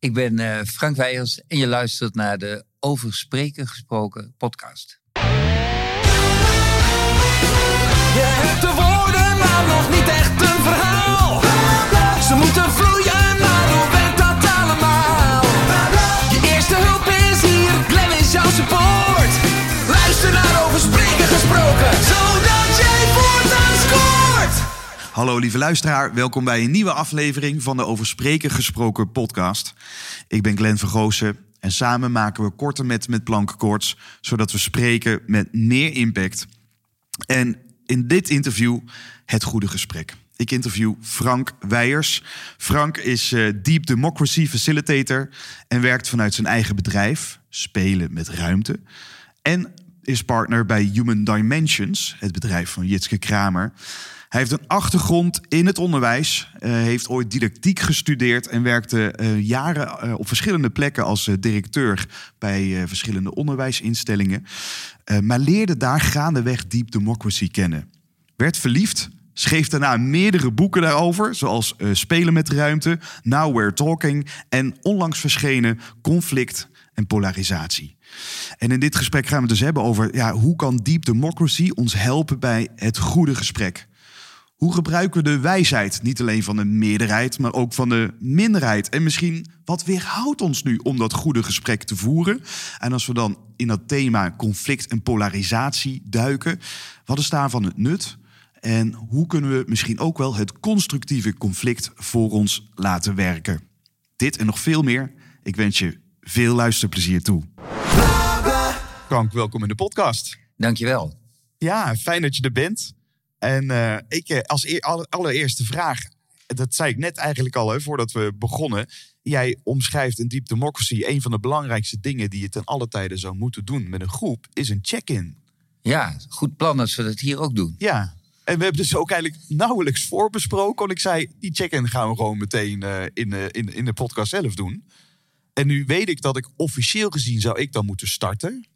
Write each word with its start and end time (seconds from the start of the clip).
Ik 0.00 0.14
ben 0.14 0.40
uh, 0.40 0.60
Frank 0.62 0.96
Weijers 0.96 1.40
en 1.48 1.58
je 1.58 1.66
luistert 1.66 2.14
naar 2.14 2.38
de 2.38 2.64
Over 2.80 3.14
Spreken 3.14 3.66
Gesproken 3.66 4.34
podcast. 4.36 5.00
Je 8.14 8.24
hebt 8.24 8.60
de 8.60 8.66
woorden, 8.66 9.38
maar 9.38 9.64
nog 9.66 9.90
niet 9.90 10.08
echt 10.08 10.40
een 10.40 10.62
verhaal. 10.62 11.40
Ze 12.22 12.34
moeten 12.34 12.70
vloeien, 12.70 13.38
maar 13.38 13.68
hoe 13.72 13.90
werkt 13.90 14.18
dat 14.18 14.50
allemaal? 14.58 15.42
Je 16.32 16.40
eerste 16.54 16.76
hulp 16.76 17.06
is 17.06 17.42
hier, 17.50 17.72
Glenn 17.88 18.18
is 18.18 18.32
jouw 18.32 18.50
support. 18.50 19.32
Luister 19.88 20.32
naar 20.32 20.64
Over 20.64 20.80
Spreken 20.80 21.26
Gesproken, 21.26 21.92
scoort. 22.04 22.47
Hallo 25.18 25.38
lieve 25.38 25.58
luisteraar, 25.58 26.14
welkom 26.14 26.44
bij 26.44 26.64
een 26.64 26.70
nieuwe 26.70 26.92
aflevering 26.92 27.62
van 27.62 27.76
de 27.76 27.84
Over 27.84 28.06
Spreken 28.06 28.50
Gesproken 28.50 29.12
podcast. 29.12 29.74
Ik 30.28 30.42
ben 30.42 30.56
Glenn 30.56 30.78
Vergoosen 30.78 31.36
en 31.60 31.72
samen 31.72 32.12
maken 32.12 32.44
we 32.44 32.50
korte 32.50 32.84
met 32.84 33.08
met 33.08 33.24
plankenkoorts, 33.24 33.96
zodat 34.20 34.52
we 34.52 34.58
spreken 34.58 35.20
met 35.26 35.52
meer 35.52 35.92
impact. 35.92 36.46
En 37.26 37.58
in 37.86 38.08
dit 38.08 38.30
interview 38.30 38.78
het 39.24 39.42
goede 39.42 39.68
gesprek. 39.68 40.14
Ik 40.36 40.50
interview 40.50 40.94
Frank 41.00 41.52
Weijers. 41.68 42.24
Frank 42.56 42.96
is 42.96 43.32
uh, 43.32 43.52
Deep 43.62 43.86
Democracy 43.86 44.46
Facilitator 44.46 45.28
en 45.68 45.80
werkt 45.80 46.08
vanuit 46.08 46.34
zijn 46.34 46.46
eigen 46.46 46.76
bedrijf, 46.76 47.40
Spelen 47.48 48.12
met 48.12 48.28
Ruimte. 48.28 48.80
En 49.42 49.72
is 50.02 50.22
partner 50.22 50.66
bij 50.66 50.82
Human 50.82 51.24
Dimensions, 51.24 52.16
het 52.18 52.32
bedrijf 52.32 52.70
van 52.70 52.86
Jitske 52.86 53.18
Kramer. 53.18 53.72
Hij 54.28 54.40
heeft 54.40 54.52
een 54.52 54.66
achtergrond 54.66 55.40
in 55.48 55.66
het 55.66 55.78
onderwijs, 55.78 56.50
uh, 56.60 56.70
heeft 56.70 57.08
ooit 57.08 57.30
didactiek 57.30 57.80
gestudeerd 57.80 58.46
en 58.48 58.62
werkte 58.62 59.14
uh, 59.20 59.40
jaren 59.46 59.98
uh, 60.04 60.18
op 60.18 60.28
verschillende 60.28 60.70
plekken 60.70 61.04
als 61.04 61.30
directeur 61.40 62.06
bij 62.38 62.86
verschillende 62.86 63.34
onderwijsinstellingen. 63.34 64.46
maar 65.22 65.38
leerde 65.38 65.76
daar 65.76 66.00
gaandeweg 66.00 66.66
Deep 66.66 66.90
Democracy 66.90 67.50
kennen. 67.50 67.90
Werd 68.36 68.56
verliefd, 68.56 69.08
schreef 69.32 69.68
daarna 69.68 69.96
meerdere 69.96 70.50
boeken 70.50 70.82
daarover, 70.82 71.34
zoals 71.34 71.74
Spelen 71.92 72.32
met 72.32 72.48
ruimte, 72.48 72.98
Now 73.22 73.56
We're 73.56 73.72
Talking 73.72 74.26
en 74.48 74.76
onlangs 74.82 75.18
verschenen 75.18 75.80
Conflict 76.02 76.68
en 76.94 77.06
Polarisatie. 77.06 77.96
En 78.58 78.70
in 78.70 78.80
dit 78.80 78.96
gesprek 78.96 79.26
gaan 79.26 79.36
we 79.36 79.42
het 79.42 79.50
dus 79.50 79.60
hebben 79.60 79.82
over 79.82 80.14
ja, 80.14 80.32
hoe 80.32 80.56
kan 80.56 80.76
Deep 80.76 81.04
Democracy 81.04 81.70
ons 81.74 81.94
helpen 81.94 82.38
bij 82.38 82.68
het 82.76 82.98
goede 82.98 83.34
gesprek. 83.34 83.88
Hoe 84.58 84.74
gebruiken 84.74 85.22
we 85.22 85.30
de 85.30 85.38
wijsheid, 85.38 86.02
niet 86.02 86.20
alleen 86.20 86.42
van 86.42 86.56
de 86.56 86.64
meerderheid, 86.64 87.38
maar 87.38 87.52
ook 87.52 87.72
van 87.72 87.88
de 87.88 88.14
minderheid? 88.18 88.88
En 88.88 89.02
misschien, 89.02 89.46
wat 89.64 89.84
weerhoudt 89.84 90.40
ons 90.40 90.62
nu 90.62 90.76
om 90.76 90.96
dat 90.96 91.12
goede 91.12 91.42
gesprek 91.42 91.82
te 91.82 91.96
voeren? 91.96 92.42
En 92.78 92.92
als 92.92 93.06
we 93.06 93.14
dan 93.14 93.38
in 93.56 93.66
dat 93.66 93.88
thema 93.88 94.34
conflict 94.36 94.86
en 94.86 95.02
polarisatie 95.02 96.02
duiken, 96.04 96.60
wat 97.04 97.18
is 97.18 97.28
daarvan 97.28 97.62
het 97.62 97.76
nut? 97.76 98.16
En 98.60 98.92
hoe 98.92 99.26
kunnen 99.26 99.50
we 99.50 99.64
misschien 99.66 99.98
ook 99.98 100.18
wel 100.18 100.34
het 100.34 100.60
constructieve 100.60 101.34
conflict 101.34 101.90
voor 101.94 102.30
ons 102.30 102.70
laten 102.74 103.14
werken? 103.14 103.60
Dit 104.16 104.36
en 104.36 104.46
nog 104.46 104.58
veel 104.58 104.82
meer. 104.82 105.12
Ik 105.42 105.56
wens 105.56 105.78
je 105.78 106.00
veel 106.20 106.54
luisterplezier 106.54 107.22
toe. 107.22 107.42
Frank, 109.06 109.32
welkom 109.32 109.62
in 109.62 109.68
de 109.68 109.74
podcast. 109.74 110.38
Dankjewel. 110.56 111.18
Ja, 111.58 111.96
fijn 111.96 112.22
dat 112.22 112.36
je 112.36 112.42
er 112.42 112.52
bent. 112.52 112.96
En 113.38 113.64
uh, 113.64 113.96
ik 114.08 114.28
eh, 114.28 114.40
als 114.40 114.66
eer, 114.66 114.80
allereerste 115.08 115.64
vraag, 115.64 116.00
dat 116.46 116.74
zei 116.74 116.90
ik 116.90 116.98
net 116.98 117.16
eigenlijk 117.16 117.56
al 117.56 117.70
hè, 117.70 117.80
voordat 117.80 118.12
we 118.12 118.32
begonnen. 118.34 118.86
Jij 119.22 119.58
omschrijft 119.62 120.18
in 120.18 120.28
Deep 120.28 120.46
Democracy 120.46 121.04
een 121.06 121.22
van 121.22 121.30
de 121.30 121.40
belangrijkste 121.40 122.00
dingen 122.00 122.30
die 122.30 122.40
je 122.40 122.48
ten 122.48 122.64
alle 122.64 122.88
tijden 122.88 123.18
zou 123.18 123.36
moeten 123.36 123.64
doen 123.64 123.88
met 123.88 124.00
een 124.00 124.08
groep, 124.08 124.46
is 124.52 124.68
een 124.68 124.78
check-in. 124.82 125.36
Ja, 125.80 126.16
goed 126.28 126.56
plan 126.56 126.76
dat 126.76 126.94
we 126.94 127.02
dat 127.02 127.20
hier 127.20 127.38
ook 127.38 127.54
doen. 127.54 127.74
Ja, 127.78 128.14
en 128.44 128.58
we 128.58 128.62
hebben 128.64 128.82
dus 128.82 128.96
ook 128.96 129.10
eigenlijk 129.10 129.42
nauwelijks 129.48 130.04
voorbesproken. 130.04 130.78
Want 130.78 130.90
ik 130.90 130.98
zei, 130.98 131.28
die 131.38 131.54
check-in 131.54 131.88
gaan 131.88 132.08
we 132.08 132.16
gewoon 132.16 132.38
meteen 132.38 132.84
uh, 132.84 133.02
in, 133.12 133.32
uh, 133.32 133.44
in, 133.44 133.74
in 133.74 133.84
de 133.84 133.92
podcast 133.92 134.30
zelf 134.30 134.54
doen. 134.54 134.84
En 135.52 135.66
nu 135.66 135.84
weet 135.84 136.08
ik 136.08 136.22
dat 136.22 136.36
ik 136.36 136.48
officieel 136.56 137.10
gezien 137.10 137.40
zou 137.40 137.60
ik 137.60 137.72
dan 137.72 137.84
moeten 137.84 138.08
starten 138.08 138.66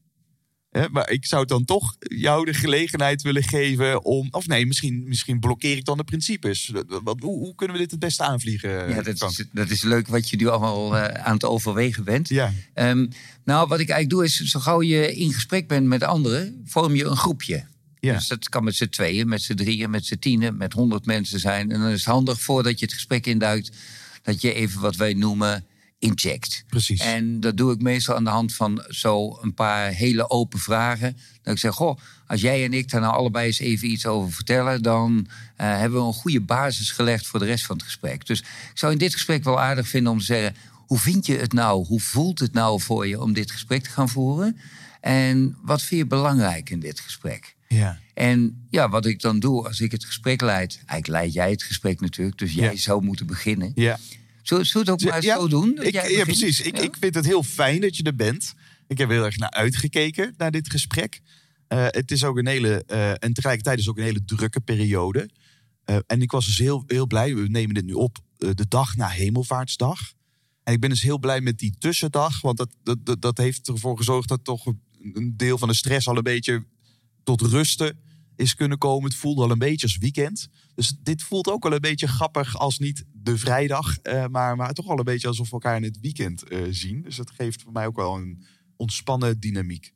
maar 0.91 1.11
ik 1.11 1.27
zou 1.27 1.47
dan 1.47 1.65
toch 1.65 1.97
jou 1.99 2.45
de 2.45 2.55
gelegenheid 2.55 3.23
willen 3.23 3.43
geven 3.43 4.05
om. 4.05 4.29
Of 4.31 4.47
nee, 4.47 4.67
misschien, 4.67 5.05
misschien 5.07 5.41
blokkeer 5.41 5.77
ik 5.77 5.85
dan 5.85 5.97
de 5.97 6.05
principes. 6.05 6.73
Wat, 6.87 7.21
hoe, 7.21 7.39
hoe, 7.39 7.55
kunnen 7.55 7.77
we 7.77 7.83
dit 7.83 7.91
het 7.91 8.01
beste 8.01 8.23
aanvliegen? 8.23 8.89
Ja, 8.89 9.03
dat 9.03 9.23
is, 9.23 9.45
dat 9.53 9.71
is 9.71 9.83
leuk 9.83 10.09
wat 10.09 10.31
je 10.31 10.37
nu 10.37 10.47
allemaal 10.49 10.97
uh, 10.97 11.05
aan 11.05 11.35
het 11.35 11.45
overwegen 11.45 12.05
bent. 12.05 12.29
Ja. 12.29 12.53
Um, 12.75 13.09
nou, 13.45 13.69
wat 13.69 13.81
ik 13.81 13.89
eigenlijk 13.89 14.11
doe 14.11 14.25
is, 14.25 14.37
zo 14.37 14.61
gauw 14.61 14.83
je 14.83 15.15
in 15.15 15.33
gesprek 15.33 15.69
bent 15.69 15.87
met 15.87 16.03
anderen, 16.03 16.63
vorm 16.65 16.95
je 16.95 17.05
een 17.05 17.17
groepje. 17.17 17.65
Ja. 18.01 18.15
Dus 18.15 18.29
dat 18.29 18.49
kan 18.49 18.65
met 18.65 18.75
z'n 18.75 18.89
tweeën, 18.89 19.29
met 19.29 19.43
z'n 19.43 19.55
drieën, 19.55 19.91
met 19.91 20.07
z'n 20.07 20.19
tienen, 20.19 20.57
met 20.57 20.73
honderd 20.73 21.07
mensen 21.07 21.41
zijn. 21.41 21.73
En 21.73 21.81
dan 21.81 21.89
is 21.89 22.05
het 22.05 22.13
handig 22.13 22.41
voordat 22.41 22.79
je 22.79 22.85
het 22.85 22.95
gesprek 22.95 23.27
induikt, 23.27 23.77
dat 24.23 24.41
je 24.41 24.55
even 24.55 24.81
wat 24.81 24.97
wij 24.97 25.15
noemen 25.15 25.65
inject. 26.03 26.65
Precies. 26.69 27.01
En 27.01 27.41
dat 27.41 27.57
doe 27.57 27.73
ik 27.73 27.83
meestal 27.83 28.17
aan 28.17 28.25
de 28.25 28.31
hand 28.31 28.55
van 28.55 28.85
zo 28.89 29.39
een 29.43 29.55
paar 29.55 29.91
hele 29.91 30.31
open 30.31 30.59
vragen. 30.59 31.17
Dat 31.43 31.55
ik 31.55 31.61
zeg, 31.61 31.75
goh, 31.75 31.99
als 32.27 32.41
jij 32.41 32.65
en 32.65 32.73
ik 32.73 32.91
daar 32.91 33.01
nou 33.01 33.15
allebei 33.15 33.47
eens 33.47 33.59
even 33.59 33.91
iets 33.91 34.07
over 34.07 34.33
vertellen... 34.33 34.83
dan 34.83 35.27
uh, 35.27 35.27
hebben 35.57 36.01
we 36.01 36.07
een 36.07 36.13
goede 36.13 36.41
basis 36.41 36.91
gelegd 36.91 37.27
voor 37.27 37.39
de 37.39 37.45
rest 37.45 37.67
van 37.67 37.77
het 37.77 37.85
gesprek. 37.85 38.27
Dus 38.27 38.41
ik 38.41 38.47
zou 38.75 38.93
in 38.93 38.99
dit 38.99 39.13
gesprek 39.13 39.45
wel 39.45 39.61
aardig 39.61 39.89
vinden 39.89 40.13
om 40.13 40.19
te 40.19 40.25
zeggen... 40.25 40.57
hoe 40.87 40.99
vind 40.99 41.27
je 41.27 41.37
het 41.37 41.53
nou? 41.53 41.87
Hoe 41.87 42.01
voelt 42.01 42.39
het 42.39 42.53
nou 42.53 42.81
voor 42.81 43.07
je 43.07 43.21
om 43.21 43.33
dit 43.33 43.51
gesprek 43.51 43.83
te 43.83 43.91
gaan 43.91 44.09
voeren? 44.09 44.59
En 45.01 45.57
wat 45.63 45.83
vind 45.83 46.01
je 46.01 46.07
belangrijk 46.07 46.71
in 46.71 46.81
dit 46.81 47.01
gesprek? 47.01 47.57
Ja. 47.69 47.99
En 48.15 48.67
ja, 48.71 48.89
wat 48.89 49.07
ik 49.07 49.21
dan 49.21 49.39
doe 49.39 49.67
als 49.67 49.81
ik 49.81 49.93
het 49.93 50.05
gesprek 50.05 50.41
leid... 50.41 50.75
eigenlijk 50.87 51.23
leid 51.23 51.33
jij 51.33 51.51
het 51.51 51.63
gesprek 51.63 52.01
natuurlijk, 52.01 52.39
dus 52.39 52.53
jij 52.53 52.73
ja. 52.73 52.79
zou 52.79 53.03
moeten 53.03 53.27
beginnen... 53.27 53.73
Ja. 53.75 53.99
Zullen 54.43 54.65
we 54.73 54.79
het 54.79 54.91
ook 54.91 55.03
maar 55.03 55.23
ja, 55.23 55.39
zo 55.39 55.49
doen? 55.49 55.83
Ik, 55.83 55.93
ja, 55.93 56.25
precies. 56.25 56.61
Ik, 56.61 56.79
ik 56.79 56.97
vind 57.01 57.15
het 57.15 57.25
heel 57.25 57.43
fijn 57.43 57.81
dat 57.81 57.97
je 57.97 58.03
er 58.03 58.15
bent. 58.15 58.55
Ik 58.87 58.99
heb 58.99 59.09
heel 59.09 59.25
erg 59.25 59.37
naar 59.37 59.51
uitgekeken, 59.51 60.35
naar 60.37 60.51
dit 60.51 60.71
gesprek. 60.71 61.21
Uh, 61.69 61.87
het 61.89 62.11
is 62.11 62.25
ook 62.25 62.39
een 62.39 62.47
hele, 62.47 62.85
uh, 62.87 63.11
en 63.11 63.33
tegelijkertijd 63.33 63.79
is 63.79 63.89
ook 63.89 63.99
een 63.99 64.05
hele 64.05 64.25
drukke 64.25 64.61
periode. 64.61 65.29
Uh, 65.91 65.97
en 66.07 66.23
ik 66.23 66.31
was 66.31 66.47
dus 66.47 66.59
heel, 66.59 66.85
heel 66.87 67.07
blij, 67.07 67.35
we 67.35 67.49
nemen 67.49 67.75
dit 67.75 67.85
nu 67.85 67.93
op 67.93 68.19
de 68.37 68.69
dag 68.69 68.97
na 68.97 69.09
Hemelvaartsdag. 69.09 70.13
En 70.65 70.73
ik 70.73 70.81
ben 70.81 70.91
dus 70.91 71.03
heel 71.03 71.19
blij 71.19 71.41
met 71.41 71.59
die 71.59 71.75
tussendag, 71.79 72.41
want 72.41 72.57
dat, 72.57 72.77
dat, 72.83 73.23
dat 73.23 73.39
heeft 73.39 73.69
ervoor 73.69 73.97
gezorgd 73.97 74.29
dat 74.29 74.45
toch 74.45 74.67
een 75.13 75.35
deel 75.37 75.59
van 75.59 75.69
de 75.69 75.75
stress 75.75 76.09
al 76.09 76.17
een 76.17 76.23
beetje 76.23 76.65
tot 77.23 77.41
rusten 77.41 77.99
is 78.37 78.55
kunnen 78.55 78.79
komen. 78.79 79.11
Het 79.11 79.19
voelde 79.19 79.43
al 79.43 79.51
een 79.51 79.59
beetje 79.59 79.87
als 79.87 79.99
weekend. 79.99 80.49
Dus 80.75 80.95
dit 81.03 81.23
voelt 81.23 81.49
ook 81.49 81.63
wel 81.63 81.73
een 81.73 81.81
beetje 81.81 82.07
grappig 82.07 82.59
als 82.59 82.79
niet 82.79 83.05
de 83.23 83.39
vrijdag, 83.39 83.99
uh, 84.03 84.27
maar, 84.27 84.57
maar 84.57 84.73
toch 84.73 84.87
wel 84.87 84.99
een 84.99 85.05
beetje 85.05 85.29
alsof 85.29 85.47
we 85.47 85.53
elkaar 85.53 85.77
in 85.77 85.83
het 85.83 86.01
weekend 86.01 86.53
uh, 86.53 86.67
zien. 86.71 87.03
Dus 87.03 87.17
dat 87.17 87.31
geeft 87.31 87.63
voor 87.63 87.73
mij 87.73 87.87
ook 87.87 87.97
wel 87.97 88.17
een 88.17 88.45
ontspannen 88.77 89.41
dynamiek. 89.41 89.93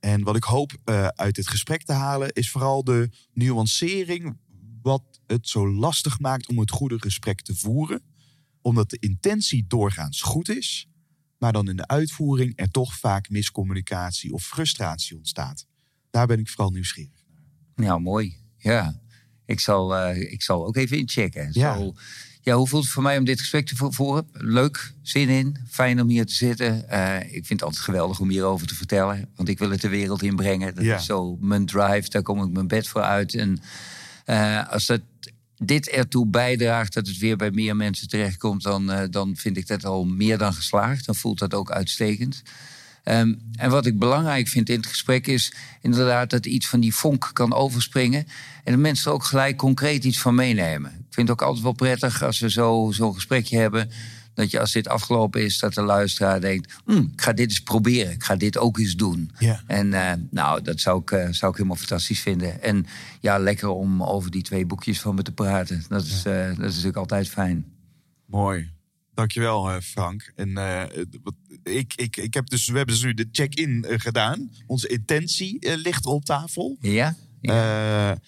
En 0.00 0.22
wat 0.22 0.36
ik 0.36 0.42
hoop 0.42 0.76
uh, 0.84 1.06
uit 1.06 1.34
dit 1.34 1.48
gesprek 1.48 1.82
te 1.82 1.92
halen 1.92 2.32
is 2.32 2.50
vooral 2.50 2.84
de 2.84 3.10
nuancering 3.32 4.38
wat 4.82 5.20
het 5.26 5.48
zo 5.48 5.70
lastig 5.72 6.20
maakt 6.20 6.48
om 6.48 6.58
het 6.58 6.70
goede 6.70 7.00
gesprek 7.00 7.40
te 7.40 7.54
voeren. 7.54 8.02
Omdat 8.62 8.90
de 8.90 8.98
intentie 8.98 9.64
doorgaans 9.66 10.22
goed 10.22 10.48
is, 10.48 10.88
maar 11.38 11.52
dan 11.52 11.68
in 11.68 11.76
de 11.76 11.86
uitvoering 11.86 12.52
er 12.56 12.70
toch 12.70 12.94
vaak 12.94 13.28
miscommunicatie 13.28 14.32
of 14.32 14.44
frustratie 14.44 15.16
ontstaat. 15.16 15.66
Daar 16.10 16.26
ben 16.26 16.38
ik 16.38 16.48
vooral 16.48 16.70
nieuwsgierig 16.70 17.24
naar. 17.26 17.86
Nou, 17.86 18.00
mooi. 18.00 18.36
Ja, 18.58 19.00
ik 19.44 19.60
zal, 19.60 19.96
uh, 19.96 20.32
ik 20.32 20.42
zal 20.42 20.66
ook 20.66 20.76
even 20.76 20.98
inchecken. 20.98 21.48
Ja. 21.52 21.76
Zo, 21.76 21.94
ja, 22.46 22.54
hoe 22.54 22.68
voelt 22.68 22.82
het 22.82 22.92
voor 22.92 23.02
mij 23.02 23.18
om 23.18 23.24
dit 23.24 23.38
gesprek 23.38 23.66
te 23.66 23.74
voeren? 23.76 24.28
Leuk, 24.32 24.92
zin 25.02 25.28
in, 25.28 25.56
fijn 25.68 26.00
om 26.00 26.08
hier 26.08 26.26
te 26.26 26.34
zitten. 26.34 26.86
Uh, 26.90 27.20
ik 27.20 27.30
vind 27.30 27.48
het 27.48 27.62
altijd 27.62 27.82
geweldig 27.82 28.20
om 28.20 28.28
hierover 28.28 28.66
te 28.66 28.74
vertellen. 28.74 29.28
Want 29.36 29.48
ik 29.48 29.58
wil 29.58 29.70
het 29.70 29.80
de 29.80 29.88
wereld 29.88 30.22
inbrengen. 30.22 30.74
Dat 30.74 30.84
ja. 30.84 30.96
is 30.96 31.04
zo 31.04 31.36
mijn 31.40 31.66
drive, 31.66 32.08
daar 32.08 32.22
kom 32.22 32.42
ik 32.42 32.50
mijn 32.50 32.66
bed 32.66 32.88
voor 32.88 33.02
uit. 33.02 33.34
En 33.34 33.58
uh, 34.26 34.68
als 34.72 34.86
dat, 34.86 35.00
dit 35.56 35.88
ertoe 35.88 36.26
bijdraagt 36.26 36.94
dat 36.94 37.06
het 37.06 37.18
weer 37.18 37.36
bij 37.36 37.50
meer 37.50 37.76
mensen 37.76 38.08
terechtkomt... 38.08 38.62
dan, 38.62 38.90
uh, 38.90 39.02
dan 39.10 39.36
vind 39.36 39.56
ik 39.56 39.66
dat 39.66 39.84
al 39.84 40.04
meer 40.04 40.38
dan 40.38 40.52
geslaagd. 40.52 41.06
Dan 41.06 41.14
voelt 41.14 41.38
dat 41.38 41.54
ook 41.54 41.70
uitstekend. 41.70 42.42
Um, 43.08 43.40
en 43.56 43.70
wat 43.70 43.86
ik 43.86 43.98
belangrijk 43.98 44.48
vind 44.48 44.68
in 44.68 44.76
het 44.76 44.86
gesprek 44.86 45.26
is 45.26 45.52
inderdaad 45.80 46.30
dat 46.30 46.46
iets 46.46 46.66
van 46.66 46.80
die 46.80 46.94
vonk 46.94 47.30
kan 47.32 47.52
overspringen. 47.54 48.26
En 48.64 48.72
de 48.72 48.78
mensen 48.78 49.10
er 49.10 49.16
ook 49.16 49.24
gelijk 49.24 49.56
concreet 49.56 50.04
iets 50.04 50.20
van 50.20 50.34
meenemen. 50.34 50.90
Ik 50.90 51.14
vind 51.14 51.28
het 51.28 51.40
ook 51.40 51.46
altijd 51.46 51.62
wel 51.62 51.72
prettig 51.72 52.22
als 52.22 52.38
we 52.38 52.48
zo'n 52.48 52.92
zo 52.92 53.12
gesprekje 53.12 53.58
hebben. 53.58 53.90
Dat 54.34 54.50
je 54.50 54.60
als 54.60 54.72
dit 54.72 54.88
afgelopen 54.88 55.44
is, 55.44 55.58
dat 55.58 55.74
de 55.74 55.82
luisteraar 55.82 56.40
denkt: 56.40 56.74
mm, 56.84 57.10
ik 57.12 57.20
ga 57.20 57.32
dit 57.32 57.50
eens 57.50 57.62
proberen, 57.62 58.12
ik 58.12 58.24
ga 58.24 58.36
dit 58.36 58.58
ook 58.58 58.78
eens 58.78 58.96
doen. 58.96 59.30
Ja. 59.38 59.62
En 59.66 59.86
uh, 59.86 60.12
nou, 60.30 60.62
dat 60.62 60.80
zou 60.80 61.00
ik, 61.00 61.10
uh, 61.10 61.28
zou 61.30 61.50
ik 61.50 61.56
helemaal 61.56 61.76
fantastisch 61.76 62.20
vinden. 62.20 62.62
En 62.62 62.86
ja, 63.20 63.38
lekker 63.38 63.68
om 63.68 64.02
over 64.02 64.30
die 64.30 64.42
twee 64.42 64.66
boekjes 64.66 65.00
van 65.00 65.14
me 65.14 65.22
te 65.22 65.32
praten. 65.32 65.84
Dat 65.88 66.04
is, 66.04 66.24
uh, 66.26 66.46
dat 66.46 66.58
is 66.58 66.68
natuurlijk 66.68 66.96
altijd 66.96 67.28
fijn. 67.28 67.64
Mooi. 68.26 68.70
Dankjewel, 69.14 69.80
Frank. 69.80 70.32
En 70.34 70.52
ik, 71.66 71.94
ik, 71.94 72.16
ik 72.16 72.34
heb 72.34 72.48
dus, 72.48 72.66
we 72.66 72.76
hebben 72.76 72.94
dus 72.94 73.04
nu 73.04 73.14
de 73.14 73.28
check-in 73.32 73.84
uh, 73.88 73.98
gedaan. 73.98 74.50
Onze 74.66 74.88
intentie 74.88 75.76
ligt 75.76 76.06
op 76.06 76.24
tafel. 76.24 76.76
Ja. 76.80 77.16
ja. 77.40 78.18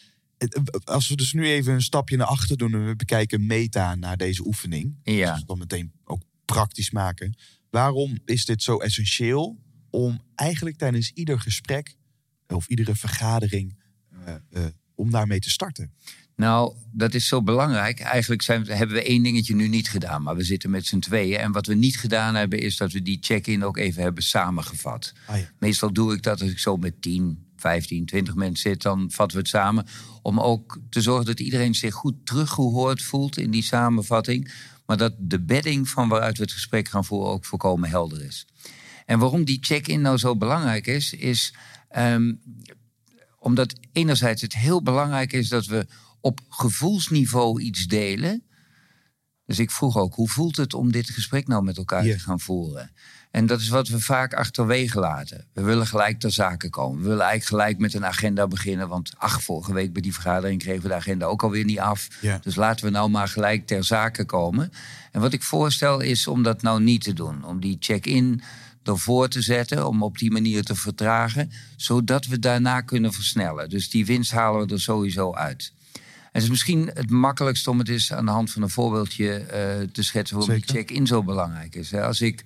als 0.85 1.08
we 1.08 1.17
dus 1.17 1.32
nu 1.32 1.46
even 1.46 1.73
een 1.73 1.82
stapje 1.82 2.17
naar 2.17 2.26
achter 2.26 2.56
doen 2.56 2.73
en 2.73 2.87
we 2.87 2.96
bekijken 2.96 3.46
meta 3.46 3.94
naar 3.94 4.17
deze 4.17 4.46
oefening. 4.46 4.96
Ja. 5.02 5.35
Dus 5.35 5.44
dan 5.44 5.58
meteen 5.58 5.93
ook 6.05 6.23
praktisch 6.44 6.90
maken. 6.90 7.37
Waarom 7.70 8.19
is 8.25 8.44
dit 8.44 8.62
zo 8.62 8.79
essentieel 8.79 9.58
om 9.91 10.23
eigenlijk 10.34 10.76
tijdens 10.76 11.11
ieder 11.11 11.41
gesprek 11.41 11.96
of 12.46 12.67
iedere 12.67 12.94
vergadering 12.94 13.76
om 14.94 15.11
daarmee 15.11 15.41
te 15.41 15.50
starten? 15.50 15.93
Nou, 16.38 16.75
dat 16.93 17.14
is 17.14 17.26
zo 17.26 17.43
belangrijk. 17.43 18.00
Eigenlijk 18.00 18.43
zijn, 18.43 18.67
hebben 18.67 18.96
we 18.96 19.02
één 19.02 19.23
dingetje 19.23 19.55
nu 19.55 19.69
niet 19.69 19.88
gedaan, 19.88 20.23
maar 20.23 20.37
we 20.37 20.44
zitten 20.44 20.70
met 20.70 20.87
z'n 20.87 20.99
tweeën. 20.99 21.38
En 21.38 21.52
wat 21.52 21.67
we 21.67 21.75
niet 21.75 21.99
gedaan 21.99 22.35
hebben, 22.35 22.58
is 22.58 22.76
dat 22.76 22.93
we 22.93 23.02
die 23.02 23.19
check-in 23.20 23.64
ook 23.64 23.76
even 23.76 24.02
hebben 24.02 24.23
samengevat. 24.23 25.12
Ah, 25.26 25.38
ja. 25.38 25.44
Meestal 25.58 25.93
doe 25.93 26.14
ik 26.14 26.23
dat 26.23 26.40
als 26.40 26.50
ik 26.50 26.58
zo 26.58 26.76
met 26.76 27.02
10, 27.02 27.46
15, 27.56 28.06
20 28.06 28.35
mensen 28.35 28.70
zit, 28.70 28.82
dan 28.82 29.11
vatten 29.11 29.37
we 29.37 29.43
het 29.43 29.52
samen. 29.52 29.87
Om 30.23 30.40
ook 30.40 30.79
te 30.90 31.00
zorgen 31.00 31.26
dat 31.26 31.40
iedereen 31.40 31.75
zich 31.75 31.94
goed 31.94 32.14
teruggehoord 32.25 33.02
voelt 33.02 33.38
in 33.38 33.50
die 33.50 33.62
samenvatting. 33.62 34.52
Maar 34.87 34.96
dat 34.96 35.14
de 35.19 35.41
bedding 35.41 35.88
van 35.88 36.08
waaruit 36.08 36.37
we 36.37 36.43
het 36.43 36.52
gesprek 36.52 36.88
gaan 36.88 37.05
voeren 37.05 37.32
ook 37.32 37.44
volkomen 37.44 37.88
helder 37.88 38.25
is. 38.25 38.46
En 39.06 39.19
waarom 39.19 39.44
die 39.44 39.58
check-in 39.61 40.00
nou 40.00 40.19
zo 40.19 40.37
belangrijk 40.37 40.87
is, 40.87 41.12
is 41.12 41.55
um, 41.96 42.41
omdat 43.38 43.75
enerzijds 43.93 44.43
het 44.43 44.55
heel 44.55 44.82
belangrijk 44.82 45.32
is 45.32 45.49
dat 45.49 45.67
we 45.67 45.87
op 46.29 46.41
gevoelsniveau 46.49 47.61
iets 47.61 47.87
delen. 47.87 48.43
Dus 49.47 49.59
ik 49.59 49.71
vroeg 49.71 49.97
ook, 49.97 50.15
hoe 50.15 50.29
voelt 50.29 50.57
het 50.57 50.75
om 50.75 50.93
dit 50.93 51.11
gesprek 51.11 51.47
nou 51.47 51.63
met 51.63 51.77
elkaar 51.77 52.03
te 52.03 52.19
gaan 52.19 52.41
voeren? 52.41 52.91
En 53.31 53.47
dat 53.47 53.61
is 53.61 53.69
wat 53.69 53.89
we 53.89 54.01
vaak 54.01 54.35
achterwege 54.35 54.99
laten. 54.99 55.47
We 55.53 55.63
willen 55.63 55.87
gelijk 55.87 56.21
ter 56.21 56.33
zake 56.33 56.71
komen. 56.71 57.03
We 57.03 57.09
willen 57.09 57.25
eigenlijk 57.25 57.63
gelijk 57.63 57.79
met 57.79 57.95
een 57.95 58.07
agenda 58.07 58.47
beginnen. 58.47 58.89
Want 58.89 59.13
ach, 59.17 59.43
vorige 59.43 59.73
week 59.73 59.93
bij 59.93 60.03
die 60.03 60.13
vergadering 60.13 60.61
kregen 60.61 60.83
we 60.83 60.89
de 60.89 60.95
agenda 60.95 61.27
ook 61.27 61.43
alweer 61.43 61.65
niet 61.65 61.79
af. 61.79 62.09
Dus 62.43 62.55
laten 62.55 62.85
we 62.85 62.91
nou 62.91 63.11
maar 63.11 63.29
gelijk 63.29 63.67
ter 63.67 63.85
zake 63.85 64.25
komen. 64.25 64.73
En 65.13 65.21
wat 65.21 65.33
ik 65.33 65.43
voorstel 65.43 66.01
is 66.01 66.27
om 66.27 66.43
dat 66.43 66.63
nou 66.63 66.83
niet 66.83 67.03
te 67.03 67.13
doen. 67.13 67.45
Om 67.45 67.61
die 67.61 67.77
check-in 67.81 68.43
ervoor 68.83 69.29
te 69.29 69.43
zetten, 69.43 69.87
om 69.87 70.03
op 70.03 70.19
die 70.19 70.31
manier 70.31 70.65
te 70.65 70.75
vertragen, 70.75 71.51
zodat 71.77 72.27
we 72.27 72.39
daarna 72.39 72.81
kunnen 72.81 73.13
versnellen. 73.13 73.69
Dus 73.69 73.91
die 73.91 74.07
winst 74.07 74.31
halen 74.31 74.67
we 74.67 74.73
er 74.73 74.81
sowieso 74.81 75.35
uit. 75.35 75.73
Het 76.38 76.46
is 76.46 76.52
misschien 76.52 76.90
het 76.94 77.11
makkelijkst 77.11 77.69
om 77.69 77.79
het 77.79 77.88
eens 77.88 78.12
aan 78.12 78.25
de 78.25 78.31
hand 78.31 78.50
van 78.50 78.62
een 78.62 78.70
voorbeeldje 78.70 79.40
uh, 79.40 79.88
te 79.93 80.02
schetsen 80.02 80.37
waarom 80.37 80.55
die 80.55 80.64
check-in 80.67 81.06
zo 81.06 81.23
belangrijk 81.23 81.75
is. 81.75 81.94
Als 81.94 82.20
ik 82.20 82.43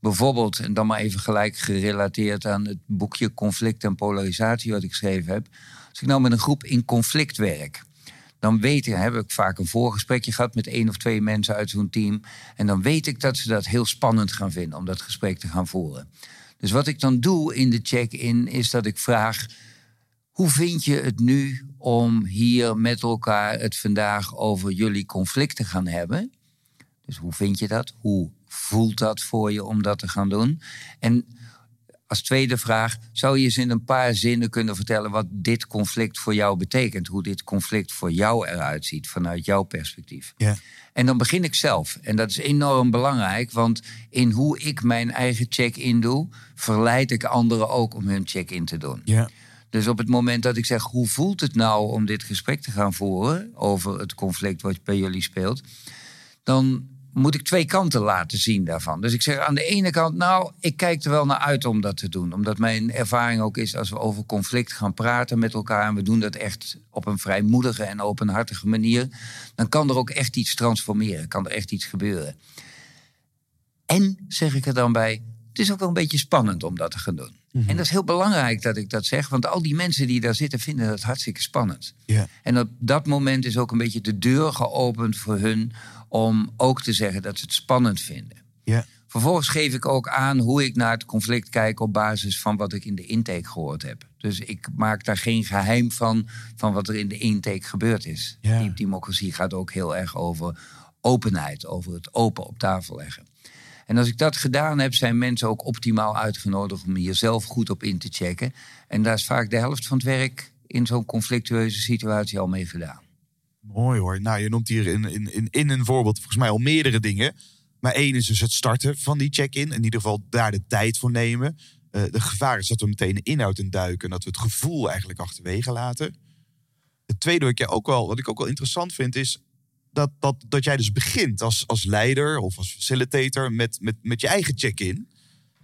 bijvoorbeeld, 0.00 0.58
en 0.58 0.74
dan 0.74 0.86
maar 0.86 0.98
even 0.98 1.20
gelijk 1.20 1.56
gerelateerd 1.56 2.46
aan 2.46 2.66
het 2.66 2.78
boekje 2.86 3.34
Conflict 3.34 3.84
en 3.84 3.94
Polarisatie 3.94 4.72
wat 4.72 4.82
ik 4.82 4.90
geschreven 4.90 5.32
heb. 5.32 5.46
Als 5.88 6.00
ik 6.00 6.06
nou 6.08 6.20
met 6.20 6.32
een 6.32 6.38
groep 6.38 6.64
in 6.64 6.84
conflict 6.84 7.36
werk, 7.36 7.82
dan 8.38 8.60
weet 8.60 8.86
ik, 8.86 8.94
heb 8.94 9.14
ik 9.14 9.30
vaak 9.30 9.58
een 9.58 9.66
voorgesprekje 9.66 10.32
gehad 10.32 10.54
met 10.54 10.66
één 10.66 10.88
of 10.88 10.96
twee 10.96 11.20
mensen 11.20 11.54
uit 11.54 11.70
zo'n 11.70 11.90
team. 11.90 12.20
En 12.56 12.66
dan 12.66 12.82
weet 12.82 13.06
ik 13.06 13.20
dat 13.20 13.36
ze 13.36 13.48
dat 13.48 13.66
heel 13.66 13.86
spannend 13.86 14.32
gaan 14.32 14.52
vinden 14.52 14.78
om 14.78 14.84
dat 14.84 15.02
gesprek 15.02 15.38
te 15.38 15.48
gaan 15.48 15.66
voeren. 15.66 16.08
Dus 16.56 16.70
wat 16.70 16.86
ik 16.86 17.00
dan 17.00 17.20
doe 17.20 17.54
in 17.54 17.70
de 17.70 17.80
check-in 17.82 18.48
is 18.48 18.70
dat 18.70 18.86
ik 18.86 18.98
vraag: 18.98 19.46
hoe 20.30 20.50
vind 20.50 20.84
je 20.84 21.00
het 21.00 21.18
nu 21.18 21.69
om 21.80 22.24
hier 22.24 22.76
met 22.76 23.02
elkaar 23.02 23.58
het 23.58 23.76
vandaag 23.76 24.36
over 24.36 24.70
jullie 24.70 25.06
conflict 25.06 25.56
te 25.56 25.64
gaan 25.64 25.86
hebben? 25.86 26.32
Dus 27.06 27.16
hoe 27.16 27.32
vind 27.32 27.58
je 27.58 27.68
dat? 27.68 27.94
Hoe 27.98 28.30
voelt 28.46 28.98
dat 28.98 29.20
voor 29.20 29.52
je 29.52 29.64
om 29.64 29.82
dat 29.82 29.98
te 29.98 30.08
gaan 30.08 30.28
doen? 30.28 30.60
En 30.98 31.26
als 32.06 32.22
tweede 32.22 32.58
vraag, 32.58 32.96
zou 33.12 33.38
je 33.38 33.44
eens 33.44 33.56
in 33.56 33.70
een 33.70 33.84
paar 33.84 34.14
zinnen 34.14 34.50
kunnen 34.50 34.76
vertellen 34.76 35.10
wat 35.10 35.26
dit 35.28 35.66
conflict 35.66 36.18
voor 36.18 36.34
jou 36.34 36.56
betekent? 36.56 37.06
Hoe 37.06 37.22
dit 37.22 37.44
conflict 37.44 37.92
voor 37.92 38.12
jou 38.12 38.48
eruit 38.48 38.84
ziet 38.84 39.08
vanuit 39.08 39.44
jouw 39.44 39.62
perspectief? 39.62 40.34
Ja. 40.36 40.56
En 40.92 41.06
dan 41.06 41.18
begin 41.18 41.44
ik 41.44 41.54
zelf. 41.54 41.98
En 42.02 42.16
dat 42.16 42.30
is 42.30 42.38
enorm 42.38 42.90
belangrijk, 42.90 43.50
want 43.50 43.82
in 44.08 44.30
hoe 44.30 44.58
ik 44.58 44.82
mijn 44.82 45.10
eigen 45.10 45.46
check-in 45.48 46.00
doe, 46.00 46.28
verleid 46.54 47.10
ik 47.10 47.24
anderen 47.24 47.68
ook 47.68 47.94
om 47.94 48.08
hun 48.08 48.26
check-in 48.26 48.64
te 48.64 48.76
doen. 48.76 49.02
Ja. 49.04 49.28
Dus 49.70 49.86
op 49.86 49.98
het 49.98 50.08
moment 50.08 50.42
dat 50.42 50.56
ik 50.56 50.66
zeg, 50.66 50.82
hoe 50.82 51.08
voelt 51.08 51.40
het 51.40 51.54
nou 51.54 51.92
om 51.92 52.06
dit 52.06 52.22
gesprek 52.22 52.62
te 52.62 52.70
gaan 52.70 52.92
voeren 52.92 53.50
over 53.54 53.98
het 53.98 54.14
conflict 54.14 54.62
wat 54.62 54.84
bij 54.84 54.96
jullie 54.96 55.22
speelt, 55.22 55.60
dan 56.42 56.88
moet 57.12 57.34
ik 57.34 57.42
twee 57.42 57.64
kanten 57.64 58.00
laten 58.00 58.38
zien 58.38 58.64
daarvan. 58.64 59.00
Dus 59.00 59.12
ik 59.12 59.22
zeg 59.22 59.38
aan 59.38 59.54
de 59.54 59.64
ene 59.64 59.90
kant, 59.90 60.16
nou, 60.16 60.52
ik 60.60 60.76
kijk 60.76 61.04
er 61.04 61.10
wel 61.10 61.26
naar 61.26 61.38
uit 61.38 61.64
om 61.64 61.80
dat 61.80 61.96
te 61.96 62.08
doen. 62.08 62.32
Omdat 62.32 62.58
mijn 62.58 62.92
ervaring 62.92 63.40
ook 63.40 63.56
is, 63.56 63.76
als 63.76 63.90
we 63.90 63.98
over 63.98 64.26
conflict 64.26 64.72
gaan 64.72 64.94
praten 64.94 65.38
met 65.38 65.54
elkaar... 65.54 65.88
en 65.88 65.94
we 65.94 66.02
doen 66.02 66.20
dat 66.20 66.34
echt 66.34 66.78
op 66.90 67.06
een 67.06 67.18
vrijmoedige 67.18 67.82
en 67.84 68.00
openhartige 68.00 68.68
manier... 68.68 69.08
dan 69.54 69.68
kan 69.68 69.88
er 69.88 69.96
ook 69.96 70.10
echt 70.10 70.36
iets 70.36 70.54
transformeren, 70.54 71.28
kan 71.28 71.46
er 71.46 71.52
echt 71.52 71.72
iets 71.72 71.84
gebeuren. 71.84 72.36
En, 73.86 74.18
zeg 74.28 74.54
ik 74.54 74.66
er 74.66 74.74
dan 74.74 74.92
bij, 74.92 75.22
het 75.48 75.58
is 75.58 75.72
ook 75.72 75.78
wel 75.78 75.88
een 75.88 75.94
beetje 75.94 76.18
spannend 76.18 76.62
om 76.62 76.76
dat 76.76 76.90
te 76.90 76.98
gaan 76.98 77.16
doen. 77.16 77.39
Mhm. 77.52 77.68
En 77.68 77.76
dat 77.76 77.84
is 77.84 77.90
heel 77.90 78.04
belangrijk 78.04 78.62
dat 78.62 78.76
ik 78.76 78.90
dat 78.90 79.04
zeg, 79.04 79.28
want 79.28 79.46
al 79.46 79.62
die 79.62 79.74
mensen 79.74 80.06
die 80.06 80.20
daar 80.20 80.34
zitten 80.34 80.58
vinden 80.58 80.86
dat 80.88 81.02
hartstikke 81.02 81.40
spannend. 81.40 81.94
Yeah. 82.04 82.24
En 82.42 82.58
op 82.58 82.68
dat 82.78 83.06
moment 83.06 83.44
is 83.44 83.58
ook 83.58 83.72
een 83.72 83.78
beetje 83.78 84.00
de 84.00 84.18
deur 84.18 84.52
geopend 84.52 85.16
voor 85.16 85.38
hun 85.38 85.72
om 86.08 86.50
ook 86.56 86.82
te 86.82 86.92
zeggen 86.92 87.22
dat 87.22 87.38
ze 87.38 87.44
het 87.44 87.54
spannend 87.54 88.00
vinden. 88.00 88.38
Yeah. 88.64 88.82
Vervolgens 89.06 89.48
geef 89.48 89.74
ik 89.74 89.86
ook 89.86 90.08
aan 90.08 90.38
hoe 90.38 90.64
ik 90.64 90.76
naar 90.76 90.92
het 90.92 91.04
conflict 91.04 91.48
kijk 91.48 91.80
op 91.80 91.92
basis 91.92 92.40
van 92.40 92.56
wat 92.56 92.72
ik 92.72 92.84
in 92.84 92.94
de 92.94 93.06
intake 93.06 93.48
gehoord 93.48 93.82
heb. 93.82 94.08
Dus 94.18 94.40
ik 94.40 94.68
maak 94.74 95.04
daar 95.04 95.16
geen 95.16 95.44
geheim 95.44 95.92
van, 95.92 96.28
van 96.56 96.72
wat 96.72 96.88
er 96.88 96.94
in 96.94 97.08
de 97.08 97.18
intake 97.18 97.62
gebeurd 97.62 98.06
is. 98.06 98.38
Yeah. 98.40 98.60
Die 98.60 98.72
democratie 98.72 99.32
gaat 99.32 99.54
ook 99.54 99.72
heel 99.72 99.96
erg 99.96 100.16
over 100.16 100.58
openheid, 101.00 101.66
over 101.66 101.92
het 101.92 102.14
open 102.14 102.46
op 102.46 102.58
tafel 102.58 102.96
leggen. 102.96 103.29
En 103.90 103.98
als 103.98 104.08
ik 104.08 104.18
dat 104.18 104.36
gedaan 104.36 104.78
heb, 104.78 104.94
zijn 104.94 105.18
mensen 105.18 105.48
ook 105.48 105.66
optimaal 105.66 106.16
uitgenodigd 106.16 106.84
om 106.86 106.96
hier 106.96 107.14
zelf 107.14 107.44
goed 107.44 107.70
op 107.70 107.82
in 107.82 107.98
te 107.98 108.08
checken. 108.10 108.52
En 108.88 109.02
daar 109.02 109.14
is 109.14 109.24
vaak 109.24 109.50
de 109.50 109.56
helft 109.56 109.86
van 109.86 109.96
het 109.96 110.06
werk 110.06 110.52
in 110.66 110.86
zo'n 110.86 111.04
conflictueuze 111.04 111.80
situatie 111.80 112.38
al 112.38 112.46
mee 112.46 112.66
gedaan. 112.66 113.00
Mooi 113.60 114.00
hoor. 114.00 114.20
Nou, 114.20 114.40
je 114.40 114.48
noemt 114.48 114.68
hier 114.68 114.86
in, 114.86 115.04
in, 115.32 115.48
in 115.50 115.70
een 115.70 115.84
voorbeeld 115.84 116.16
volgens 116.16 116.36
mij 116.36 116.48
al 116.48 116.58
meerdere 116.58 117.00
dingen. 117.00 117.34
Maar 117.80 117.92
één 117.92 118.14
is 118.14 118.26
dus 118.26 118.40
het 118.40 118.52
starten 118.52 118.98
van 118.98 119.18
die 119.18 119.32
check-in. 119.32 119.72
In 119.72 119.84
ieder 119.84 120.00
geval 120.00 120.22
daar 120.28 120.50
de 120.50 120.66
tijd 120.66 120.98
voor 120.98 121.10
nemen. 121.10 121.58
Uh, 121.90 122.02
de 122.10 122.20
gevaar 122.20 122.58
is 122.58 122.68
dat 122.68 122.80
we 122.80 122.86
meteen 122.86 123.14
de 123.14 123.22
inhoud 123.22 123.58
in 123.58 123.70
duiken. 123.70 124.04
En 124.04 124.10
dat 124.10 124.24
we 124.24 124.30
het 124.30 124.38
gevoel 124.38 124.90
eigenlijk 124.90 125.20
achterwege 125.20 125.72
laten. 125.72 126.16
Het 127.06 127.20
tweede 127.20 127.68
ook 127.68 127.86
wel, 127.86 128.06
wat 128.06 128.18
ik 128.18 128.28
ook 128.28 128.38
wel 128.38 128.46
interessant 128.46 128.92
vind 128.92 129.16
is 129.16 129.38
dat, 129.92 130.10
dat, 130.18 130.44
dat 130.48 130.64
jij 130.64 130.76
dus 130.76 130.92
begint 130.92 131.42
als, 131.42 131.64
als 131.66 131.84
leider 131.84 132.38
of 132.38 132.58
als 132.58 132.72
facilitator 132.72 133.52
met, 133.52 133.78
met, 133.80 133.96
met 134.02 134.20
je 134.20 134.28
eigen 134.28 134.58
check-in. 134.58 135.08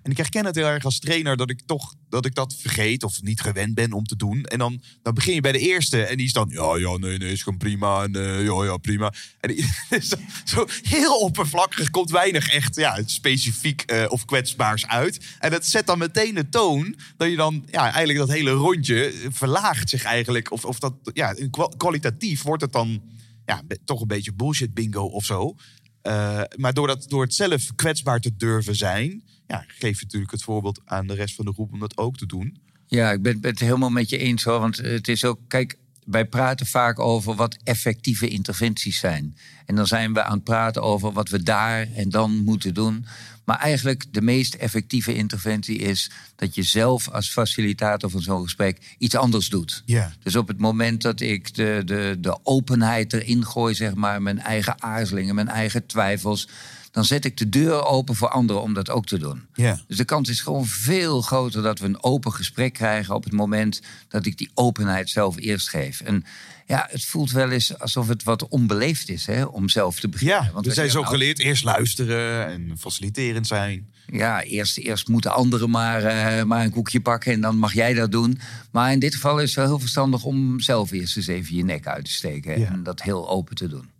En 0.02 0.12
ik 0.12 0.18
herken 0.18 0.44
het 0.44 0.54
heel 0.54 0.66
erg 0.66 0.84
als 0.84 0.98
trainer 0.98 1.36
dat 1.36 1.50
ik 1.50 1.62
toch 1.66 1.94
dat 2.08 2.26
ik 2.26 2.34
dat 2.34 2.54
vergeet 2.58 3.02
of 3.02 3.22
niet 3.22 3.40
gewend 3.40 3.74
ben 3.74 3.92
om 3.92 4.04
te 4.04 4.16
doen. 4.16 4.44
En 4.44 4.58
dan, 4.58 4.82
dan 5.02 5.14
begin 5.14 5.34
je 5.34 5.40
bij 5.40 5.52
de 5.52 5.58
eerste 5.58 6.02
en 6.02 6.16
die 6.16 6.26
is 6.26 6.32
dan, 6.32 6.48
ja, 6.48 6.76
ja, 6.76 6.96
nee, 6.96 7.18
nee, 7.18 7.32
is 7.32 7.42
gewoon 7.42 7.58
prima. 7.58 8.02
En 8.02 8.12
ja, 8.42 8.64
ja, 8.64 8.76
prima. 8.76 9.12
En 9.40 9.56
zo 10.44 10.66
heel 10.82 11.18
oppervlakkig 11.18 11.90
komt 11.90 12.10
weinig 12.10 12.48
echt 12.48 12.76
ja, 12.76 13.02
specifiek 13.06 13.92
uh, 13.92 14.04
of 14.08 14.24
kwetsbaars 14.24 14.86
uit. 14.86 15.24
En 15.38 15.50
dat 15.50 15.66
zet 15.66 15.86
dan 15.86 15.98
meteen 15.98 16.34
de 16.34 16.48
toon 16.48 16.96
dat 17.16 17.30
je 17.30 17.36
dan, 17.36 17.64
ja, 17.70 17.82
eigenlijk 17.82 18.18
dat 18.18 18.36
hele 18.36 18.50
rondje 18.50 19.12
verlaagt 19.28 19.90
zich 19.90 20.04
eigenlijk. 20.04 20.52
Of, 20.52 20.64
of 20.64 20.78
dat, 20.78 20.94
ja, 21.12 21.34
kwalitatief 21.76 22.42
wordt 22.42 22.62
het 22.62 22.72
dan 22.72 23.02
ja, 23.46 23.62
toch 23.84 24.00
een 24.00 24.06
beetje 24.06 24.34
bullshit 24.34 24.74
bingo 24.74 25.04
of 25.04 25.24
zo. 25.24 25.54
Uh, 26.02 26.42
maar 26.56 26.72
door, 26.72 26.86
dat, 26.86 27.08
door 27.08 27.22
het 27.22 27.34
zelf 27.34 27.74
kwetsbaar 27.74 28.20
te 28.20 28.36
durven 28.36 28.76
zijn, 28.76 29.22
ja, 29.46 29.64
geef 29.66 29.98
je 29.98 30.04
natuurlijk 30.04 30.32
het 30.32 30.42
voorbeeld 30.42 30.80
aan 30.84 31.06
de 31.06 31.14
rest 31.14 31.34
van 31.34 31.44
de 31.44 31.52
groep 31.52 31.72
om 31.72 31.78
dat 31.78 31.96
ook 31.96 32.16
te 32.16 32.26
doen. 32.26 32.58
Ja, 32.86 33.12
ik 33.12 33.22
ben, 33.22 33.40
ben 33.40 33.50
het 33.50 33.60
helemaal 33.60 33.90
met 33.90 34.10
je 34.10 34.18
eens 34.18 34.44
hoor. 34.44 34.60
Want 34.60 34.76
het 34.76 35.08
is 35.08 35.24
ook, 35.24 35.40
kijk, 35.48 35.78
wij 36.04 36.24
praten 36.24 36.66
vaak 36.66 36.98
over 36.98 37.34
wat 37.34 37.56
effectieve 37.64 38.28
interventies 38.28 38.98
zijn. 38.98 39.36
En 39.66 39.74
dan 39.74 39.86
zijn 39.86 40.12
we 40.12 40.22
aan 40.22 40.34
het 40.34 40.44
praten 40.44 40.82
over 40.82 41.12
wat 41.12 41.28
we 41.28 41.42
daar 41.42 41.92
en 41.92 42.08
dan 42.08 42.44
moeten 42.44 42.74
doen. 42.74 43.06
Maar 43.46 43.58
eigenlijk 43.58 44.04
de 44.10 44.22
meest 44.22 44.54
effectieve 44.54 45.14
interventie 45.14 45.78
is 45.78 46.10
dat 46.36 46.54
je 46.54 46.62
zelf 46.62 47.08
als 47.08 47.30
facilitator 47.30 48.10
van 48.10 48.20
zo'n 48.20 48.42
gesprek 48.42 48.96
iets 48.98 49.14
anders 49.14 49.48
doet. 49.48 49.82
Ja. 49.84 50.12
Dus 50.22 50.36
op 50.36 50.48
het 50.48 50.58
moment 50.58 51.02
dat 51.02 51.20
ik 51.20 51.54
de, 51.54 51.82
de, 51.84 52.16
de 52.20 52.38
openheid 52.42 53.12
erin 53.12 53.46
gooi, 53.46 53.74
zeg 53.74 53.94
maar, 53.94 54.22
mijn 54.22 54.38
eigen 54.38 54.82
aarzelingen, 54.82 55.34
mijn 55.34 55.48
eigen 55.48 55.86
twijfels 55.86 56.48
dan 56.96 57.04
zet 57.04 57.24
ik 57.24 57.36
de 57.36 57.48
deur 57.48 57.84
open 57.84 58.14
voor 58.14 58.28
anderen 58.28 58.62
om 58.62 58.74
dat 58.74 58.90
ook 58.90 59.06
te 59.06 59.18
doen. 59.18 59.46
Ja. 59.54 59.80
Dus 59.86 59.96
de 59.96 60.04
kans 60.04 60.28
is 60.28 60.40
gewoon 60.40 60.66
veel 60.66 61.22
groter 61.22 61.62
dat 61.62 61.78
we 61.78 61.86
een 61.86 62.02
open 62.02 62.32
gesprek 62.32 62.72
krijgen 62.72 63.14
op 63.14 63.24
het 63.24 63.32
moment 63.32 63.80
dat 64.08 64.26
ik 64.26 64.38
die 64.38 64.50
openheid 64.54 65.10
zelf 65.10 65.38
eerst 65.38 65.68
geef. 65.68 66.00
En 66.00 66.24
ja, 66.66 66.86
het 66.90 67.04
voelt 67.04 67.30
wel 67.30 67.50
eens 67.50 67.78
alsof 67.78 68.08
het 68.08 68.22
wat 68.22 68.48
onbeleefd 68.48 69.08
is 69.08 69.26
hè, 69.26 69.44
om 69.44 69.68
zelf 69.68 70.00
te 70.00 70.08
beginnen. 70.08 70.44
Ja, 70.44 70.50
Want 70.52 70.66
we 70.66 70.72
zij 70.72 70.84
is 70.84 70.96
ook 70.96 71.02
zeggen, 71.02 71.18
geleerd 71.18 71.38
eerst 71.38 71.64
luisteren 71.64 72.46
en 72.46 72.78
faciliterend 72.78 73.46
zijn. 73.46 73.88
ja, 74.06 74.42
eerst, 74.42 74.78
eerst 74.78 75.08
moeten 75.08 75.32
anderen 75.32 75.70
maar, 75.70 76.02
eh, 76.04 76.44
maar 76.44 76.64
een 76.64 76.70
koekje 76.70 77.00
pakken 77.00 77.32
en 77.32 77.40
dan 77.40 77.58
mag 77.58 77.72
jij 77.72 77.94
dat 77.94 78.12
doen. 78.12 78.38
Maar 78.70 78.92
in 78.92 78.98
dit 78.98 79.14
geval 79.14 79.38
is 79.40 79.46
het 79.46 79.54
wel 79.54 79.66
heel 79.66 79.78
verstandig 79.78 80.24
om 80.24 80.60
zelf 80.60 80.90
eerst 80.90 81.16
eens 81.16 81.26
even 81.26 81.56
je 81.56 81.64
nek 81.64 81.86
uit 81.86 82.04
te 82.04 82.12
steken. 82.12 82.60
Ja. 82.60 82.66
En 82.66 82.82
dat 82.82 83.02
heel 83.02 83.28
open 83.28 83.54
te 83.54 83.68
doen. 83.68 83.90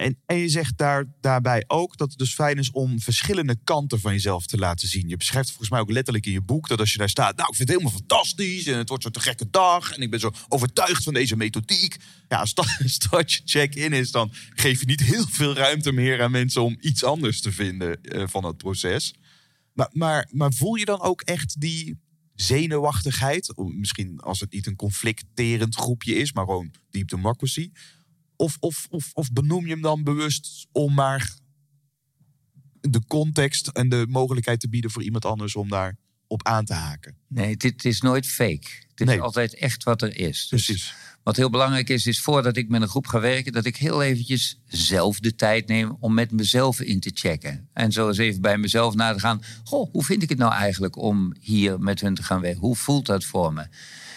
En, 0.00 0.18
en 0.26 0.36
je 0.36 0.48
zegt 0.48 0.78
daar, 0.78 1.04
daarbij 1.20 1.64
ook 1.66 1.96
dat 1.96 2.08
het 2.08 2.18
dus 2.18 2.34
fijn 2.34 2.58
is 2.58 2.70
om 2.70 3.00
verschillende 3.00 3.56
kanten 3.64 4.00
van 4.00 4.12
jezelf 4.12 4.46
te 4.46 4.58
laten 4.58 4.88
zien. 4.88 5.08
Je 5.08 5.16
beschrijft 5.16 5.48
volgens 5.48 5.70
mij 5.70 5.80
ook 5.80 5.90
letterlijk 5.90 6.26
in 6.26 6.32
je 6.32 6.40
boek 6.40 6.68
dat 6.68 6.80
als 6.80 6.92
je 6.92 6.98
daar 6.98 7.08
staat, 7.08 7.36
nou 7.36 7.48
ik 7.48 7.56
vind 7.56 7.68
het 7.68 7.78
helemaal 7.78 7.98
fantastisch 7.98 8.66
en 8.66 8.78
het 8.78 8.88
wordt 8.88 9.02
zo'n 9.02 9.12
te 9.12 9.20
gekke 9.20 9.50
dag 9.50 9.92
en 9.92 10.02
ik 10.02 10.10
ben 10.10 10.20
zo 10.20 10.32
overtuigd 10.48 11.04
van 11.04 11.14
deze 11.14 11.36
methodiek. 11.36 11.96
Ja, 12.28 12.38
als 12.38 12.54
dat, 12.54 12.66
als 13.10 13.36
je 13.36 13.42
check-in 13.44 13.92
is, 13.92 14.10
dan 14.10 14.32
geef 14.54 14.80
je 14.80 14.86
niet 14.86 15.00
heel 15.00 15.26
veel 15.28 15.54
ruimte 15.54 15.92
meer 15.92 16.22
aan 16.22 16.30
mensen 16.30 16.62
om 16.62 16.76
iets 16.80 17.04
anders 17.04 17.40
te 17.40 17.52
vinden 17.52 18.02
eh, 18.02 18.22
van 18.26 18.44
het 18.44 18.56
proces. 18.56 19.14
Maar, 19.72 19.88
maar, 19.92 20.28
maar 20.32 20.52
voel 20.52 20.74
je 20.74 20.84
dan 20.84 21.00
ook 21.00 21.20
echt 21.20 21.60
die 21.60 21.98
zenuwachtigheid? 22.34 23.52
Misschien 23.56 24.20
als 24.20 24.40
het 24.40 24.52
niet 24.52 24.66
een 24.66 24.76
conflicterend 24.76 25.74
groepje 25.74 26.14
is, 26.14 26.32
maar 26.32 26.44
gewoon 26.44 26.70
deep 26.90 27.08
democracy. 27.08 27.70
Of, 28.40 28.56
of, 28.60 28.86
of, 28.90 29.10
of 29.12 29.32
benoem 29.32 29.66
je 29.66 29.72
hem 29.72 29.82
dan 29.82 30.04
bewust 30.04 30.66
om 30.72 30.94
maar 30.94 31.34
de 32.80 33.04
context 33.06 33.68
en 33.68 33.88
de 33.88 34.06
mogelijkheid 34.08 34.60
te 34.60 34.68
bieden 34.68 34.90
voor 34.90 35.02
iemand 35.02 35.24
anders 35.24 35.56
om 35.56 35.68
daar 35.68 35.96
op 36.26 36.46
aan 36.46 36.64
te 36.64 36.74
haken? 36.74 37.16
Nee, 37.28 37.56
dit 37.56 37.84
is 37.84 38.00
nooit 38.00 38.26
fake. 38.26 38.68
Het 38.94 39.08
is 39.08 39.18
altijd 39.18 39.54
echt 39.54 39.84
wat 39.84 40.02
er 40.02 40.16
is. 40.16 40.48
Dus 40.48 40.64
Precies. 40.64 40.94
Wat 41.22 41.36
heel 41.36 41.50
belangrijk 41.50 41.88
is, 41.88 42.06
is 42.06 42.20
voordat 42.20 42.56
ik 42.56 42.68
met 42.68 42.82
een 42.82 42.88
groep 42.88 43.06
ga 43.06 43.20
werken, 43.20 43.52
dat 43.52 43.64
ik 43.64 43.76
heel 43.76 44.02
eventjes 44.02 44.60
zelf 44.66 45.20
de 45.20 45.34
tijd 45.34 45.66
neem 45.66 45.96
om 46.00 46.14
met 46.14 46.30
mezelf 46.30 46.80
in 46.80 47.00
te 47.00 47.10
checken. 47.14 47.68
En 47.72 47.92
zo 47.92 48.08
eens 48.08 48.18
even 48.18 48.40
bij 48.40 48.58
mezelf 48.58 48.94
na 48.94 49.12
te 49.12 49.20
gaan. 49.20 49.42
Goh, 49.64 49.92
hoe 49.92 50.04
vind 50.04 50.22
ik 50.22 50.28
het 50.28 50.38
nou 50.38 50.52
eigenlijk 50.52 50.96
om 50.96 51.34
hier 51.40 51.80
met 51.80 52.00
hun 52.00 52.14
te 52.14 52.22
gaan 52.22 52.40
werken? 52.40 52.60
Hoe 52.60 52.76
voelt 52.76 53.06
dat 53.06 53.24
voor 53.24 53.52
me? 53.52 53.66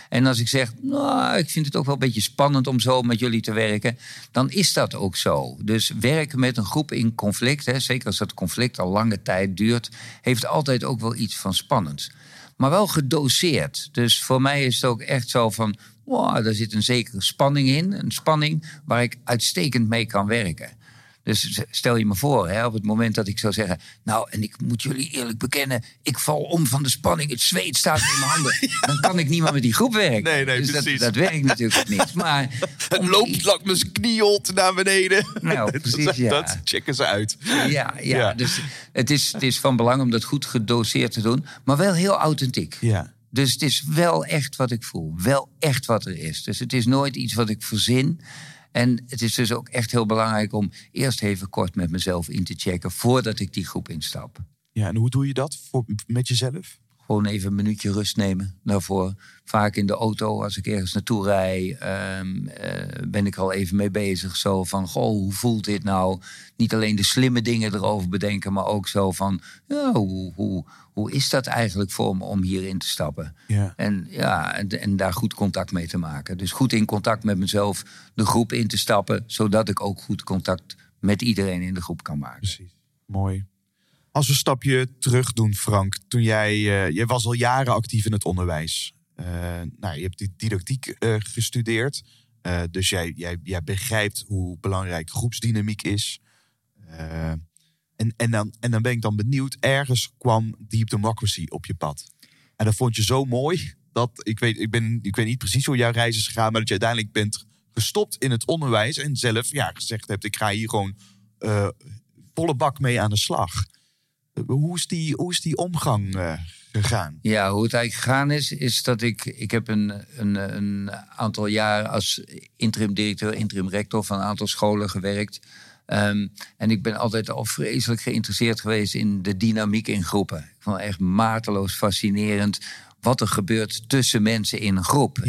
En 0.10 0.26
als 0.26 0.40
ik 0.40 0.48
zeg, 0.48 0.74
nou, 0.82 1.38
ik 1.38 1.50
vind 1.50 1.66
het 1.66 1.76
ook 1.76 1.86
wel 1.86 1.94
een 1.94 2.00
beetje 2.00 2.22
spannend 2.22 2.68
om 2.68 2.80
zo 2.80 3.02
met 3.02 3.20
jullie 3.20 3.42
te 3.42 3.54
werken, 3.54 3.98
dan 4.32 4.50
is 4.50 4.74
dat 4.74 4.96
ook 4.96 5.16
zo. 5.16 5.58
Dus 5.62 5.92
werken 6.00 6.40
met 6.40 6.58
een 6.58 6.66
groep 6.66 6.92
in 6.92 7.16
conflict, 7.16 7.66
hè, 7.66 7.80
zeker 7.80 8.08
als 8.08 8.18
dat 8.18 8.34
conflict 8.34 8.80
al 8.80 8.90
lange 8.90 9.22
tijd 9.22 9.58
duurt, 9.58 9.90
heeft 10.22 10.46
altijd 10.46 10.84
ook 10.84 11.00
wel 11.00 11.16
iets 11.16 11.38
van 11.38 11.54
spannends. 11.54 12.12
Maar 12.58 12.70
wel 12.70 12.88
gedoseerd. 12.88 13.90
Dus 13.92 14.24
voor 14.24 14.42
mij 14.42 14.66
is 14.66 14.76
het 14.76 14.86
ook 14.86 15.02
echt 15.02 15.30
zo 15.30 15.50
van, 15.50 15.76
wow, 16.06 16.44
daar 16.44 16.54
zit 16.54 16.74
een 16.74 16.84
zekere 16.84 17.22
spanning 17.22 17.68
in. 17.70 17.92
Een 17.92 18.12
spanning 18.12 18.66
waar 18.86 19.04
ik 19.04 19.16
uitstekend 19.24 19.88
mee 19.90 20.06
kan 20.06 20.26
werken. 20.26 20.70
Dus 21.24 21.62
stel 21.70 21.96
je 21.96 22.06
me 22.06 22.16
voor, 22.16 22.50
hè, 22.50 22.66
op 22.66 22.74
het 22.74 22.84
moment 22.84 23.16
dat 23.16 23.28
ik 23.28 23.40
zou 23.40 23.54
zeggen... 23.54 23.80
nou, 24.04 24.28
en 24.32 24.44
ik 24.44 24.62
moet 24.62 24.82
jullie 24.82 25.10
eerlijk 25.10 25.38
bekennen... 25.38 25.84
ik 26.02 26.20
val 26.20 26.38
om 26.42 26.68
van 26.68 26.84
de 26.84 26.90
spanning, 26.90 27.30
het 27.30 27.42
zweet 27.42 27.78
staat 27.78 27.98
in 28.00 28.20
mijn 28.20 28.32
handen... 28.32 28.54
dan 28.88 29.00
kan 29.00 29.20
ik 29.20 29.30
niet 29.30 29.42
meer 29.42 29.54
met 29.54 29.62
die 29.62 29.74
groep 29.74 29.94
werken. 29.94 30.24
Nee, 30.24 30.46
nee, 30.46 30.62
dus 30.62 30.72
precies. 30.72 31.00
dat 31.00 31.16
werkt 31.16 31.44
natuurlijk 31.44 31.90
niet. 31.90 32.14
Maar 32.14 32.48
Het 32.90 33.08
loopt 33.08 33.44
langs 33.46 33.64
mijn 33.64 33.92
knieholt 33.92 34.54
naar 34.54 34.74
beneden. 34.74 35.26
Nou, 35.42 35.72
Dat- 35.72 35.82
precies, 35.82 36.16
ja. 36.16 36.30
Dat 36.30 36.60
checken 36.64 36.96
ze 36.96 37.06
uit. 37.06 37.38
Ja, 37.40 37.66
ja, 37.68 37.94
Ja. 38.02 38.34
dus 38.34 38.60
het 38.92 39.10
is, 39.10 39.32
het 39.32 39.44
is 39.44 39.60
van 39.60 39.76
belang 39.76 40.02
om 40.02 40.10
dat 40.12 40.24
goed 40.24 40.46
gedoseerd 40.46 41.12
te 41.12 41.22
doen... 41.22 41.46
maar 41.64 41.78
wel 41.78 41.94
heel 41.94 42.18
authentiek. 42.18 42.78
Ja. 42.82 43.14
Dus 43.34 43.52
het 43.52 43.62
is 43.62 43.84
wel 43.84 44.26
echt 44.26 44.56
wat 44.56 44.72
ik 44.72 44.84
voel. 44.84 45.14
Wel 45.18 45.50
echt 45.60 45.86
wat 45.86 46.06
er 46.06 46.18
is. 46.18 46.44
Dus 46.44 46.60
het 46.60 46.74
is 46.74 46.86
nooit 46.86 47.16
iets 47.16 47.34
wat 47.34 47.50
ik 47.50 47.64
verzin. 47.64 48.20
En 48.72 49.04
het 49.08 49.22
is 49.22 49.36
dus 49.36 49.52
ook 49.52 49.70
echt 49.70 49.92
heel 49.92 50.06
belangrijk 50.06 50.54
om 50.54 50.72
eerst 50.92 51.22
even 51.22 51.50
kort 51.50 51.76
met 51.76 51.92
mezelf 51.92 52.30
in 52.30 52.44
te 52.44 52.54
checken 52.58 52.92
voordat 52.92 53.40
ik 53.40 53.54
die 53.54 53.66
groep 53.66 53.90
instap. 53.90 54.38
ja, 54.72 54.88
en 54.88 54.96
hoe 54.96 55.10
doe 55.10 55.28
je 55.28 55.34
dat 55.34 55.58
voor, 55.70 55.86
met 56.08 56.28
jezelf? 56.28 56.80
Gewoon 57.06 57.26
even 57.26 57.48
een 57.48 57.56
minuutje 57.56 57.92
rust 57.92 58.18
nemen 58.18 58.60
daarvoor. 58.64 59.14
Vaak 59.44 59.76
in 59.76 59.86
de 59.86 59.94
auto, 59.94 60.44
als 60.44 60.58
ik 60.58 60.68
ergens 60.68 60.94
naartoe 60.94 61.26
rij, 61.26 61.78
ehm, 61.80 62.48
eh, 62.48 63.08
ben 63.08 63.26
ik 63.26 63.36
al 63.36 63.52
even 63.52 63.76
mee 63.76 63.92
bezig. 63.92 64.36
Zo 64.36 64.64
van, 64.64 64.88
goh, 64.88 65.04
hoe 65.04 65.34
voelt 65.34 65.64
dit 65.64 65.84
nou? 65.84 66.20
Niet 66.58 66.74
alleen 66.74 66.96
de 66.96 67.04
slimme 67.04 67.42
dingen 67.42 67.74
erover 67.74 68.10
bedenken, 68.10 68.54
maar 68.54 68.66
ook 68.66 68.88
zo 68.88 69.12
van, 69.12 69.42
ja, 69.68 69.92
hoe, 69.92 70.34
hoe, 70.36 70.66
hoe 70.94 71.12
is 71.12 71.30
dat 71.30 71.46
eigenlijk 71.46 71.92
voor 71.92 72.18
me 72.18 72.24
om 72.24 72.42
hierin 72.42 72.78
te 72.78 72.88
stappen? 72.88 73.36
Ja. 73.48 73.74
En, 73.76 74.08
ja, 74.10 74.56
en, 74.56 74.68
en 74.70 74.96
daar 74.96 75.14
goed 75.14 75.34
contact 75.34 75.72
mee 75.72 75.88
te 75.88 75.98
maken. 75.98 76.38
Dus 76.38 76.52
goed 76.52 76.74
in 76.74 76.86
contact 76.86 77.24
met 77.24 77.38
mezelf 77.38 77.84
de 78.14 78.26
groep 78.26 78.52
in 78.52 78.68
te 78.68 78.78
stappen, 78.78 79.24
zodat 79.28 79.70
ik 79.70 79.82
ook 79.82 80.02
goed 80.02 80.24
contact 80.24 80.76
met 81.00 81.22
iedereen 81.22 81.62
in 81.62 81.74
de 81.74 81.82
groep 81.82 82.04
kan 82.04 82.20
maken. 82.20 82.40
Precies. 82.40 82.76
Mooi. 83.06 83.46
Als 84.14 84.26
we 84.26 84.32
een 84.32 84.38
stapje 84.38 84.98
terug 85.00 85.34
doen, 85.34 85.54
Frank. 85.54 85.98
Toen 86.08 86.22
jij, 86.22 86.52
eh, 86.52 86.96
jij 86.96 87.06
was 87.06 87.26
al 87.26 87.34
jaren 87.34 87.74
actief 87.74 88.06
in 88.06 88.12
het 88.12 88.26
onderwijs. 88.26 88.94
Eh, 89.16 89.26
nou, 89.80 89.96
je 89.96 90.02
hebt 90.02 90.28
didactiek 90.38 90.88
eh, 90.88 91.16
gestudeerd. 91.20 92.04
Dus 92.72 92.90
jij, 92.90 93.14
jij, 93.16 93.38
jij 93.44 93.64
begrijpt 93.64 94.24
hoe 94.28 94.58
belangrijk 94.60 95.10
groepsdynamiek 95.10 95.82
is. 95.82 96.20
En, 97.96 98.14
en, 98.18 98.32
dan, 98.32 98.54
en 98.60 98.72
dan 98.72 98.82
ben 98.82 98.92
ik 98.92 99.02
dan 99.02 99.16
benieuwd. 99.16 99.58
Ergens 99.60 100.12
kwam 100.18 100.56
Deep 100.60 100.90
Democracy 100.90 101.46
op 101.50 101.66
je 101.66 101.76
pad. 101.76 102.12
En 102.56 102.66
dat 102.66 102.76
vond 102.76 102.96
je 102.96 103.04
zo 103.04 103.26
mooi. 103.26 103.74
Dat, 103.92 104.12
ik, 104.16 104.40
weet, 104.40 104.60
ik, 104.60 104.70
ben, 104.70 105.00
ik 105.02 105.16
weet 105.16 105.26
niet 105.26 105.38
precies 105.38 105.66
hoe 105.66 105.78
jouw 105.78 105.92
reis 105.92 106.18
is 106.18 106.28
gegaan. 106.28 106.52
Maar 106.52 106.60
dat 106.60 106.70
je 106.70 106.80
uiteindelijk 106.80 107.12
bent 107.12 107.46
gestopt 107.72 108.16
in 108.18 108.32
het 108.32 108.48
onderwijs. 108.48 108.98
En 108.98 109.16
zelf 109.16 109.52
ja, 109.52 109.72
gezegd 109.74 110.08
hebt, 110.08 110.24
ik 110.24 110.36
ga 110.36 110.50
hier 110.50 110.70
gewoon 110.70 110.96
volle 112.34 112.56
bak 112.56 112.80
mee 112.80 113.02
aan 113.02 113.10
de 113.10 113.18
slag. 113.18 113.52
Hoe 114.46 114.76
is 114.76 114.88
die, 114.88 115.14
hoe 115.16 115.32
is 115.32 115.42
die 115.42 115.58
omgang 115.58 116.16
eh, 116.16 116.34
gegaan? 116.72 117.20
Ja, 117.22 117.52
hoe 117.52 117.64
het 117.64 117.74
eigenlijk 117.74 118.04
gegaan 118.06 118.32
is, 118.32 118.52
is 118.52 118.84
dat 118.84 119.02
ik... 119.02 119.26
Ik 119.26 119.52
heb 119.52 119.68
een, 119.68 119.94
een, 120.18 120.56
een 120.56 120.92
aantal 121.16 121.46
jaar 121.46 121.88
als 121.88 122.24
interim 122.56 122.94
directeur, 122.94 123.34
interim 123.34 123.70
rector 123.70 124.04
van 124.04 124.18
een 124.18 124.24
aantal 124.24 124.48
scholen 124.48 124.90
gewerkt. 124.90 125.40
Ehm, 125.86 126.28
en 126.58 126.72
ik 126.72 126.84
ben 126.84 126.96
altijd 126.96 127.30
al 127.30 127.46
vreselijk 127.46 128.02
geïnteresseerd 128.02 128.62
geweest 128.62 128.94
in 128.94 129.22
de 129.22 129.38
dynamiek 129.38 129.88
in 129.88 130.04
groepen. 130.04 130.38
Ik 130.38 130.56
vond 130.60 130.78
het 130.78 130.86
echt 130.86 131.00
mateloos 131.00 131.74
fascinerend 131.74 132.60
wat 133.04 133.22
er 133.22 133.28
gebeurt 133.28 133.90
tussen 133.90 134.22
mensen 134.22 134.60
in 134.60 134.76
een 134.76 134.84
groep. 134.84 135.20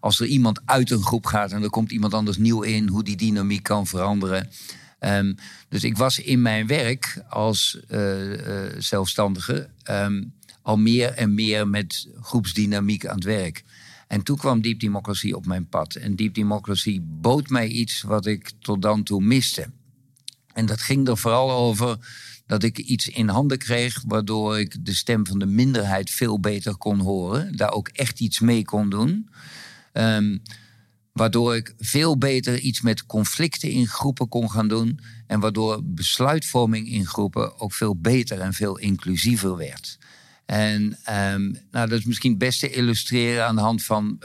Als 0.00 0.20
er 0.20 0.26
iemand 0.26 0.60
uit 0.64 0.90
een 0.90 1.02
groep 1.02 1.26
gaat 1.26 1.52
en 1.52 1.62
er 1.62 1.70
komt 1.70 1.92
iemand 1.92 2.14
anders 2.14 2.36
nieuw 2.36 2.62
in, 2.62 2.88
hoe 2.88 3.04
die 3.04 3.16
dynamiek 3.16 3.62
kan 3.62 3.86
veranderen. 3.86 4.50
Ehm, 5.06 5.32
dus 5.68 5.84
ik 5.84 5.96
was 5.96 6.18
in 6.18 6.42
mijn 6.42 6.66
werk 6.66 7.22
als 7.28 7.80
eh, 7.88 8.66
eh, 8.66 8.74
zelfstandige 8.78 9.68
ehm, 9.82 10.24
al 10.62 10.76
meer 10.76 11.12
en 11.12 11.34
meer 11.34 11.68
met 11.68 12.08
groepsdynamiek 12.20 13.06
aan 13.06 13.14
het 13.14 13.24
werk. 13.24 13.64
En 14.08 14.22
toen 14.22 14.36
kwam 14.36 14.60
Deep 14.60 14.80
Democracy 14.80 15.32
op 15.32 15.46
mijn 15.46 15.68
pad. 15.68 15.94
En 15.94 16.16
Deep 16.16 16.34
Democracy 16.34 17.00
bood 17.02 17.48
mij 17.48 17.68
iets 17.68 18.02
wat 18.02 18.26
ik 18.26 18.50
tot 18.60 18.82
dan 18.82 19.02
toe 19.02 19.22
miste. 19.22 19.70
En 20.52 20.66
dat 20.66 20.80
ging 20.80 21.08
er 21.08 21.18
vooral 21.18 21.50
over 21.50 21.96
dat 22.46 22.62
ik 22.62 22.78
iets 22.78 23.08
in 23.08 23.28
handen 23.28 23.58
kreeg... 23.58 24.02
waardoor 24.06 24.58
ik 24.58 24.84
de 24.84 24.94
stem 24.94 25.26
van 25.26 25.38
de 25.38 25.46
minderheid 25.46 26.10
veel 26.10 26.40
beter 26.40 26.76
kon 26.76 26.98
horen. 26.98 27.56
Daar 27.56 27.72
ook 27.72 27.88
echt 27.88 28.20
iets 28.20 28.40
mee 28.40 28.64
kon 28.64 28.90
doen. 28.90 29.28
Ehm, 29.92 30.36
waardoor 31.16 31.56
ik 31.56 31.74
veel 31.78 32.18
beter 32.18 32.58
iets 32.58 32.80
met 32.80 33.06
conflicten 33.06 33.70
in 33.70 33.86
groepen 33.86 34.28
kon 34.28 34.50
gaan 34.50 34.68
doen. 34.68 35.00
En 35.26 35.40
waardoor 35.40 35.80
besluitvorming 35.84 36.88
in 36.88 37.06
groepen 37.06 37.60
ook 37.60 37.72
veel 37.72 37.96
beter 37.96 38.40
en 38.40 38.52
veel 38.52 38.78
inclusiever 38.78 39.56
werd. 39.56 39.98
En 40.46 40.98
ehm, 41.04 41.42
nou, 41.70 41.88
dat 41.88 41.98
is 41.98 42.04
misschien 42.04 42.30
het 42.30 42.38
beste 42.38 42.70
illustreren 42.70 43.46
aan 43.46 43.54
de 43.54 43.60
hand 43.60 43.84
van 43.84 44.18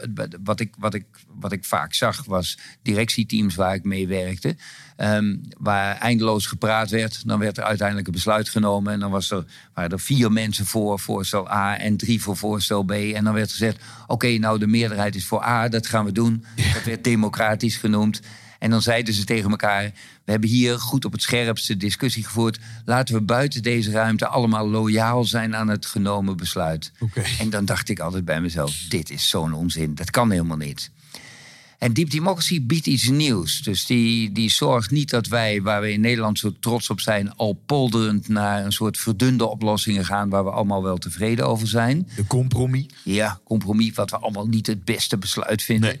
wat 0.44 0.60
ik, 0.60 0.74
wat, 0.78 0.94
ik, 0.94 1.06
wat 1.26 1.52
ik 1.52 1.64
vaak 1.64 1.94
zag, 1.94 2.24
was 2.24 2.58
directieteams 2.82 3.54
waar 3.54 3.74
ik 3.74 3.84
mee 3.84 4.08
werkte. 4.08 4.56
ehm, 4.96 5.36
waar 5.58 5.96
eindeloos 5.96 6.46
gepraat 6.46 6.90
werd. 6.90 7.26
Dan 7.26 7.38
werd 7.38 7.56
er 7.58 7.64
uiteindelijk 7.64 8.06
een 8.06 8.12
besluit 8.12 8.48
genomen. 8.48 8.92
En 8.92 9.00
dan 9.00 9.10
was 9.10 9.30
er, 9.30 9.44
waren 9.74 9.90
er 9.90 10.00
vier 10.00 10.32
mensen 10.32 10.66
voor 10.66 10.98
voorstel 10.98 11.50
A 11.50 11.78
en 11.78 11.96
drie 11.96 12.22
voor 12.22 12.36
voorstel 12.36 12.82
B. 12.84 12.90
En 12.90 13.24
dan 13.24 13.34
werd 13.34 13.50
gezegd: 13.50 13.82
oké, 14.06 14.38
nou 14.38 14.58
de 14.58 14.66
meerderheid 14.66 15.14
is 15.14 15.26
voor 15.26 15.44
A, 15.44 15.68
dat 15.68 15.86
gaan 15.86 16.04
we 16.04 16.12
doen. 16.12 16.44
Dat 16.74 16.84
werd 16.84 17.04
democratisch 17.04 17.76
genoemd. 17.76 18.20
En 18.62 18.70
dan 18.70 18.82
zeiden 18.82 19.14
ze 19.14 19.24
tegen 19.24 19.50
elkaar: 19.50 19.82
We 20.24 20.30
hebben 20.30 20.48
hier 20.48 20.78
goed 20.78 21.04
op 21.04 21.12
het 21.12 21.22
scherpste 21.22 21.76
discussie 21.76 22.24
gevoerd. 22.24 22.58
Laten 22.84 23.14
we 23.14 23.20
buiten 23.20 23.62
deze 23.62 23.90
ruimte 23.90 24.26
allemaal 24.26 24.68
loyaal 24.68 25.24
zijn 25.24 25.56
aan 25.56 25.68
het 25.68 25.86
genomen 25.86 26.36
besluit. 26.36 26.92
En 27.38 27.50
dan 27.50 27.64
dacht 27.64 27.88
ik 27.88 28.00
altijd 28.00 28.24
bij 28.24 28.40
mezelf: 28.40 28.76
Dit 28.88 29.10
is 29.10 29.28
zo'n 29.28 29.52
onzin. 29.52 29.94
Dat 29.94 30.10
kan 30.10 30.30
helemaal 30.30 30.56
niet. 30.56 30.90
En 31.82 31.92
Deep 31.92 32.10
Democracy 32.10 32.66
biedt 32.66 32.86
iets 32.86 33.08
nieuws. 33.08 33.62
Dus 33.62 33.86
die, 33.86 34.32
die 34.32 34.50
zorgt 34.50 34.90
niet 34.90 35.10
dat 35.10 35.26
wij, 35.26 35.62
waar 35.62 35.80
we 35.80 35.92
in 35.92 36.00
Nederland 36.00 36.38
zo 36.38 36.52
trots 36.60 36.90
op 36.90 37.00
zijn, 37.00 37.34
al 37.34 37.52
polderend 37.52 38.28
naar 38.28 38.64
een 38.64 38.72
soort 38.72 38.98
verdunde 38.98 39.46
oplossingen 39.46 40.04
gaan 40.04 40.28
waar 40.28 40.44
we 40.44 40.50
allemaal 40.50 40.82
wel 40.82 40.98
tevreden 40.98 41.46
over 41.46 41.68
zijn. 41.68 42.08
De 42.16 42.26
compromis. 42.26 42.86
Ja, 43.04 43.40
compromis, 43.44 43.94
wat 43.94 44.10
we 44.10 44.16
allemaal 44.16 44.46
niet 44.46 44.66
het 44.66 44.84
beste 44.84 45.18
besluit 45.18 45.62
vinden. 45.62 45.96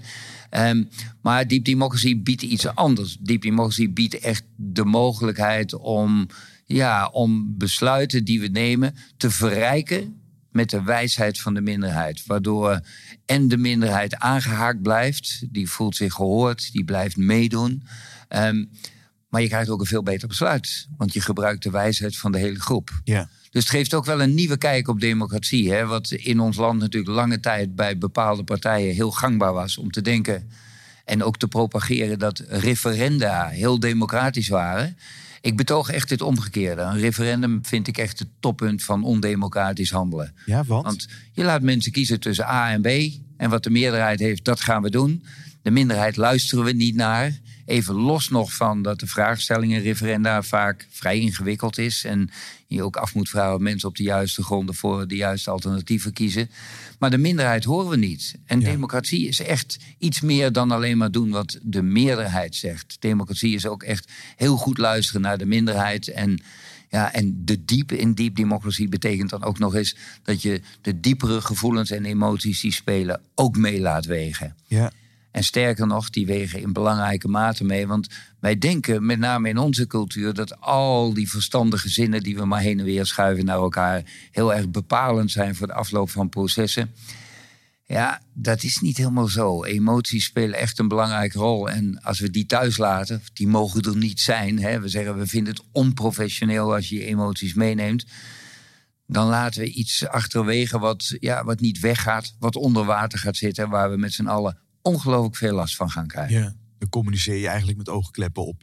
Ehm, 0.50 0.84
maar 1.22 1.48
Deep 1.48 1.64
Democracy 1.64 2.22
biedt 2.22 2.42
iets 2.42 2.66
anders. 2.66 3.16
Deep 3.20 3.42
Democracy 3.42 3.92
biedt 3.92 4.18
echt 4.18 4.44
de 4.56 4.84
mogelijkheid 4.84 5.74
om, 5.74 6.26
ja, 6.64 7.08
om 7.08 7.54
besluiten 7.58 8.24
die 8.24 8.40
we 8.40 8.48
nemen 8.48 8.94
te 9.16 9.30
verrijken 9.30 10.21
met 10.52 10.70
de 10.70 10.82
wijsheid 10.82 11.40
van 11.40 11.54
de 11.54 11.60
minderheid. 11.60 12.26
Waardoor 12.26 12.80
en 13.26 13.48
de 13.48 13.56
minderheid 13.56 14.16
aangehaakt 14.16 14.82
blijft, 14.82 15.44
die 15.50 15.70
voelt 15.70 15.96
zich 15.96 16.14
gehoord, 16.14 16.72
die 16.72 16.84
blijft 16.84 17.16
meedoen. 17.16 17.82
Ehm, 18.28 18.64
maar 19.28 19.42
je 19.42 19.48
krijgt 19.48 19.70
ook 19.70 19.80
een 19.80 19.86
veel 19.86 20.02
beter 20.02 20.28
besluit, 20.28 20.88
want 20.96 21.12
je 21.12 21.20
gebruikt 21.20 21.62
de 21.62 21.70
wijsheid 21.70 22.16
van 22.16 22.32
de 22.32 22.38
hele 22.38 22.60
groep. 22.60 23.00
Ja. 23.04 23.28
Dus 23.50 23.62
het 23.62 23.72
geeft 23.72 23.94
ook 23.94 24.04
wel 24.04 24.22
een 24.22 24.34
nieuwe 24.34 24.56
kijk 24.56 24.88
op 24.88 25.00
democratie. 25.00 25.72
Hè? 25.72 25.86
Wat 25.86 26.10
in 26.10 26.40
ons 26.40 26.56
land 26.56 26.80
natuurlijk 26.80 27.14
lange 27.14 27.40
tijd 27.40 27.74
bij 27.74 27.98
bepaalde 27.98 28.44
partijen 28.44 28.94
heel 28.94 29.10
gangbaar 29.10 29.52
was 29.52 29.78
om 29.78 29.90
te 29.90 30.02
denken. 30.02 30.50
En 31.04 31.22
ook 31.22 31.36
te 31.36 31.48
propageren 31.48 32.18
dat 32.18 32.44
referenda 32.48 33.48
heel 33.48 33.80
democratisch 33.80 34.48
waren. 34.48 34.96
Ik 35.42 35.56
betoog 35.56 35.90
echt 35.90 36.10
het 36.10 36.22
omgekeerde. 36.22 36.82
Een 36.82 36.98
referendum 36.98 37.64
vind 37.64 37.88
ik 37.88 37.98
echt 37.98 38.18
het 38.18 38.28
toppunt 38.40 38.84
van 38.84 39.04
ondemocratisch 39.04 39.90
handelen. 39.90 40.34
Ja, 40.46 40.64
want? 40.64 40.84
Want 40.84 41.08
je 41.32 41.44
laat 41.44 41.62
mensen 41.62 41.92
kiezen 41.92 42.20
tussen 42.20 42.46
A 42.48 42.70
en 42.70 42.80
B. 42.82 42.86
En 43.36 43.50
wat 43.50 43.62
de 43.62 43.70
meerderheid 43.70 44.20
heeft, 44.20 44.44
dat 44.44 44.60
gaan 44.60 44.82
we 44.82 44.90
doen. 44.90 45.24
De 45.62 45.70
minderheid 45.70 46.16
luisteren 46.16 46.64
we 46.64 46.72
niet 46.72 46.94
naar. 46.94 47.40
Even 47.72 47.94
los 47.94 48.28
nog 48.28 48.54
van 48.54 48.82
dat 48.82 49.00
de 49.00 49.06
vraagstelling 49.06 49.72
in 49.72 49.82
referenda 49.82 50.42
vaak 50.42 50.86
vrij 50.90 51.18
ingewikkeld 51.18 51.78
is. 51.78 52.04
En 52.04 52.30
je 52.66 52.82
ook 52.82 52.96
af 52.96 53.14
moet 53.14 53.28
vragen 53.28 53.54
of 53.54 53.60
mensen 53.60 53.88
op 53.88 53.96
de 53.96 54.02
juiste 54.02 54.42
gronden 54.42 54.74
voor 54.74 55.08
de 55.08 55.16
juiste 55.16 55.50
alternatieven 55.50 56.12
kiezen. 56.12 56.50
Maar 56.98 57.10
de 57.10 57.18
minderheid 57.18 57.64
horen 57.64 57.88
we 57.88 57.96
niet. 57.96 58.34
En 58.46 58.60
democratie 58.60 59.28
is 59.28 59.40
echt 59.40 59.78
iets 59.98 60.20
meer 60.20 60.52
dan 60.52 60.70
alleen 60.70 60.98
maar 60.98 61.10
doen 61.10 61.30
wat 61.30 61.58
de 61.62 61.82
meerderheid 61.82 62.54
zegt. 62.54 62.96
Democratie 63.00 63.54
is 63.54 63.66
ook 63.66 63.82
echt 63.82 64.12
heel 64.36 64.56
goed 64.56 64.78
luisteren 64.78 65.20
naar 65.20 65.38
de 65.38 65.46
minderheid. 65.46 66.08
En, 66.08 66.42
ja, 66.88 67.12
en 67.12 67.44
de 67.44 67.64
diepe 67.64 67.98
in 67.98 68.12
diep 68.12 68.36
democratie 68.36 68.88
betekent 68.88 69.30
dan 69.30 69.44
ook 69.44 69.58
nog 69.58 69.74
eens 69.74 69.96
dat 70.22 70.42
je 70.42 70.60
de 70.80 71.00
diepere 71.00 71.40
gevoelens 71.40 71.90
en 71.90 72.04
emoties 72.04 72.60
die 72.60 72.72
spelen 72.72 73.20
ook 73.34 73.56
mee 73.56 73.80
laat 73.80 74.04
wegen. 74.04 74.56
Ja. 74.66 74.92
En 75.32 75.44
sterker 75.44 75.86
nog, 75.86 76.10
die 76.10 76.26
wegen 76.26 76.60
in 76.60 76.72
belangrijke 76.72 77.28
mate 77.28 77.64
mee. 77.64 77.86
Want 77.86 78.08
wij 78.40 78.58
denken, 78.58 79.06
met 79.06 79.18
name 79.18 79.48
in 79.48 79.58
onze 79.58 79.86
cultuur, 79.86 80.34
dat 80.34 80.60
al 80.60 81.14
die 81.14 81.30
verstandige 81.30 81.88
zinnen 81.88 82.22
die 82.22 82.36
we 82.36 82.44
maar 82.44 82.60
heen 82.60 82.78
en 82.78 82.84
weer 82.84 83.06
schuiven 83.06 83.44
naar 83.44 83.56
elkaar, 83.56 84.02
heel 84.30 84.54
erg 84.54 84.70
bepalend 84.70 85.30
zijn 85.30 85.54
voor 85.54 85.66
de 85.66 85.72
afloop 85.72 86.10
van 86.10 86.28
processen. 86.28 86.94
Ja, 87.84 88.20
dat 88.34 88.62
is 88.62 88.80
niet 88.80 88.96
helemaal 88.96 89.28
zo. 89.28 89.64
Emoties 89.64 90.24
spelen 90.24 90.58
echt 90.58 90.78
een 90.78 90.88
belangrijke 90.88 91.38
rol. 91.38 91.70
En 91.70 92.02
als 92.02 92.20
we 92.20 92.30
die 92.30 92.46
thuis 92.46 92.76
laten, 92.76 93.22
die 93.32 93.48
mogen 93.48 93.82
er 93.82 93.96
niet 93.96 94.20
zijn. 94.20 94.58
Hè, 94.58 94.80
we 94.80 94.88
zeggen, 94.88 95.18
we 95.18 95.26
vinden 95.26 95.54
het 95.54 95.64
onprofessioneel 95.72 96.74
als 96.74 96.88
je 96.88 96.94
je 96.94 97.04
emoties 97.04 97.54
meeneemt. 97.54 98.06
Dan 99.06 99.28
laten 99.28 99.60
we 99.60 99.72
iets 99.72 100.06
achterwege 100.06 100.78
wat, 100.78 101.16
ja, 101.20 101.44
wat 101.44 101.60
niet 101.60 101.80
weggaat, 101.80 102.34
wat 102.38 102.56
onder 102.56 102.84
water 102.84 103.18
gaat 103.18 103.36
zitten, 103.36 103.68
waar 103.68 103.90
we 103.90 103.96
met 103.96 104.12
z'n 104.12 104.26
allen 104.26 104.58
ongelooflijk 104.82 105.36
veel 105.36 105.54
last 105.54 105.76
van 105.76 105.90
gaan 105.90 106.06
krijgen. 106.06 106.40
ja. 106.40 106.54
Dan 106.78 106.88
communiceer 106.88 107.36
je 107.36 107.48
eigenlijk 107.48 107.78
met 107.78 107.88
oogkleppen 107.88 108.46
op. 108.46 108.62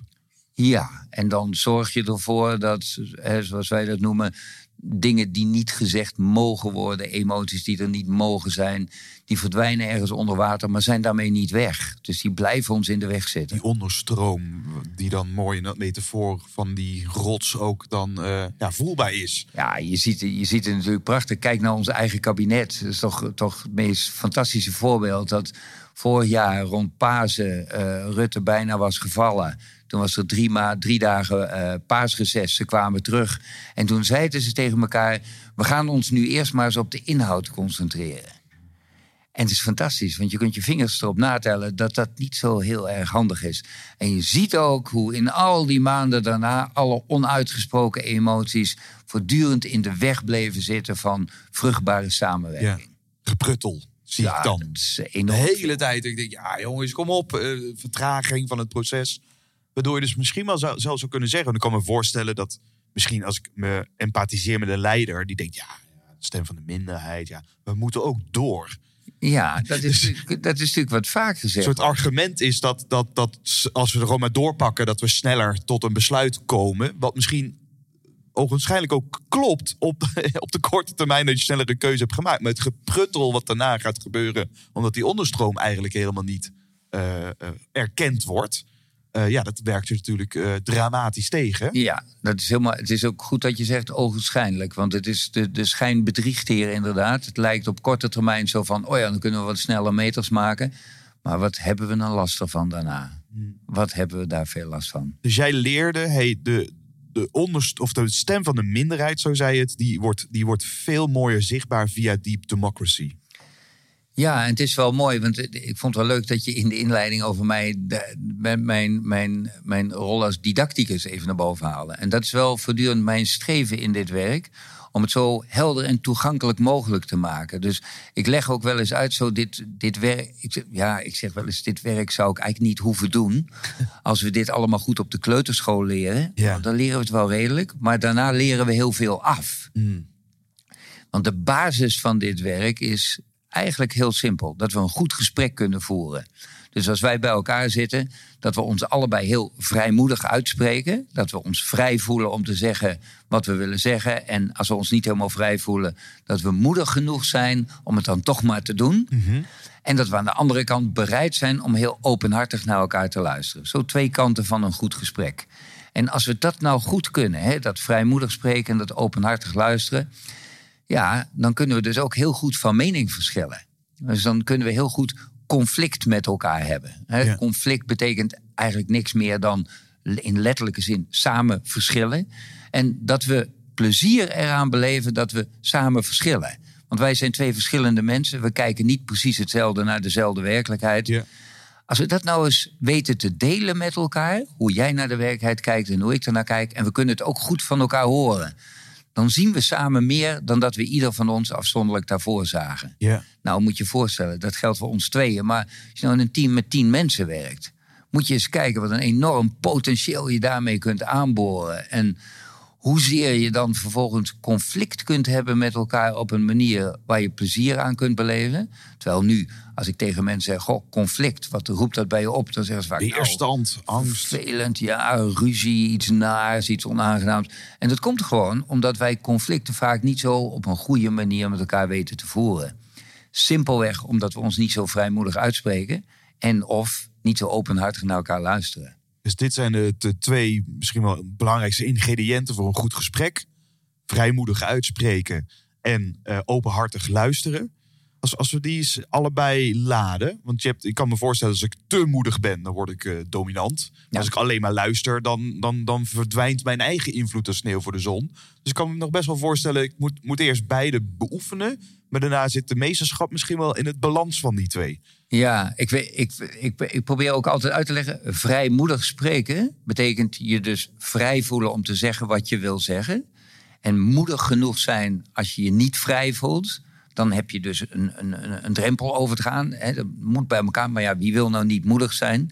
Ja, 0.53 1.07
en 1.09 1.27
dan 1.27 1.55
zorg 1.55 1.93
je 1.93 2.03
ervoor 2.03 2.59
dat, 2.59 2.97
hè, 3.11 3.43
zoals 3.43 3.67
wij 3.67 3.85
dat 3.85 3.99
noemen, 3.99 4.33
dingen 4.81 5.31
die 5.31 5.45
niet 5.45 5.71
gezegd 5.71 6.17
mogen 6.17 6.71
worden, 6.71 7.09
emoties 7.09 7.63
die 7.63 7.81
er 7.81 7.89
niet 7.89 8.07
mogen 8.07 8.51
zijn, 8.51 8.89
die 9.25 9.39
verdwijnen 9.39 9.89
ergens 9.89 10.11
onder 10.11 10.35
water, 10.35 10.69
maar 10.69 10.81
zijn 10.81 11.01
daarmee 11.01 11.29
niet 11.29 11.51
weg. 11.51 11.95
Dus 12.01 12.21
die 12.21 12.31
blijven 12.31 12.73
ons 12.73 12.89
in 12.89 12.99
de 12.99 13.07
weg 13.07 13.27
zitten. 13.27 13.57
Die 13.57 13.65
onderstroom, 13.65 14.63
die 14.95 15.09
dan 15.09 15.31
mooi 15.31 15.57
in 15.57 15.63
dat 15.63 15.77
metafoor 15.77 16.41
van 16.47 16.73
die 16.73 17.05
rots 17.07 17.57
ook 17.57 17.89
dan 17.89 18.23
eh, 18.23 18.45
ja, 18.57 18.71
voelbaar 18.71 19.13
is. 19.13 19.47
Ja, 19.53 19.77
je 19.77 19.97
ziet, 19.97 20.19
je 20.19 20.45
ziet 20.45 20.65
het 20.65 20.75
natuurlijk 20.75 21.03
prachtig. 21.03 21.39
Kijk 21.39 21.61
naar 21.61 21.73
ons 21.73 21.87
eigen 21.87 22.19
kabinet. 22.19 22.79
Dat 22.81 22.91
is 22.91 22.99
toch, 22.99 23.31
toch 23.35 23.63
het 23.63 23.73
meest 23.73 24.09
fantastische 24.09 24.71
voorbeeld 24.71 25.29
dat 25.29 25.51
vorig 25.99 26.29
jaar 26.29 26.61
rond 26.61 26.97
Pasen 26.97 27.69
eh, 27.69 28.13
Rutte 28.13 28.41
bijna 28.41 28.77
was 28.77 28.97
gevallen. 28.97 29.59
Toen 29.87 29.99
was 29.99 30.17
er 30.17 30.25
drie, 30.25 30.49
ma 30.49 30.77
drie 30.77 30.99
dagen 30.99 31.49
uh, 31.49 31.73
paasreces. 31.87 32.55
Ze 32.55 32.65
kwamen 32.65 33.03
terug. 33.03 33.41
En 33.75 33.85
toen 33.85 34.03
zeiden 34.03 34.41
ze 34.41 34.51
tegen 34.53 34.81
elkaar... 34.81 35.19
we 35.55 35.63
gaan 35.63 35.89
ons 35.89 36.09
nu 36.09 36.27
eerst 36.27 36.53
maar 36.53 36.65
eens 36.65 36.77
op 36.77 36.91
de 36.91 37.01
inhoud 37.03 37.49
concentreren. 37.49 38.31
En 39.31 39.43
het 39.43 39.51
is 39.51 39.61
fantastisch, 39.61 40.17
want 40.17 40.31
je 40.31 40.37
kunt 40.37 40.55
je 40.55 40.61
vingers 40.61 41.01
erop 41.01 41.17
natellen... 41.17 41.75
dat 41.75 41.95
dat 41.95 42.09
niet 42.15 42.35
zo 42.35 42.59
heel 42.59 42.89
erg 42.89 43.09
handig 43.09 43.43
is. 43.43 43.63
En 43.97 44.15
je 44.15 44.21
ziet 44.21 44.57
ook 44.57 44.87
hoe 44.87 45.15
in 45.15 45.31
al 45.31 45.65
die 45.65 45.79
maanden 45.79 46.23
daarna... 46.23 46.69
alle 46.73 47.03
onuitgesproken 47.07 48.03
emoties 48.03 48.77
voortdurend 49.05 49.65
in 49.65 49.81
de 49.81 49.97
weg 49.97 50.23
bleven 50.23 50.61
zitten... 50.61 50.97
van 50.97 51.29
vruchtbare 51.51 52.09
samenwerking. 52.09 52.89
Gepruttel, 53.23 53.81
zie 54.13 54.23
Ja, 54.23 54.37
ik 54.37 54.43
dan. 54.43 54.59
De 55.25 55.33
hele 55.33 55.75
tijd. 55.75 56.05
Ik 56.05 56.15
denk, 56.17 56.31
ja 56.31 56.59
jongens, 56.59 56.91
kom 56.91 57.09
op. 57.09 57.33
eh, 57.33 57.49
vertraging 57.75 58.47
van 58.47 58.57
het 58.57 58.69
proces. 58.69 59.21
Waardoor 59.73 59.95
je 59.95 60.01
dus 60.01 60.15
misschien 60.15 60.45
wel 60.45 60.57
zou, 60.57 60.79
zelfs 60.79 60.99
zou 60.99 61.11
kunnen 61.11 61.29
zeggen... 61.29 61.49
en 61.49 61.55
ik 61.55 61.61
kan 61.61 61.71
me 61.71 61.81
voorstellen 61.81 62.35
dat 62.35 62.59
misschien 62.93 63.23
als 63.23 63.37
ik 63.37 63.49
me 63.53 63.87
empathiseer 63.97 64.59
met 64.59 64.67
de 64.69 64.77
leider... 64.77 65.25
die 65.25 65.35
denkt, 65.35 65.55
ja, 65.55 65.67
stem 66.19 66.45
van 66.45 66.55
de 66.55 66.61
minderheid, 66.65 67.27
ja, 67.27 67.43
we 67.63 67.73
moeten 67.73 68.03
ook 68.03 68.19
door. 68.31 68.77
Ja, 69.19 69.61
dat 69.67 69.83
is, 69.83 70.01
natuurlijk- 70.03 70.43
dat 70.43 70.53
is 70.53 70.59
natuurlijk 70.59 70.89
wat 70.89 71.07
vaak 71.07 71.33
Een 71.33 71.39
gezegd. 71.39 71.65
soort 71.65 71.79
argument 71.79 72.41
is 72.41 72.59
dat, 72.59 72.85
dat, 72.87 73.07
dat 73.15 73.39
als 73.71 73.93
we 73.93 73.99
er 73.99 74.05
gewoon 74.05 74.19
maar 74.19 74.31
doorpakken... 74.31 74.85
dat 74.85 74.99
we 75.01 75.07
sneller 75.07 75.63
tot 75.65 75.83
een 75.83 75.93
besluit 75.93 76.45
komen. 76.45 76.95
Wat 76.99 77.15
misschien 77.15 77.58
ogenschijnlijk 78.33 78.93
ook 78.93 79.21
klopt 79.29 79.75
op, 79.79 80.03
op 80.39 80.51
de 80.51 80.59
korte 80.59 80.93
termijn... 80.93 81.25
dat 81.25 81.37
je 81.37 81.43
sneller 81.43 81.69
een 81.69 81.77
keuze 81.77 82.03
hebt 82.03 82.13
gemaakt. 82.13 82.41
Maar 82.41 82.51
het 82.51 82.61
gepruttel 82.61 83.31
wat 83.31 83.45
daarna 83.45 83.77
gaat 83.77 84.01
gebeuren... 84.01 84.49
omdat 84.73 84.93
die 84.93 85.05
onderstroom 85.05 85.57
eigenlijk 85.57 85.93
helemaal 85.93 86.23
niet 86.23 86.51
eh, 86.89 87.27
eh, 87.27 87.33
erkend 87.71 88.23
wordt... 88.23 88.65
eh, 89.11 89.29
ja, 89.29 89.43
dat 89.43 89.59
werkt 89.63 89.87
je 89.87 89.93
natuurlijk 89.93 90.61
dramatisch 90.63 91.29
tegen. 91.29 91.69
Ja, 91.71 92.03
dat 92.21 92.39
is 92.39 92.49
helemaal, 92.49 92.73
het 92.73 92.89
is 92.89 93.05
ook 93.05 93.21
goed 93.21 93.41
dat 93.41 93.57
je 93.57 93.65
zegt 93.65 93.91
ogenschijnlijk. 93.91 94.73
Want 94.73 94.93
het 94.93 95.07
is 95.07 95.31
de, 95.31 95.51
de 95.51 95.65
schijn 95.65 96.03
bedriegt 96.03 96.47
hier 96.47 96.71
inderdaad. 96.71 97.25
Het 97.25 97.37
lijkt 97.37 97.67
op 97.67 97.81
korte 97.81 98.09
termijn 98.09 98.47
zo 98.47 98.63
van... 98.63 98.87
oh 98.87 98.97
ja, 98.97 99.09
dan 99.09 99.19
kunnen 99.19 99.39
we 99.39 99.45
wat 99.45 99.57
sneller 99.57 99.93
meters 99.93 100.29
maken. 100.29 100.73
Maar 101.21 101.39
wat 101.39 101.57
hebben 101.57 101.87
we 101.87 101.95
dan 101.95 102.11
last 102.11 102.41
ervan 102.41 102.69
daarna? 102.69 103.17
Wat 103.65 103.93
hebben 103.93 104.19
we 104.19 104.27
daar 104.27 104.47
veel 104.47 104.69
last 104.69 104.89
van? 104.89 105.17
Dus 105.21 105.35
jij 105.35 105.53
leerde, 105.53 105.99
hey, 105.99 106.39
de, 106.41 106.71
de, 107.11 107.27
onderst 107.31 107.79
of 107.79 107.93
de 107.93 108.09
stem 108.09 108.43
van 108.43 108.55
de 108.55 108.63
minderheid, 108.63 109.19
zo 109.19 109.33
zei 109.33 109.59
het... 109.59 109.73
die 109.77 109.99
wordt, 109.99 110.27
die 110.29 110.45
wordt 110.45 110.63
veel 110.63 111.07
mooier 111.07 111.41
zichtbaar 111.41 111.89
via 111.89 112.17
deep 112.21 112.47
democracy. 112.47 113.11
Ja, 114.13 114.43
en 114.43 114.49
het 114.49 114.59
is 114.59 114.75
wel 114.75 114.91
mooi, 114.91 115.19
want 115.19 115.37
ik 115.55 115.77
vond 115.77 115.95
het 115.95 116.05
wel 116.05 116.15
leuk 116.15 116.27
dat 116.27 116.43
je 116.43 116.53
in 116.53 116.69
de 116.69 116.77
inleiding 116.77 117.21
over 117.21 117.45
mij 117.45 117.75
de- 117.77 118.15
mijn, 118.57 119.07
mijn, 119.07 119.51
mijn 119.63 119.91
rol 119.91 120.23
als 120.23 120.39
didacticus 120.41 121.03
even 121.03 121.25
naar 121.25 121.35
boven 121.35 121.67
haalde. 121.67 121.93
En 121.93 122.09
dat 122.09 122.23
is 122.23 122.31
wel 122.31 122.57
voortdurend 122.57 123.03
mijn 123.03 123.25
streven 123.25 123.77
in 123.77 123.91
dit 123.91 124.09
werk, 124.09 124.49
om 124.91 125.01
het 125.01 125.11
zo 125.11 125.43
helder 125.47 125.85
en 125.85 126.01
toegankelijk 126.01 126.59
mogelijk 126.59 127.05
te 127.05 127.15
maken. 127.15 127.61
Dus 127.61 127.81
ik 128.13 128.27
leg 128.27 128.49
ook 128.49 128.63
wel 128.63 128.79
eens 128.79 128.93
uit, 128.93 129.13
zo 129.13 129.31
dit, 129.31 129.63
dit 129.67 129.99
werk, 129.99 130.33
ik, 130.39 130.53
zeg- 130.53 130.63
ja, 130.71 130.99
ik 130.99 131.15
zeg 131.15 131.33
wel 131.33 131.45
eens, 131.45 131.63
dit 131.63 131.81
werk 131.81 132.11
zou 132.11 132.29
ik 132.29 132.37
eigenlijk 132.37 132.69
niet 132.69 132.79
hoeven 132.79 133.11
doen, 133.11 133.49
als 134.03 134.21
we 134.21 134.29
dit 134.29 134.49
allemaal 134.49 134.79
goed 134.79 134.99
op 134.99 135.11
de 135.11 135.19
kleuterschool 135.19 135.83
leren. 135.85 136.31
Ja. 136.35 136.59
Dan 136.59 136.75
leren 136.75 136.93
we 136.95 136.99
het 136.99 137.09
wel 137.09 137.29
redelijk, 137.29 137.73
maar 137.79 137.99
daarna 137.99 138.31
leren 138.31 138.65
we 138.65 138.73
heel 138.73 138.91
veel 138.91 139.23
af. 139.23 139.69
Want 141.09 141.23
de 141.23 141.33
basis 141.33 141.99
van 141.99 142.17
dit 142.17 142.39
werk 142.39 142.79
is 142.79 143.19
eigenlijk 143.49 143.93
heel 143.93 144.11
simpel. 144.11 144.55
Dat 144.57 144.71
we 144.71 144.79
een 144.79 144.89
goed 144.89 145.13
gesprek 145.13 145.55
kunnen 145.55 145.81
voeren. 145.81 146.25
Dus 146.69 146.89
als 146.89 146.99
wij 146.99 147.19
bij 147.19 147.29
elkaar 147.29 147.69
zitten, 147.69 148.11
dat 148.39 148.55
we 148.55 148.61
ons 148.61 148.89
allebei 148.89 149.27
heel 149.27 149.53
vrijmoedig 149.57 150.25
uitspreken. 150.25 151.07
Dat 151.13 151.31
we 151.31 151.43
ons 151.43 151.63
vrij 151.63 151.97
voelen 151.99 152.31
om 152.31 152.45
te 152.45 152.55
zeggen 152.55 152.99
wat 153.27 153.45
we 153.45 153.53
willen 153.53 153.79
zeggen. 153.79 154.27
En 154.27 154.53
als 154.53 154.67
we 154.67 154.75
ons 154.75 154.91
niet 154.91 155.05
helemaal 155.05 155.29
vrij 155.29 155.59
voelen, 155.59 155.97
dat 156.25 156.41
we 156.41 156.51
moedig 156.51 156.91
genoeg 156.91 157.25
zijn 157.25 157.69
om 157.83 157.95
het 157.95 158.05
dan 158.05 158.21
toch 158.21 158.43
maar 158.43 158.61
te 158.61 158.73
doen. 158.73 159.09
En 159.83 159.95
dat 159.95 160.07
we 160.09 160.17
aan 160.17 160.25
de 160.25 160.33
andere 160.33 160.63
kant 160.63 160.93
bereid 160.93 161.35
zijn 161.35 161.61
om 161.61 161.75
heel 161.75 161.97
openhartig 162.01 162.65
naar 162.65 162.79
elkaar 162.79 163.09
te 163.09 163.19
luisteren. 163.19 163.67
Zo 163.67 163.85
twee 163.85 164.09
kanten 164.09 164.45
van 164.45 164.63
een 164.63 164.73
goed 164.73 164.95
gesprek. 164.95 165.47
En 165.91 166.09
als 166.09 166.25
we 166.25 166.37
dat 166.37 166.61
nou 166.61 166.81
goed 166.81 167.11
kunnen, 167.11 167.41
hè, 167.41 167.59
dat 167.59 167.79
vrijmoedig 167.79 168.31
spreken 168.31 168.71
en 168.71 168.77
dat 168.77 168.95
openhartig 168.95 169.53
luisteren, 169.53 170.11
ja, 170.85 171.29
dan 171.31 171.53
kunnen 171.53 171.75
we 171.75 171.81
dus 171.81 171.99
ook 171.99 172.15
heel 172.15 172.33
goed 172.33 172.57
van 172.57 172.75
mening 172.75 173.11
verschillen. 173.11 173.65
Dus 174.01 174.21
dan 174.21 174.43
kunnen 174.43 174.67
we 174.67 174.73
heel 174.73 174.89
goed 174.89 175.13
conflict 175.49 176.05
met 176.05 176.25
elkaar 176.25 176.65
hebben. 176.65 177.05
Conflict 177.37 177.85
betekent 177.85 178.39
eigenlijk 178.55 178.89
niks 178.89 179.13
meer 179.13 179.39
dan 179.39 179.67
in 180.03 180.39
letterlijke 180.39 180.81
zin 180.81 181.07
samen 181.09 181.59
verschillen. 181.63 182.31
En 182.71 182.97
dat 183.01 183.23
we 183.23 183.49
plezier 183.73 184.31
eraan 184.31 184.69
beleven 184.69 185.13
dat 185.13 185.31
we 185.31 185.47
samen 185.61 186.03
verschillen. 186.03 186.57
Want 186.87 187.01
wij 187.01 187.13
zijn 187.13 187.31
twee 187.31 187.53
verschillende 187.53 188.01
mensen. 188.01 188.41
We 188.41 188.51
kijken 188.51 188.85
niet 188.85 189.05
precies 189.05 189.37
hetzelfde 189.37 189.83
naar 189.83 190.01
dezelfde 190.01 190.41
werkelijkheid. 190.41 191.07
Ja. 191.07 191.23
Als 191.85 191.99
we 191.99 192.05
dat 192.05 192.23
nou 192.23 192.45
eens 192.45 192.75
weten 192.79 193.17
te 193.17 193.37
delen 193.37 193.77
met 193.77 193.95
elkaar, 193.95 194.43
hoe 194.57 194.73
jij 194.73 194.91
naar 194.91 195.07
de 195.07 195.15
werkelijkheid 195.15 195.61
kijkt 195.61 195.89
en 195.89 196.01
hoe 196.01 196.13
ik 196.13 196.25
ernaar 196.25 196.43
kijk, 196.43 196.71
en 196.71 196.83
we 196.83 196.91
kunnen 196.91 197.15
het 197.15 197.23
ook 197.23 197.39
goed 197.39 197.63
van 197.63 197.79
elkaar 197.79 198.03
horen, 198.03 198.53
dan 199.13 199.29
zien 199.29 199.53
we 199.53 199.61
samen 199.61 200.05
meer 200.05 200.39
dan 200.43 200.59
dat 200.59 200.75
we 200.75 200.83
ieder 200.83 201.13
van 201.13 201.29
ons 201.29 201.51
afzonderlijk 201.51 202.07
daarvoor 202.07 202.45
zagen. 202.45 202.95
Ja. 202.97 203.23
Nou, 203.41 203.61
moet 203.61 203.77
je 203.77 203.83
je 203.83 203.89
voorstellen, 203.89 204.39
dat 204.39 204.55
geldt 204.55 204.77
voor 204.77 204.89
ons 204.89 205.09
tweeën. 205.09 205.45
Maar 205.45 205.63
als 205.65 205.99
je 205.99 206.05
nou 206.05 206.13
in 206.13 206.25
een 206.25 206.31
team 206.31 206.53
met 206.53 206.69
tien 206.69 206.89
mensen 206.89 207.27
werkt, 207.27 207.73
moet 208.09 208.27
je 208.27 208.33
eens 208.33 208.49
kijken 208.49 208.81
wat 208.81 208.91
een 208.91 208.99
enorm 208.99 209.57
potentieel 209.59 210.27
je 210.27 210.39
daarmee 210.39 210.77
kunt 210.77 211.03
aanboren. 211.03 211.89
En 211.91 212.17
hoezeer 212.79 213.33
je 213.33 213.51
dan 213.51 213.75
vervolgens 213.75 214.39
conflict 214.39 215.03
kunt 215.03 215.25
hebben 215.25 215.57
met 215.57 215.75
elkaar 215.75 216.15
op 216.15 216.31
een 216.31 216.45
manier 216.45 216.95
waar 217.05 217.21
je 217.21 217.29
plezier 217.29 217.79
aan 217.79 217.95
kunt 217.95 218.15
beleven. 218.15 218.71
Terwijl 218.97 219.21
nu, 219.21 219.47
als 219.75 219.87
ik 219.87 219.97
tegen 219.97 220.23
mensen 220.23 220.53
zeg, 220.53 220.61
goh, 220.61 220.89
conflict, 220.89 221.49
wat 221.49 221.67
roept 221.67 221.95
dat 221.95 222.07
bij 222.07 222.21
je 222.21 222.31
op? 222.31 222.53
Dan 222.53 222.63
zeggen 222.63 222.83
ze 222.83 222.89
vaak, 222.89 222.99
nou, 222.99 223.13
Weerstand, 223.13 223.81
angst. 223.85 224.27
Vervelend, 224.27 224.79
ja, 224.79 225.15
ruzie, 225.15 225.89
iets 225.89 226.09
naars, 226.09 226.69
iets 226.69 226.85
onaangenaams. 226.85 227.49
En 227.79 227.89
dat 227.89 227.99
komt 227.99 228.23
gewoon 228.23 228.63
omdat 228.67 228.97
wij 228.97 229.17
conflicten 229.17 229.73
vaak 229.73 230.03
niet 230.03 230.19
zo 230.19 230.37
op 230.37 230.65
een 230.65 230.75
goede 230.75 231.09
manier 231.09 231.49
met 231.49 231.59
elkaar 231.59 231.87
weten 231.87 232.17
te 232.17 232.27
voeren. 232.27 232.77
Simpelweg 233.31 234.03
omdat 234.03 234.33
we 234.33 234.39
ons 234.39 234.57
niet 234.57 234.71
zo 234.71 234.85
vrijmoedig 234.85 235.35
uitspreken 235.35 236.05
en 236.37 236.65
of 236.65 237.09
niet 237.21 237.37
zo 237.37 237.47
openhartig 237.47 238.03
naar 238.03 238.17
elkaar 238.17 238.41
luisteren. 238.41 238.98
Dus 239.21 239.35
dit 239.35 239.53
zijn 239.53 239.71
de, 239.71 240.17
twee 240.19 240.63
misschien 240.67 241.01
wel 241.01 241.23
belangrijkste 241.25 241.85
ingrediënten 241.85 242.55
voor 242.55 242.67
een 242.67 242.75
goed 242.75 242.93
gesprek. 242.93 243.45
Vrijmoedig 244.05 244.61
uitspreken 244.61 245.47
en 245.81 246.19
eh, 246.23 246.39
openhartig 246.45 247.07
luisteren. 247.07 247.73
Als, 248.19 248.37
als 248.37 248.51
we 248.51 248.59
die 248.59 248.77
eens 248.77 248.99
allebei 249.09 249.79
laden. 249.79 250.39
Want 250.43 250.61
je 250.61 250.67
hebt, 250.67 250.85
ik 250.85 250.93
kan 250.93 251.07
me 251.07 251.17
voorstellen, 251.17 251.53
als 251.53 251.63
ik 251.63 251.75
te 251.87 252.05
moedig 252.05 252.39
ben, 252.39 252.61
dan 252.61 252.73
word 252.73 252.89
ik 252.89 253.05
eh, 253.05 253.17
dominant. 253.29 253.91
Ja. 254.09 254.17
Als 254.17 254.27
ik 254.27 254.35
alleen 254.35 254.61
maar 254.61 254.73
luister, 254.73 255.21
dan, 255.21 255.59
dan, 255.59 255.85
dan 255.85 256.05
verdwijnt 256.05 256.63
mijn 256.63 256.79
eigen 256.79 257.13
invloed 257.13 257.47
als 257.47 257.57
sneeuw 257.57 257.81
voor 257.81 257.91
de 257.91 257.99
zon. 257.99 258.31
Dus 258.33 258.71
ik 258.71 258.73
kan 258.73 258.91
me 258.91 258.97
nog 258.97 259.09
best 259.09 259.25
wel 259.25 259.37
voorstellen, 259.37 259.83
ik 259.83 259.93
moet, 259.97 260.19
moet 260.21 260.39
eerst 260.39 260.67
beide 260.67 261.01
beoefenen. 261.01 261.79
Maar 262.09 262.19
daarna 262.19 262.47
zit 262.47 262.67
de 262.67 262.75
meesterschap 262.75 263.31
misschien 263.31 263.57
wel 263.57 263.75
in 263.75 263.85
het 263.85 263.99
balans 263.99 264.39
van 264.39 264.55
die 264.55 264.67
twee. 264.67 265.01
Ja, 265.27 265.73
ik, 265.75 265.89
weet, 265.89 266.11
ik, 266.13 266.31
ik, 266.59 266.81
ik 266.81 267.03
probeer 267.03 267.31
ook 267.31 267.47
altijd 267.47 267.73
uit 267.73 267.85
te 267.85 267.93
leggen. 267.93 268.19
Vrijmoedig 268.23 269.03
spreken 269.03 269.75
betekent 269.85 270.35
je 270.39 270.59
dus 270.59 270.91
vrij 270.97 271.43
voelen 271.43 271.71
om 271.73 271.83
te 271.83 271.95
zeggen 271.95 272.27
wat 272.27 272.49
je 272.49 272.57
wil 272.57 272.79
zeggen. 272.79 273.25
En 273.81 273.99
moedig 273.99 274.41
genoeg 274.41 274.79
zijn 274.79 275.25
als 275.33 275.55
je 275.55 275.63
je 275.63 275.71
niet 275.71 275.97
vrij 275.97 276.33
voelt. 276.33 276.81
Dan 277.19 277.31
heb 277.31 277.49
je 277.49 277.59
dus 277.59 277.85
een, 277.89 278.11
een, 278.15 278.65
een 278.65 278.73
drempel 278.73 279.15
over 279.15 279.35
te 279.35 279.41
gaan. 279.41 279.71
Hè, 279.71 279.93
dat 279.93 280.05
moet 280.19 280.47
bij 280.47 280.59
elkaar. 280.59 280.91
Maar 280.91 281.01
ja, 281.01 281.17
wie 281.17 281.33
wil 281.33 281.49
nou 281.49 281.65
niet 281.65 281.85
moedig 281.85 282.13
zijn? 282.13 282.51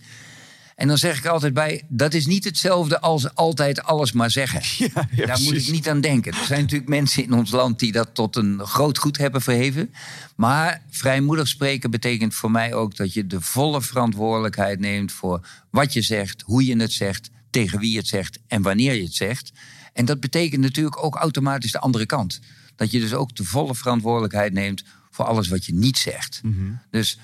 En 0.75 0.87
dan 0.87 0.97
zeg 0.97 1.17
ik 1.17 1.25
altijd 1.25 1.53
bij, 1.53 1.83
dat 1.89 2.13
is 2.13 2.25
niet 2.25 2.43
hetzelfde 2.43 2.99
als 2.99 3.35
altijd 3.35 3.83
alles 3.83 4.11
maar 4.11 4.31
zeggen. 4.31 4.61
Daar 5.25 5.39
moet 5.41 5.55
ik 5.55 5.71
niet 5.71 5.89
aan 5.89 6.01
denken. 6.01 6.31
Er 6.31 6.45
zijn 6.45 6.61
natuurlijk 6.61 6.89
mensen 6.89 7.23
in 7.23 7.33
ons 7.33 7.51
land 7.51 7.79
die 7.79 7.91
dat 7.91 8.09
tot 8.13 8.35
een 8.35 8.59
groot 8.59 8.97
goed 8.97 9.17
hebben 9.17 9.41
verheven. 9.41 9.93
Maar 10.35 10.81
vrijmoedig 10.89 11.47
spreken 11.47 11.91
betekent 11.91 12.33
voor 12.35 12.51
mij 12.51 12.73
ook 12.73 12.95
dat 12.95 13.13
je 13.13 13.27
de 13.27 13.41
volle 13.41 13.81
verantwoordelijkheid 13.81 14.79
neemt 14.79 15.11
voor 15.11 15.47
wat 15.69 15.93
je 15.93 16.01
zegt, 16.01 16.41
hoe 16.41 16.65
je 16.65 16.77
het 16.77 16.93
zegt, 16.93 17.29
tegen 17.49 17.79
wie 17.79 17.91
je 17.91 17.97
het 17.97 18.07
zegt 18.07 18.39
en 18.47 18.61
wanneer 18.61 18.93
je 18.93 19.03
het 19.03 19.15
zegt. 19.15 19.51
En 19.93 20.05
dat 20.05 20.19
betekent 20.19 20.61
natuurlijk 20.61 21.03
ook 21.03 21.15
automatisch 21.15 21.71
de 21.71 21.79
andere 21.79 22.05
kant. 22.05 22.39
Dat 22.77 22.91
je 22.91 22.99
dus 22.99 23.13
ook 23.13 23.35
de 23.35 23.43
volle 23.43 23.75
verantwoordelijkheid 23.75 24.53
neemt 24.53 24.83
voor 25.11 25.25
alles 25.25 25.47
wat 25.47 25.65
je 25.65 25.73
niet 25.73 25.97
zegt. 25.97 26.41
Dus 26.89 27.19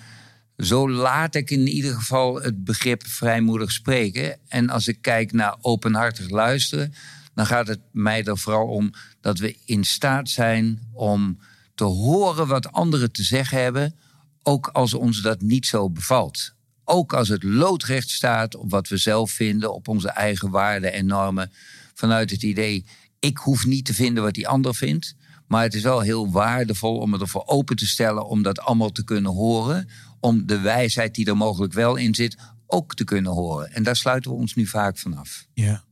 zo 0.58 0.90
laat 0.90 1.36
ik 1.36 1.50
in 1.50 1.68
ieder 1.68 1.94
geval 1.94 2.42
het 2.42 2.64
begrip 2.64 3.08
vrijmoedig 3.08 3.72
spreken. 3.72 4.38
En 4.48 4.70
als 4.70 4.88
ik 4.88 4.98
kijk 5.02 5.32
naar 5.32 5.58
openhartig 5.62 6.30
luisteren, 6.30 6.94
dan 7.34 7.46
gaat 7.46 7.68
het 7.68 7.80
mij 7.92 8.24
er 8.24 8.38
vooral 8.38 8.68
om 8.68 8.94
dat 9.22 9.40
we 9.40 9.58
in 9.66 9.84
staat 9.84 10.30
zijn 10.30 10.80
om 10.92 11.40
te 11.76 11.84
horen 11.84 12.48
wat 12.48 12.72
anderen 12.72 13.12
te 13.12 13.24
zeggen 13.24 13.62
hebben, 13.62 13.96
ook 14.44 14.68
als 14.68 14.94
ons 14.94 15.22
dat 15.22 15.42
niet 15.42 15.66
zo 15.66 15.90
bevalt. 15.90 16.54
Ook 16.84 17.14
als 17.14 17.28
het 17.28 17.44
loodrecht 17.44 18.10
staat 18.10 18.56
op 18.56 18.70
wat 18.70 18.88
we 18.88 18.98
zelf 18.98 19.32
vinden, 19.32 19.74
op 19.74 19.88
onze 19.88 20.10
eigen 20.10 20.50
waarden 20.50 20.94
en 20.94 21.06
normen. 21.06 21.52
Vanuit 21.94 22.30
het 22.30 22.44
idee, 22.44 22.86
ik 23.20 23.38
hoef 23.38 23.66
niet 23.66 23.86
te 23.86 23.94
vinden 23.94 24.24
wat 24.24 24.34
die 24.34 24.48
ander 24.48 24.76
vindt. 24.76 25.16
Maar 25.48 25.64
het 25.64 25.74
is 25.74 25.84
wel 25.84 26.00
heel 26.00 26.32
waardevol 26.32 26.98
om 26.98 27.12
het 27.12 27.22
ervoor 27.22 27.46
open 27.46 27.76
te 27.76 27.88
stellen 27.88 28.28
om 28.28 28.42
dat 28.42 28.60
allemaal 28.60 28.92
te 28.92 29.04
kunnen 29.04 29.32
horen. 29.32 29.90
Om 30.20 30.46
de 30.46 30.60
wijsheid 30.60 31.16
die 31.16 31.26
er 31.26 31.38
mogelijk 31.38 31.74
wel 31.74 31.96
in 31.96 32.16
zit 32.16 32.38
ook 32.68 32.96
te 32.96 33.04
kunnen 33.04 33.32
horen. 33.32 33.72
En 33.72 33.84
daar 33.84 33.96
sluiten 33.96 34.32
we 34.32 34.38
ons 34.38 34.54
nu 34.54 34.66
vaak 34.66 34.98
vanaf. 34.98 35.48
Ja. 35.54 35.84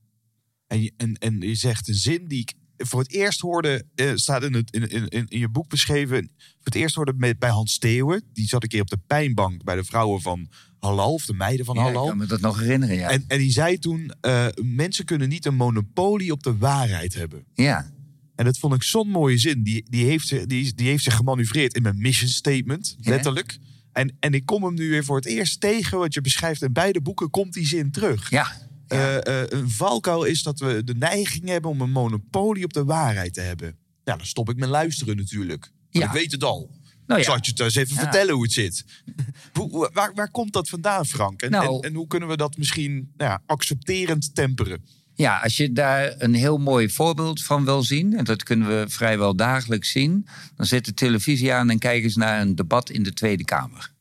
En 0.67 0.81
je, 0.81 0.93
en, 0.97 1.13
en 1.13 1.39
je 1.39 1.55
zegt 1.55 1.87
een 1.87 1.93
zin 1.93 2.27
die 2.27 2.39
ik 2.39 2.53
voor 2.77 2.99
het 2.99 3.11
eerst 3.11 3.39
hoorde, 3.39 3.85
eh, 3.95 4.11
staat 4.15 4.43
in, 4.43 4.53
het, 4.53 4.71
in, 4.71 4.87
in, 4.87 5.27
in 5.27 5.39
je 5.39 5.49
boek 5.49 5.69
beschreven. 5.69 6.31
Voor 6.37 6.57
het 6.63 6.75
eerst 6.75 6.95
hoorde 6.95 7.13
met, 7.15 7.39
bij 7.39 7.49
Hans 7.49 7.73
Steeuwen. 7.73 8.23
Die 8.33 8.47
zat 8.47 8.63
een 8.63 8.69
keer 8.69 8.81
op 8.81 8.89
de 8.89 8.99
pijnbank 9.07 9.63
bij 9.63 9.75
de 9.75 9.83
vrouwen 9.83 10.21
van 10.21 10.49
Halal, 10.79 11.13
of 11.13 11.25
de 11.25 11.33
meiden 11.33 11.65
van 11.65 11.75
Ja, 11.75 11.87
ik 11.87 11.93
kan 11.93 12.17
me 12.17 12.25
dat 12.25 12.41
nog 12.41 12.59
herinneren, 12.59 12.95
ja. 12.95 13.09
En, 13.09 13.23
en 13.27 13.37
die 13.37 13.51
zei 13.51 13.79
toen, 13.79 14.13
eh, 14.21 14.47
mensen 14.63 15.05
kunnen 15.05 15.29
niet 15.29 15.45
een 15.45 15.55
monopolie 15.55 16.31
op 16.31 16.43
de 16.43 16.57
waarheid 16.57 17.13
hebben. 17.13 17.45
ja. 17.53 17.99
En 18.41 18.47
dat 18.47 18.57
vond 18.57 18.73
ik 18.73 18.83
zo'n 18.83 19.09
mooie 19.09 19.37
zin. 19.37 19.63
Die, 19.63 19.85
die, 19.89 20.05
heeft, 20.05 20.49
die, 20.49 20.73
die 20.73 20.87
heeft 20.87 21.03
zich 21.03 21.15
gemanoeuvreerd 21.15 21.73
in 21.75 21.81
mijn 21.81 21.97
mission 22.01 22.29
statement, 22.29 22.95
Ja. 22.99 23.09
letterlijk. 23.09 23.57
En, 23.91 24.15
en 24.19 24.33
ik 24.33 24.45
kom 24.45 24.63
hem 24.63 24.73
nu 24.73 24.89
weer 24.89 25.03
voor 25.03 25.15
het 25.15 25.25
eerst 25.25 25.59
tegen, 25.59 25.97
wat 25.97 26.13
je 26.13 26.21
beschrijft. 26.21 26.61
In 26.61 26.73
beide 26.73 27.01
boeken 27.01 27.29
komt 27.29 27.53
die 27.53 27.65
zin 27.67 27.91
terug. 27.91 28.29
Ja. 28.29 28.51
ja. 28.87 29.21
Eh, 29.21 29.41
eh, 29.41 29.49
een 29.49 29.69
valkuil 29.69 30.23
is 30.23 30.43
dat 30.43 30.59
we 30.59 30.83
de 30.83 30.95
neiging 30.95 31.47
hebben 31.47 31.71
om 31.71 31.81
een 31.81 31.91
monopolie 31.91 32.63
op 32.63 32.73
de 32.73 32.83
waarheid 32.83 33.33
te 33.33 33.41
hebben. 33.41 33.75
Ja, 34.03 34.15
dan 34.17 34.25
stop 34.25 34.49
ik 34.49 34.55
met 34.57 34.69
luisteren 34.69 35.17
natuurlijk. 35.17 35.71
Ja. 35.89 36.05
Ik 36.05 36.11
weet 36.11 36.31
het 36.31 36.43
al. 36.43 36.71
Nou 37.07 37.19
ja. 37.19 37.25
zal 37.25 37.35
het 37.35 37.45
je 37.45 37.53
thuis 37.53 37.75
even 37.75 37.95
Ja. 37.95 38.01
vertellen 38.01 38.33
hoe 38.33 38.43
het 38.43 38.53
zit. 38.53 38.85
hoe- 39.53 39.89
waar, 39.93 40.13
waar 40.13 40.31
komt 40.31 40.53
dat 40.53 40.69
vandaan, 40.69 41.05
Frank? 41.05 41.41
En, 41.41 41.51
Nou- 41.51 41.75
en, 41.75 41.89
en 41.89 41.95
hoe 41.95 42.07
kunnen 42.07 42.29
we 42.29 42.37
dat 42.37 42.57
misschien 42.57 42.93
nou 43.17 43.31
ja, 43.31 43.41
accepterend 43.45 44.35
temperen? 44.35 44.83
Ja, 45.21 45.39
als 45.43 45.57
je 45.57 45.71
daar 45.71 46.13
een 46.17 46.33
heel 46.33 46.57
mooi 46.57 46.89
voorbeeld 46.89 47.43
van 47.43 47.65
wil 47.65 47.83
zien, 47.83 48.17
en 48.17 48.23
dat 48.23 48.43
kunnen 48.43 48.67
we 48.67 48.85
vrijwel 48.89 49.35
dagelijks 49.35 49.91
zien, 49.91 50.27
dan 50.55 50.65
zet 50.65 50.85
de 50.85 50.93
televisie 50.93 51.53
aan 51.53 51.69
en 51.69 51.79
kijk 51.79 52.03
eens 52.03 52.15
naar 52.15 52.41
een 52.41 52.55
debat 52.55 52.89
in 52.89 53.03
de 53.03 53.13
Tweede 53.13 53.43
Kamer. 53.45 53.91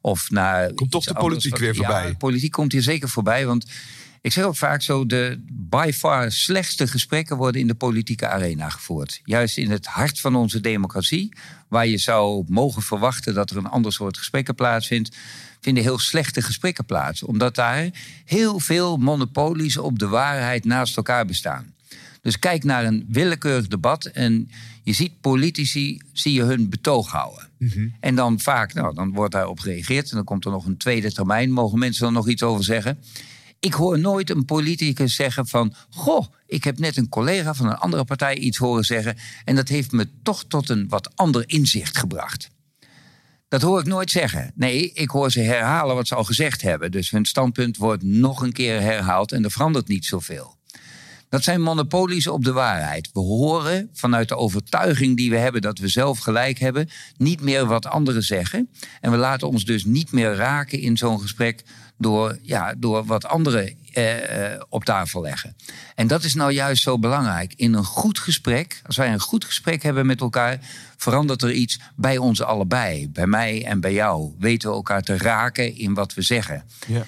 Of 0.00 0.30
naar 0.30 0.72
Komt 0.72 0.90
toch 0.90 1.04
de 1.04 1.14
politiek 1.14 1.50
wat- 1.50 1.60
weer 1.60 1.74
voorbij? 1.74 2.02
Ja, 2.02 2.08
de 2.10 2.16
politiek 2.16 2.52
komt 2.52 2.72
hier 2.72 2.82
zeker 2.82 3.08
voorbij, 3.08 3.46
want 3.46 3.66
ik 4.20 4.32
zeg 4.32 4.44
ook 4.44 4.56
vaak 4.56 4.82
zo, 4.82 5.06
de 5.06 5.42
by 5.52 5.90
far 5.94 6.32
slechtste 6.32 6.86
gesprekken 6.86 7.36
worden 7.36 7.60
in 7.60 7.66
de 7.66 7.74
politieke 7.74 8.28
arena 8.28 8.68
gevoerd. 8.68 9.20
Juist 9.24 9.56
in 9.56 9.70
het 9.70 9.86
hart 9.86 10.20
van 10.20 10.34
onze 10.36 10.60
democratie, 10.60 11.32
waar 11.68 11.86
je 11.86 11.98
zou 11.98 12.44
mogen 12.48 12.82
verwachten 12.82 13.34
dat 13.34 13.50
er 13.50 13.56
een 13.56 13.66
ander 13.66 13.92
soort 13.92 14.18
gesprekken 14.18 14.54
plaatsvindt, 14.54 15.16
vinden 15.64 15.82
heel 15.82 15.98
slechte 15.98 16.42
gesprekken 16.42 16.84
plaats. 16.84 17.22
Omdat 17.22 17.54
daar 17.54 17.90
heel 18.24 18.60
veel 18.60 18.96
monopolies 18.96 19.76
op 19.76 19.98
de 19.98 20.08
waarheid 20.08 20.64
naast 20.64 20.96
elkaar 20.96 21.26
bestaan. 21.26 21.74
Dus 22.22 22.38
kijk 22.38 22.64
naar 22.64 22.84
een 22.84 23.06
willekeurig 23.08 23.68
debat 23.68 24.04
en 24.04 24.50
je 24.82 24.92
ziet 24.92 25.20
politici, 25.20 26.00
zie 26.12 26.32
je 26.32 26.42
hun 26.42 26.68
betoog 26.68 27.10
houden. 27.10 27.48
En 28.00 28.14
dan 28.14 28.40
vaak, 28.40 28.74
nou, 28.74 28.94
dan 28.94 29.12
wordt 29.12 29.32
daarop 29.32 29.60
gereageerd 29.60 30.10
en 30.10 30.16
dan 30.16 30.24
komt 30.24 30.44
er 30.44 30.50
nog 30.50 30.66
een 30.66 30.76
tweede 30.76 31.12
termijn. 31.12 31.50
Mogen 31.50 31.78
mensen 31.78 32.06
er 32.06 32.12
nog 32.12 32.28
iets 32.28 32.42
over 32.42 32.64
zeggen? 32.64 32.98
Ik 33.60 33.72
hoor 33.72 33.98
nooit 33.98 34.30
een 34.30 34.44
politicus 34.44 35.14
zeggen 35.14 35.46
van... 35.46 35.74
goh, 35.90 36.26
ik 36.46 36.64
heb 36.64 36.78
net 36.78 36.96
een 36.96 37.08
collega 37.08 37.54
van 37.54 37.66
een 37.66 37.76
andere 37.76 38.04
partij 38.04 38.36
iets 38.36 38.58
horen 38.58 38.84
zeggen... 38.84 39.16
en 39.44 39.54
dat 39.54 39.68
heeft 39.68 39.92
me 39.92 40.08
toch 40.22 40.44
tot 40.48 40.68
een 40.68 40.88
wat 40.88 41.16
ander 41.16 41.44
inzicht 41.46 41.98
gebracht. 41.98 42.50
Dat 43.54 43.62
hoor 43.62 43.80
ik 43.80 43.86
nooit 43.86 44.10
zeggen. 44.10 44.52
Nee, 44.54 44.92
ik 44.92 45.10
hoor 45.10 45.30
ze 45.30 45.40
herhalen 45.40 45.94
wat 45.94 46.06
ze 46.06 46.14
al 46.14 46.24
gezegd 46.24 46.62
hebben. 46.62 46.90
Dus 46.90 47.10
hun 47.10 47.24
standpunt 47.24 47.76
wordt 47.76 48.02
nog 48.02 48.42
een 48.42 48.52
keer 48.52 48.80
herhaald 48.80 49.32
en 49.32 49.44
er 49.44 49.50
verandert 49.50 49.88
niet 49.88 50.04
zoveel. 50.04 50.56
Dat 51.28 51.42
zijn 51.42 51.60
monopolies 51.60 52.26
op 52.26 52.44
de 52.44 52.52
waarheid. 52.52 53.10
We 53.12 53.20
horen 53.20 53.90
vanuit 53.92 54.28
de 54.28 54.36
overtuiging 54.36 55.16
die 55.16 55.30
we 55.30 55.36
hebben 55.36 55.60
dat 55.60 55.78
we 55.78 55.88
zelf 55.88 56.18
gelijk 56.18 56.58
hebben, 56.58 56.88
niet 57.16 57.40
meer 57.40 57.66
wat 57.66 57.86
anderen 57.86 58.22
zeggen. 58.22 58.68
En 59.00 59.10
we 59.10 59.16
laten 59.16 59.48
ons 59.48 59.64
dus 59.64 59.84
niet 59.84 60.12
meer 60.12 60.34
raken 60.34 60.80
in 60.80 60.96
zo'n 60.96 61.20
gesprek 61.20 61.64
door, 62.04 62.38
ja, 62.42 62.74
door 62.78 63.04
wat 63.04 63.26
anderen 63.26 63.76
eh, 63.92 64.52
eh, 64.52 64.60
op 64.68 64.84
tafel 64.84 65.22
leggen. 65.22 65.56
En 65.94 66.06
dat 66.06 66.24
is 66.24 66.34
nou 66.34 66.52
juist 66.52 66.82
zo 66.82 66.98
belangrijk. 66.98 67.52
In 67.56 67.74
een 67.74 67.84
goed 67.84 68.18
gesprek, 68.18 68.82
als 68.86 68.96
wij 68.96 69.12
een 69.12 69.20
goed 69.20 69.44
gesprek 69.44 69.82
hebben 69.82 70.06
met 70.06 70.20
elkaar, 70.20 70.58
verandert 70.96 71.42
er 71.42 71.52
iets 71.52 71.80
bij 71.96 72.18
ons 72.18 72.42
allebei. 72.42 73.08
Bij 73.08 73.26
mij 73.26 73.64
en 73.64 73.80
bij 73.80 73.92
jou. 73.92 74.32
Weten 74.38 74.68
we 74.68 74.74
elkaar 74.74 75.02
te 75.02 75.16
raken 75.16 75.76
in 75.76 75.94
wat 75.94 76.14
we 76.14 76.22
zeggen. 76.22 76.64
Ja. 76.86 77.06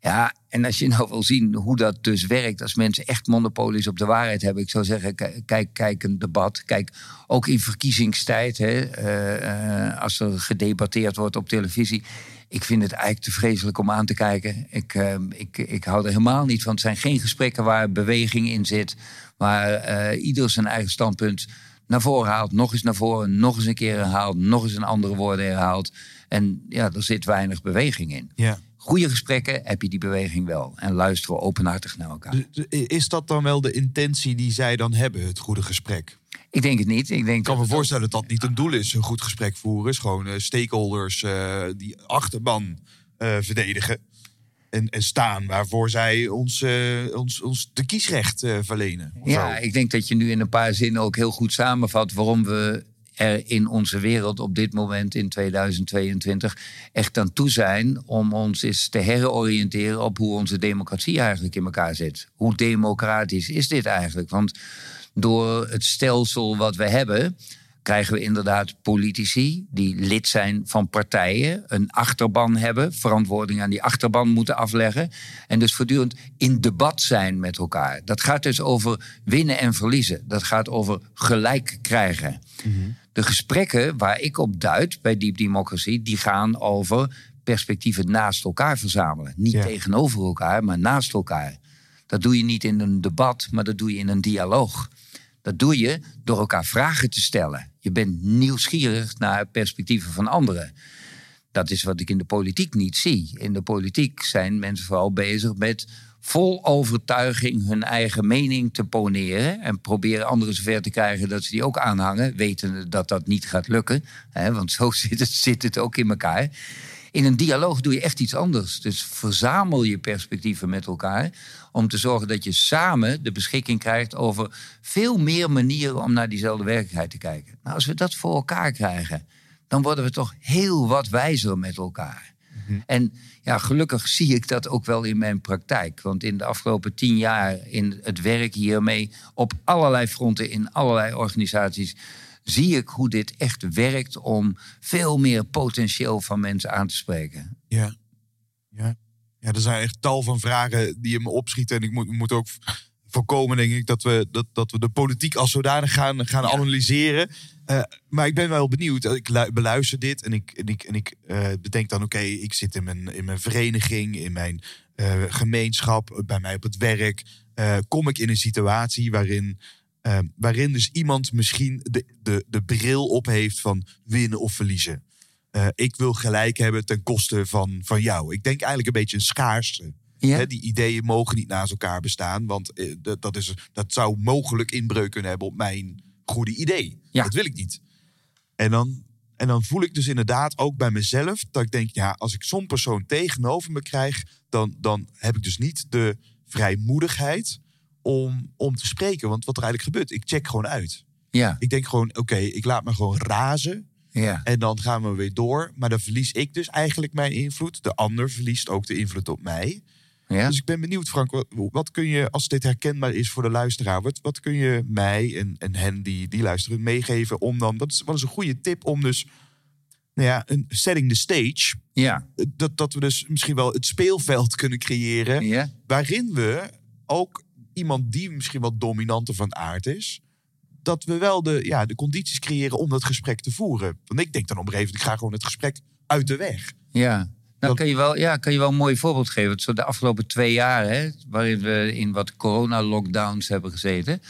Ja, 0.00 0.34
en 0.48 0.64
als 0.64 0.78
je 0.78 0.88
nou 0.88 1.08
wil 1.08 1.22
zien 1.22 1.54
hoe 1.54 1.76
dat 1.76 1.98
dus 2.00 2.26
werkt, 2.26 2.62
als 2.62 2.74
mensen 2.74 3.04
echt 3.04 3.26
monopolies 3.26 3.86
op 3.86 3.98
de 3.98 4.04
waarheid 4.04 4.42
hebben, 4.42 4.62
ik 4.62 4.70
zou 4.70 4.84
zeggen, 4.84 5.14
kijk, 5.44 5.68
kijk 5.72 6.02
een 6.02 6.18
debat. 6.18 6.64
Kijk, 6.64 6.92
ook 7.26 7.46
in 7.46 7.60
verkiezingstijd, 7.60 8.58
hè, 8.58 8.80
eh, 8.80 9.86
eh, 9.86 10.02
als 10.02 10.20
er 10.20 10.40
gedebatteerd 10.40 11.16
wordt 11.16 11.36
op 11.36 11.48
televisie. 11.48 12.02
Ik 12.48 12.64
vind 12.64 12.82
het 12.82 12.92
eigenlijk 12.92 13.24
te 13.24 13.32
vreselijk 13.32 13.78
om 13.78 13.90
aan 13.90 14.06
te 14.06 14.14
kijken. 14.14 14.66
Ik, 14.70 14.94
eh, 14.94 15.14
ik, 15.30 15.58
ik 15.58 15.84
hou 15.84 16.02
er 16.02 16.08
helemaal 16.08 16.44
niet 16.44 16.62
van. 16.62 16.72
Het 16.72 16.80
zijn 16.80 16.96
geen 16.96 17.20
gesprekken 17.20 17.64
waar 17.64 17.92
beweging 17.92 18.48
in 18.48 18.66
zit, 18.66 18.96
waar 19.36 19.72
eh, 19.72 20.24
ieder 20.24 20.50
zijn 20.50 20.66
eigen 20.66 20.90
standpunt 20.90 21.46
naar 21.86 22.00
voren 22.00 22.30
haalt, 22.30 22.52
nog 22.52 22.72
eens 22.72 22.82
naar 22.82 22.94
voren, 22.94 23.38
nog 23.38 23.56
eens 23.56 23.66
een 23.66 23.74
keer 23.74 23.96
herhaalt, 23.96 24.36
nog 24.36 24.62
eens 24.62 24.74
een 24.74 24.82
andere 24.82 25.14
woorden 25.14 25.46
herhaalt. 25.46 25.92
En 26.28 26.62
ja, 26.68 26.90
er 26.92 27.02
zit 27.02 27.24
weinig 27.24 27.62
beweging 27.62 28.14
in. 28.14 28.30
Ja. 28.34 28.58
Goede 28.76 29.08
gesprekken 29.08 29.60
heb 29.64 29.82
je 29.82 29.88
die 29.88 29.98
beweging 29.98 30.46
wel. 30.46 30.72
En 30.76 30.92
luisteren 30.92 31.40
openhartig 31.40 31.96
naar 31.96 32.10
elkaar. 32.10 32.34
Dus, 32.52 32.66
eh, 32.68 32.84
Is 32.86 33.08
dat 33.08 33.28
dan 33.28 33.42
wel 33.42 33.60
de 33.60 33.70
intentie 33.70 34.34
die 34.34 34.52
zij 34.52 34.76
dan 34.76 34.92
hebben, 34.92 35.26
het 35.26 35.38
goede 35.38 35.62
gesprek? 35.62 36.18
Ik 36.50 36.62
denk 36.62 36.78
het 36.78 36.88
niet. 36.88 37.10
Ik, 37.10 37.24
denk 37.24 37.38
Ik 37.38 37.44
kan 37.44 37.54
me 37.54 37.60
dat 37.60 37.68
het 37.68 37.76
voorstellen 37.76 38.02
dat 38.10 38.20
dat 38.20 38.30
niet 38.30 38.42
een 38.42 38.54
doel 38.54 38.72
is, 38.72 38.94
een 38.94 39.02
goed 39.02 39.22
gesprek 39.22 39.56
voeren. 39.56 39.90
Is 39.90 39.98
gewoon 39.98 40.26
eh, 40.26 40.34
stakeholders 40.36 41.22
eh, 41.22 41.64
die 41.76 41.98
achterban 42.06 42.78
eh, 43.16 43.36
verdedigen. 43.40 43.98
En, 44.70 44.88
en 44.88 45.02
staan 45.02 45.46
waarvoor 45.46 45.90
zij 45.90 46.28
ons, 46.28 46.64
ons, 47.14 47.42
ons 47.42 47.70
de 47.72 47.86
kiesrecht 47.86 48.42
eh, 48.42 48.58
verlenen. 48.62 49.12
Ja, 49.24 49.56
zo. 49.56 49.62
ik 49.62 49.72
denk 49.72 49.90
dat 49.90 50.08
je 50.08 50.14
nu 50.14 50.30
in 50.30 50.40
een 50.40 50.48
paar 50.48 50.74
zinnen 50.74 51.02
ook 51.02 51.16
heel 51.16 51.30
goed 51.30 51.52
samenvat 51.52 52.12
waarom 52.12 52.44
we 52.44 52.84
er 53.14 53.50
in 53.50 53.68
onze 53.68 53.98
wereld 53.98 54.40
op 54.40 54.54
dit 54.54 54.72
moment 54.72 55.14
in 55.14 55.28
2022 55.28 56.56
echt 56.92 57.18
aan 57.18 57.32
toe 57.32 57.50
zijn 57.50 58.02
om 58.06 58.32
ons 58.32 58.62
eens 58.62 58.88
te 58.88 58.98
heroriënteren 58.98 60.02
op 60.02 60.18
hoe 60.18 60.34
onze 60.34 60.58
democratie 60.58 61.20
eigenlijk 61.20 61.54
in 61.54 61.64
elkaar 61.64 61.94
zit. 61.94 62.28
Hoe 62.34 62.54
democratisch 62.54 63.48
is 63.48 63.68
dit 63.68 63.86
eigenlijk? 63.86 64.30
Want 64.30 64.58
door 65.20 65.68
het 65.68 65.84
stelsel 65.84 66.56
wat 66.56 66.76
we 66.76 66.88
hebben, 66.88 67.36
krijgen 67.82 68.12
we 68.14 68.20
inderdaad 68.20 68.82
politici 68.82 69.66
die 69.70 69.94
lid 69.96 70.28
zijn 70.28 70.62
van 70.64 70.88
partijen, 70.88 71.64
een 71.66 71.90
achterban 71.90 72.56
hebben, 72.56 72.92
verantwoording 72.92 73.62
aan 73.62 73.70
die 73.70 73.82
achterban 73.82 74.28
moeten 74.28 74.56
afleggen 74.56 75.10
en 75.46 75.58
dus 75.58 75.74
voortdurend 75.74 76.14
in 76.36 76.60
debat 76.60 77.00
zijn 77.02 77.38
met 77.40 77.58
elkaar. 77.58 78.00
Dat 78.04 78.20
gaat 78.20 78.42
dus 78.42 78.60
over 78.60 79.20
winnen 79.24 79.58
en 79.58 79.74
verliezen. 79.74 80.22
Dat 80.26 80.42
gaat 80.42 80.68
over 80.68 81.00
gelijk 81.14 81.78
krijgen. 81.82 82.40
De 83.12 83.22
gesprekken 83.22 83.96
waar 83.96 84.20
ik 84.20 84.38
op 84.38 84.60
duid 84.60 84.98
bij 85.02 85.16
Deep 85.16 85.36
Democracy, 85.36 86.02
die 86.02 86.16
gaan 86.16 86.60
over 86.60 87.16
perspectieven 87.44 88.10
naast 88.10 88.44
elkaar 88.44 88.78
verzamelen. 88.78 89.32
Niet 89.36 89.52
Ja. 89.52 89.62
tegenover 89.62 90.20
elkaar, 90.24 90.64
maar 90.64 90.78
naast 90.78 91.12
elkaar. 91.14 91.56
Dat 92.06 92.22
doe 92.22 92.36
je 92.36 92.44
niet 92.44 92.64
in 92.64 92.80
een 92.80 93.00
debat, 93.00 93.48
maar 93.50 93.64
dat 93.64 93.78
doe 93.78 93.92
je 93.92 93.98
in 93.98 94.08
een 94.08 94.20
dialoog. 94.20 94.88
Dat 95.48 95.58
doe 95.58 95.78
je 95.78 96.00
door 96.24 96.38
elkaar 96.38 96.64
vragen 96.64 97.10
te 97.10 97.20
stellen. 97.20 97.70
Je 97.78 97.92
bent 97.92 98.22
nieuwsgierig 98.22 99.18
naar 99.18 99.46
perspectieven 99.46 100.12
van 100.12 100.26
anderen. 100.26 100.74
Dat 101.52 101.70
is 101.70 101.82
wat 101.82 102.00
ik 102.00 102.10
in 102.10 102.18
de 102.18 102.24
politiek 102.24 102.74
niet 102.74 102.96
zie. 102.96 103.38
In 103.38 103.52
de 103.52 103.62
politiek 103.62 104.22
zijn 104.22 104.58
mensen 104.58 104.86
vooral 104.86 105.12
bezig 105.12 105.54
met 105.54 105.86
vol 106.20 106.64
overtuiging 106.64 107.66
hun 107.66 107.82
eigen 107.82 108.26
mening 108.26 108.74
te 108.74 108.84
poneren. 108.84 109.60
En 109.60 109.80
proberen 109.80 110.26
anderen 110.26 110.54
zover 110.54 110.82
te 110.82 110.90
krijgen 110.90 111.28
dat 111.28 111.42
ze 111.42 111.50
die 111.50 111.64
ook 111.64 111.78
aanhangen. 111.78 112.36
Wetende 112.36 112.88
dat 112.88 113.08
dat 113.08 113.26
niet 113.26 113.48
gaat 113.48 113.68
lukken. 113.68 114.04
Want 114.32 114.72
zo 114.72 114.90
zit 115.08 115.18
het, 115.18 115.28
zit 115.28 115.62
het 115.62 115.78
ook 115.78 115.96
in 115.96 116.10
elkaar. 116.10 116.48
In 117.10 117.24
een 117.24 117.36
dialoog 117.36 117.80
doe 117.80 117.92
je 117.92 118.00
echt 118.00 118.20
iets 118.20 118.34
anders. 118.34 118.80
Dus 118.80 119.02
verzamel 119.02 119.82
je 119.82 119.98
perspectieven 119.98 120.68
met 120.68 120.86
elkaar. 120.86 121.30
Om 121.78 121.88
te 121.88 121.98
zorgen 121.98 122.28
dat 122.28 122.44
je 122.44 122.52
samen 122.52 123.22
de 123.22 123.32
beschikking 123.32 123.78
krijgt 123.78 124.14
over 124.14 124.56
veel 124.80 125.18
meer 125.18 125.50
manieren 125.50 126.02
om 126.02 126.12
naar 126.12 126.28
diezelfde 126.28 126.64
werkelijkheid 126.64 127.10
te 127.10 127.18
kijken. 127.18 127.58
Nou, 127.62 127.74
als 127.74 127.86
we 127.86 127.94
dat 127.94 128.14
voor 128.14 128.34
elkaar 128.34 128.72
krijgen, 128.72 129.26
dan 129.68 129.82
worden 129.82 130.04
we 130.04 130.10
toch 130.10 130.34
heel 130.38 130.88
wat 130.88 131.08
wijzer 131.08 131.58
met 131.58 131.76
elkaar. 131.76 132.34
En 132.86 133.12
ja, 133.42 133.58
gelukkig 133.58 134.08
zie 134.08 134.34
ik 134.34 134.48
dat 134.48 134.68
ook 134.68 134.84
wel 134.84 135.02
in 135.02 135.18
mijn 135.18 135.40
praktijk. 135.40 136.00
Want 136.00 136.22
in 136.22 136.36
de 136.36 136.44
afgelopen 136.44 136.94
tien 136.94 137.16
jaar 137.16 137.66
in 137.66 138.00
het 138.02 138.20
werk 138.20 138.54
hiermee 138.54 139.10
op 139.34 139.52
allerlei 139.64 140.06
fronten, 140.06 140.50
in 140.50 140.72
allerlei 140.72 141.14
organisaties, 141.14 141.96
zie 142.42 142.76
ik 142.76 142.88
hoe 142.88 143.08
dit 143.08 143.36
echt 143.36 143.74
werkt 143.74 144.16
om 144.16 144.56
veel 144.80 145.18
meer 145.18 145.44
potentieel 145.44 146.20
van 146.20 146.40
mensen 146.40 146.72
aan 146.72 146.86
te 146.86 146.96
spreken. 146.96 147.56
Ja. 147.68 147.94
ja. 148.68 148.96
Ja, 149.40 149.52
er 149.52 149.60
zijn 149.60 149.82
echt 149.82 149.96
tal 150.00 150.22
van 150.22 150.40
vragen 150.40 151.02
die 151.02 151.12
je 151.12 151.20
me 151.20 151.30
opschieten. 151.30 151.76
En 151.76 151.82
ik 151.82 151.92
moet, 151.92 152.12
moet 152.12 152.32
ook 152.32 152.46
voorkomen, 153.06 153.56
denk 153.56 153.72
ik, 153.72 153.86
dat 153.86 154.02
we, 154.02 154.26
dat, 154.30 154.46
dat 154.52 154.70
we 154.70 154.78
de 154.78 154.88
politiek 154.88 155.34
als 155.34 155.50
zodanig 155.50 155.92
gaan, 155.92 156.26
gaan 156.26 156.44
analyseren. 156.44 157.30
Eh, 157.64 157.82
maar 158.08 158.26
ik 158.26 158.34
ben 158.34 158.48
wel 158.48 158.68
benieuwd. 158.68 159.04
Ik 159.04 159.28
lu- 159.28 159.52
beluister 159.52 159.98
dit 159.98 160.22
en 160.22 160.32
ik, 160.32 160.50
en 160.50 160.66
ik, 160.66 160.82
en 160.82 160.94
ik 160.94 161.14
eh, 161.26 161.48
bedenk 161.60 161.88
dan: 161.88 162.02
oké, 162.02 162.18
ik 162.18 162.54
zit 162.54 162.74
in 162.74 162.84
mijn, 162.84 163.14
in 163.14 163.24
mijn 163.24 163.40
vereniging, 163.40 164.16
in 164.16 164.32
mijn 164.32 164.62
eh, 164.94 165.22
gemeenschap, 165.28 166.22
bij 166.26 166.40
mij 166.40 166.54
op 166.54 166.62
het 166.62 166.76
werk. 166.76 167.22
kom 167.88 168.08
ik 168.08 168.18
in 168.18 168.28
een 168.28 168.36
situatie 168.36 169.10
waarin, 169.10 169.58
waarin 170.36 170.72
dus 170.72 170.88
iemand 170.92 171.32
misschien 171.32 171.80
de, 171.82 172.04
de, 172.22 172.44
de 172.48 172.62
bril 172.62 173.06
op 173.06 173.26
heeft 173.26 173.60
van 173.60 173.86
winnen 174.04 174.40
of 174.40 174.52
verliezen. 174.52 175.02
Eh, 175.58 175.68
ik 175.74 175.96
wil 175.96 176.12
gelijk 176.12 176.56
hebben 176.56 176.84
ten 176.84 177.02
koste 177.02 177.46
van, 177.46 177.80
van 177.84 178.00
jou. 178.00 178.34
Ik 178.34 178.42
denk 178.42 178.60
eigenlijk 178.60 178.86
een 178.86 179.00
beetje 179.02 179.16
een 179.16 179.22
schaarste. 179.22 179.94
Ja. 180.18 180.46
Die 180.46 180.62
ideeën 180.62 181.04
mogen 181.04 181.36
niet 181.36 181.48
naast 181.48 181.70
elkaar 181.70 182.00
bestaan. 182.00 182.46
Want 182.46 182.72
eh, 182.72 182.94
dat, 182.98 183.22
dat, 183.22 183.36
is, 183.36 183.54
dat 183.72 183.92
zou 183.92 184.16
mogelijk 184.18 184.70
inbreuk 184.70 185.10
kunnen 185.10 185.30
hebben 185.30 185.48
op 185.48 185.56
mijn 185.56 186.02
goede 186.24 186.54
idee. 186.54 187.00
Ja. 187.10 187.22
Dat 187.22 187.34
wil 187.34 187.44
ik 187.44 187.54
niet. 187.54 187.80
En 188.56 188.70
dan, 188.70 189.04
en 189.36 189.46
dan 189.46 189.62
voel 189.62 189.82
ik 189.82 189.94
dus 189.94 190.06
inderdaad 190.06 190.58
ook 190.58 190.76
bij 190.76 190.90
mezelf 190.90 191.44
dat 191.50 191.62
ik 191.62 191.70
denk, 191.70 191.90
ja, 191.92 192.10
als 192.10 192.34
ik 192.34 192.44
zo'n 192.44 192.66
persoon 192.66 193.06
tegenover 193.06 193.72
me 193.72 193.82
krijg, 193.82 194.24
dan, 194.48 194.74
dan 194.78 195.08
heb 195.12 195.36
ik 195.36 195.42
dus 195.42 195.58
niet 195.58 195.86
de 195.88 196.16
vrijmoedigheid 196.46 197.60
om, 198.02 198.52
om 198.56 198.74
te 198.74 198.86
spreken. 198.86 199.28
Want 199.28 199.44
wat 199.44 199.56
er 199.56 199.62
eigenlijk 199.62 199.94
gebeurt, 199.94 200.22
ik 200.22 200.28
check 200.28 200.46
gewoon 200.46 200.66
uit. 200.66 201.04
Ja, 201.30 201.56
Ik 201.58 201.68
denk 201.68 201.86
gewoon, 201.86 202.16
oké, 202.16 202.36
ik 202.36 202.64
laat 202.64 202.84
me 202.84 202.94
gewoon 202.94 203.16
razen. 203.16 203.88
Ja. 204.22 204.40
En 204.44 204.58
dan 204.58 204.80
gaan 204.80 205.02
we 205.02 205.14
weer 205.14 205.34
door. 205.34 205.72
Maar 205.74 205.88
dan 205.88 206.00
verlies 206.00 206.32
ik 206.32 206.54
dus 206.54 206.68
eigenlijk 206.68 207.12
mijn 207.12 207.32
invloed. 207.32 207.82
De 207.82 207.94
ander 207.94 208.30
verliest 208.30 208.68
ook 208.68 208.86
de 208.86 208.98
invloed 208.98 209.28
op 209.28 209.42
mij. 209.42 209.82
ja. 210.26 210.48
Dus 210.48 210.58
ik 210.58 210.64
ben 210.64 210.80
benieuwd, 210.80 211.08
Frank, 211.08 211.30
wat, 211.30 211.46
wat 211.50 211.90
kun 211.90 212.06
je, 212.06 212.30
als 212.30 212.48
dit 212.48 212.62
herkenbaar 212.62 213.14
is 213.14 213.30
voor 213.30 213.42
de 213.42 213.50
luisteraar, 213.50 214.02
wat, 214.02 214.18
wat 214.22 214.40
kun 214.40 214.54
je 214.54 214.82
mij 214.86 215.36
en, 215.36 215.54
en 215.58 215.74
hen 215.74 216.02
die, 216.02 216.28
die 216.28 216.42
luisteren 216.42 216.82
meegeven 216.82 217.40
om 217.40 217.58
dan, 217.58 217.78
wat 217.78 217.90
is, 217.90 218.02
wat 218.04 218.16
is 218.16 218.22
een 218.22 218.28
goede 218.28 218.60
tip 218.60 218.84
om 218.86 219.00
dus, 219.00 219.26
nou 220.14 220.28
ja, 220.28 220.42
een 220.46 220.64
setting 220.68 221.08
the 221.08 221.16
stage, 221.16 221.74
ja. 221.92 222.26
dat, 222.56 222.76
dat 222.76 222.92
we 222.94 223.00
dus 223.00 223.24
misschien 223.28 223.54
wel 223.54 223.72
het 223.72 223.86
speelveld 223.86 224.54
kunnen 224.54 224.78
creëren, 224.78 225.46
ja. 225.46 225.70
waarin 225.86 226.30
we 226.34 226.70
ook 227.06 227.42
iemand 227.72 228.12
die 228.12 228.30
misschien 228.30 228.60
wat 228.60 228.80
dominanter 228.80 229.34
van 229.34 229.56
aard 229.56 229.86
is, 229.86 230.20
dat 230.88 231.04
we 231.04 231.18
wel 231.18 231.42
de, 231.42 231.60
ja, 231.64 231.86
de 231.86 231.94
condities 231.94 232.38
creëren 232.38 232.78
om 232.78 232.88
dat 232.88 233.04
gesprek 233.04 233.40
te 233.40 233.50
voeren. 233.52 233.98
Want 234.04 234.20
ik 234.20 234.32
denk 234.32 234.48
dan 234.48 234.58
op 234.58 234.66
een 234.66 234.72
gegeven 234.72 234.92
moment, 234.92 235.04
ik 235.04 235.10
ga 235.10 235.16
gewoon 235.16 235.32
het 235.32 235.44
gesprek 235.44 235.80
uit 236.06 236.26
de 236.26 236.36
weg. 236.36 236.72
Ja. 236.90 237.30
Nou, 237.60 237.74
kan 237.74 237.86
je, 237.86 237.96
wel, 237.96 238.16
ja, 238.16 238.36
kan 238.36 238.52
je 238.52 238.58
wel 238.58 238.68
een 238.68 238.74
mooi 238.74 238.96
voorbeeld 238.96 239.30
geven. 239.30 239.60
Zo 239.60 239.72
de 239.72 239.84
afgelopen 239.84 240.26
twee 240.26 240.52
jaar, 240.52 240.88
hè, 240.88 241.10
waarin 241.28 241.60
we 241.60 241.92
in 241.94 242.12
wat 242.12 242.36
corona-lockdowns 242.36 243.48
hebben 243.48 243.70
gezeten, 243.70 244.22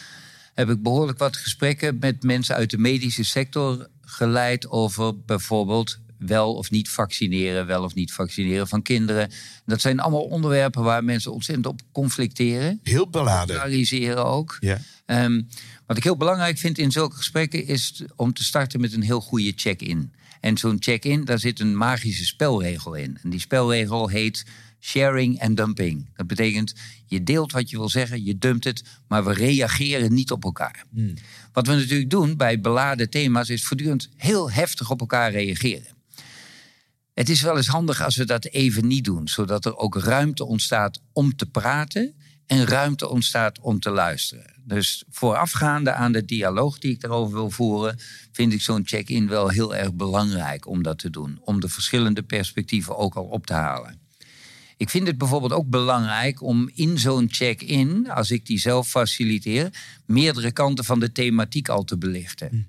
heb 0.54 0.70
ik 0.70 0.82
behoorlijk 0.82 1.18
wat 1.18 1.36
gesprekken 1.36 1.96
met 2.00 2.22
mensen 2.22 2.54
uit 2.54 2.70
de 2.70 2.78
medische 2.78 3.24
sector 3.24 3.88
geleid 4.00 4.68
over 4.68 5.20
bijvoorbeeld 5.24 5.98
wel 6.18 6.54
of 6.54 6.70
niet 6.70 6.88
vaccineren, 6.90 7.66
wel 7.66 7.84
of 7.84 7.94
niet 7.94 8.12
vaccineren 8.12 8.68
van 8.68 8.82
kinderen. 8.82 9.30
Dat 9.66 9.80
zijn 9.80 10.00
allemaal 10.00 10.24
onderwerpen 10.24 10.82
waar 10.82 11.04
mensen 11.04 11.32
ontzettend 11.32 11.66
op 11.66 11.80
conflicteren, 11.92 12.80
Heel 12.82 13.08
beladen. 13.10 13.56
polariseren 13.56 14.24
ook. 14.24 14.56
Ja. 14.60 14.78
Ehm, 15.06 15.42
wat 15.88 15.96
ik 15.96 16.04
heel 16.04 16.16
belangrijk 16.16 16.58
vind 16.58 16.78
in 16.78 16.90
zulke 16.90 17.16
gesprekken 17.16 17.66
is 17.66 18.02
om 18.16 18.32
te 18.32 18.44
starten 18.44 18.80
met 18.80 18.92
een 18.92 19.02
heel 19.02 19.20
goede 19.20 19.52
check-in. 19.56 20.12
En 20.40 20.58
zo'n 20.58 20.76
check-in, 20.80 21.24
daar 21.24 21.38
zit 21.38 21.60
een 21.60 21.76
magische 21.76 22.24
spelregel 22.24 22.94
in. 22.94 23.18
En 23.22 23.30
die 23.30 23.40
spelregel 23.40 24.08
heet 24.08 24.44
sharing 24.80 25.38
en 25.38 25.54
dumping. 25.54 26.08
Dat 26.16 26.26
betekent, 26.26 26.74
je 27.06 27.22
deelt 27.22 27.52
wat 27.52 27.70
je 27.70 27.76
wil 27.76 27.88
zeggen, 27.88 28.24
je 28.24 28.38
dumpt 28.38 28.64
het, 28.64 28.82
maar 29.06 29.24
we 29.24 29.32
reageren 29.32 30.14
niet 30.14 30.30
op 30.30 30.44
elkaar. 30.44 30.84
Wat 31.52 31.66
we 31.66 31.74
natuurlijk 31.74 32.10
doen 32.10 32.36
bij 32.36 32.60
beladen 32.60 33.10
thema's 33.10 33.48
is 33.48 33.64
voortdurend 33.64 34.08
heel 34.16 34.50
heftig 34.50 34.90
op 34.90 35.00
elkaar 35.00 35.30
reageren. 35.30 35.96
Het 37.14 37.28
is 37.28 37.42
wel 37.42 37.56
eens 37.56 37.66
handig 37.66 38.02
als 38.02 38.16
we 38.16 38.24
dat 38.24 38.44
even 38.44 38.86
niet 38.86 39.04
doen, 39.04 39.28
zodat 39.28 39.64
er 39.64 39.76
ook 39.76 39.96
ruimte 39.96 40.44
ontstaat 40.44 41.00
om 41.12 41.36
te 41.36 41.46
praten 41.46 42.14
en 42.48 42.66
ruimte 42.66 43.08
ontstaat 43.08 43.60
om 43.60 43.80
te 43.80 43.90
luisteren. 43.90 44.54
Dus 44.64 45.04
voorafgaande 45.10 45.92
aan 45.92 46.12
de 46.12 46.24
dialoog 46.24 46.78
die 46.78 46.92
ik 46.92 47.00
daarover 47.00 47.34
wil 47.34 47.50
voeren, 47.50 47.98
vind 48.32 48.52
ik 48.52 48.62
zo'n 48.62 48.86
check-in 48.86 49.28
wel 49.28 49.48
heel 49.48 49.76
erg 49.76 49.94
belangrijk 49.94 50.66
om 50.66 50.82
dat 50.82 50.98
te 50.98 51.10
doen. 51.10 51.38
Om 51.44 51.60
de 51.60 51.68
verschillende 51.68 52.22
perspectieven 52.22 52.96
ook 52.96 53.14
al 53.14 53.24
op 53.24 53.46
te 53.46 53.52
halen. 53.52 54.00
Ik 54.76 54.90
vind 54.90 55.06
het 55.06 55.18
bijvoorbeeld 55.18 55.52
ook 55.52 55.68
belangrijk 55.68 56.42
om 56.42 56.70
in 56.74 56.98
zo'n 56.98 57.28
check-in, 57.30 58.10
als 58.10 58.30
ik 58.30 58.46
die 58.46 58.58
zelf 58.58 58.88
faciliteer, 58.88 59.70
meerdere 60.06 60.52
kanten 60.52 60.84
van 60.84 61.00
de 61.00 61.12
thematiek 61.12 61.68
al 61.68 61.84
te 61.84 61.98
belichten. 61.98 62.66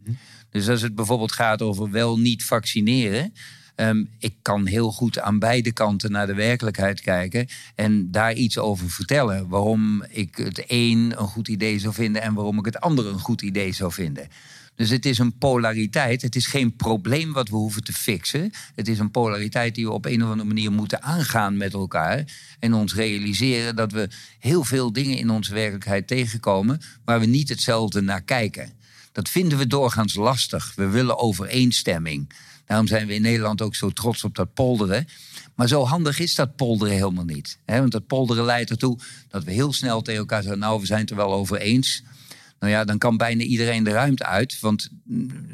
Dus 0.49 0.69
als 0.69 0.81
het 0.81 0.95
bijvoorbeeld 0.95 1.31
gaat 1.31 1.61
over 1.61 1.91
wel 1.91 2.19
niet 2.19 2.45
vaccineren. 2.45 3.33
Um, 3.79 4.09
ik 4.19 4.35
kan 4.41 4.65
heel 4.65 4.91
goed 4.91 5.19
aan 5.19 5.39
beide 5.39 5.71
kanten 5.71 6.11
naar 6.11 6.27
de 6.27 6.33
werkelijkheid 6.33 7.01
kijken 7.01 7.47
en 7.75 8.11
daar 8.11 8.33
iets 8.33 8.57
over 8.57 8.89
vertellen. 8.89 9.47
Waarom 9.47 10.03
ik 10.09 10.35
het 10.37 10.63
een 10.67 11.13
een 11.17 11.27
goed 11.27 11.47
idee 11.47 11.79
zou 11.79 11.93
vinden 11.93 12.21
en 12.21 12.33
waarom 12.33 12.59
ik 12.59 12.65
het 12.65 12.79
andere 12.79 13.09
een 13.09 13.19
goed 13.19 13.41
idee 13.41 13.71
zou 13.71 13.91
vinden. 13.91 14.27
Dus 14.75 14.89
het 14.89 15.05
is 15.05 15.17
een 15.17 15.37
polariteit. 15.37 16.21
Het 16.21 16.35
is 16.35 16.45
geen 16.45 16.75
probleem 16.75 17.33
wat 17.33 17.49
we 17.49 17.55
hoeven 17.55 17.83
te 17.83 17.93
fixen. 17.93 18.51
Het 18.75 18.87
is 18.87 18.99
een 18.99 19.11
polariteit 19.11 19.75
die 19.75 19.85
we 19.85 19.91
op 19.91 20.05
een 20.05 20.23
of 20.23 20.29
andere 20.29 20.47
manier 20.47 20.71
moeten 20.71 21.03
aangaan 21.03 21.57
met 21.57 21.73
elkaar. 21.73 22.23
En 22.59 22.73
ons 22.73 22.93
realiseren 22.93 23.75
dat 23.75 23.91
we 23.91 24.09
heel 24.39 24.63
veel 24.63 24.93
dingen 24.93 25.17
in 25.17 25.29
onze 25.29 25.53
werkelijkheid 25.53 26.07
tegenkomen 26.07 26.81
waar 27.05 27.19
we 27.19 27.25
niet 27.25 27.49
hetzelfde 27.49 28.01
naar 28.01 28.21
kijken. 28.21 28.73
Dat 29.11 29.29
vinden 29.29 29.57
we 29.57 29.67
doorgaans 29.67 30.15
lastig. 30.15 30.73
We 30.75 30.87
willen 30.87 31.19
overeenstemming. 31.19 32.29
Daarom 32.69 32.87
zijn 32.87 33.07
we 33.07 33.13
in 33.13 33.21
Nederland 33.21 33.61
ook 33.61 33.75
zo 33.75 33.89
trots 33.89 34.23
op 34.23 34.35
dat 34.35 34.53
polderen. 34.53 35.07
Maar 35.55 35.67
zo 35.67 35.85
handig 35.85 36.19
is 36.19 36.35
dat 36.35 36.55
polderen 36.55 36.93
helemaal 36.93 37.23
niet. 37.23 37.59
Want 37.65 37.91
dat 37.91 38.07
polderen 38.07 38.45
leidt 38.45 38.69
ertoe 38.69 38.99
dat 39.29 39.43
we 39.43 39.51
heel 39.51 39.73
snel 39.73 40.01
tegen 40.01 40.19
elkaar 40.19 40.41
zeggen: 40.41 40.59
Nou, 40.59 40.79
we 40.79 40.85
zijn 40.85 40.99
het 40.99 41.09
er 41.09 41.15
wel 41.15 41.33
over 41.33 41.57
eens. 41.57 42.03
Nou 42.59 42.71
ja, 42.71 42.83
dan 42.83 42.97
kan 42.97 43.17
bijna 43.17 43.43
iedereen 43.43 43.83
de 43.83 43.91
ruimte 43.91 44.25
uit, 44.25 44.59
want 44.59 44.89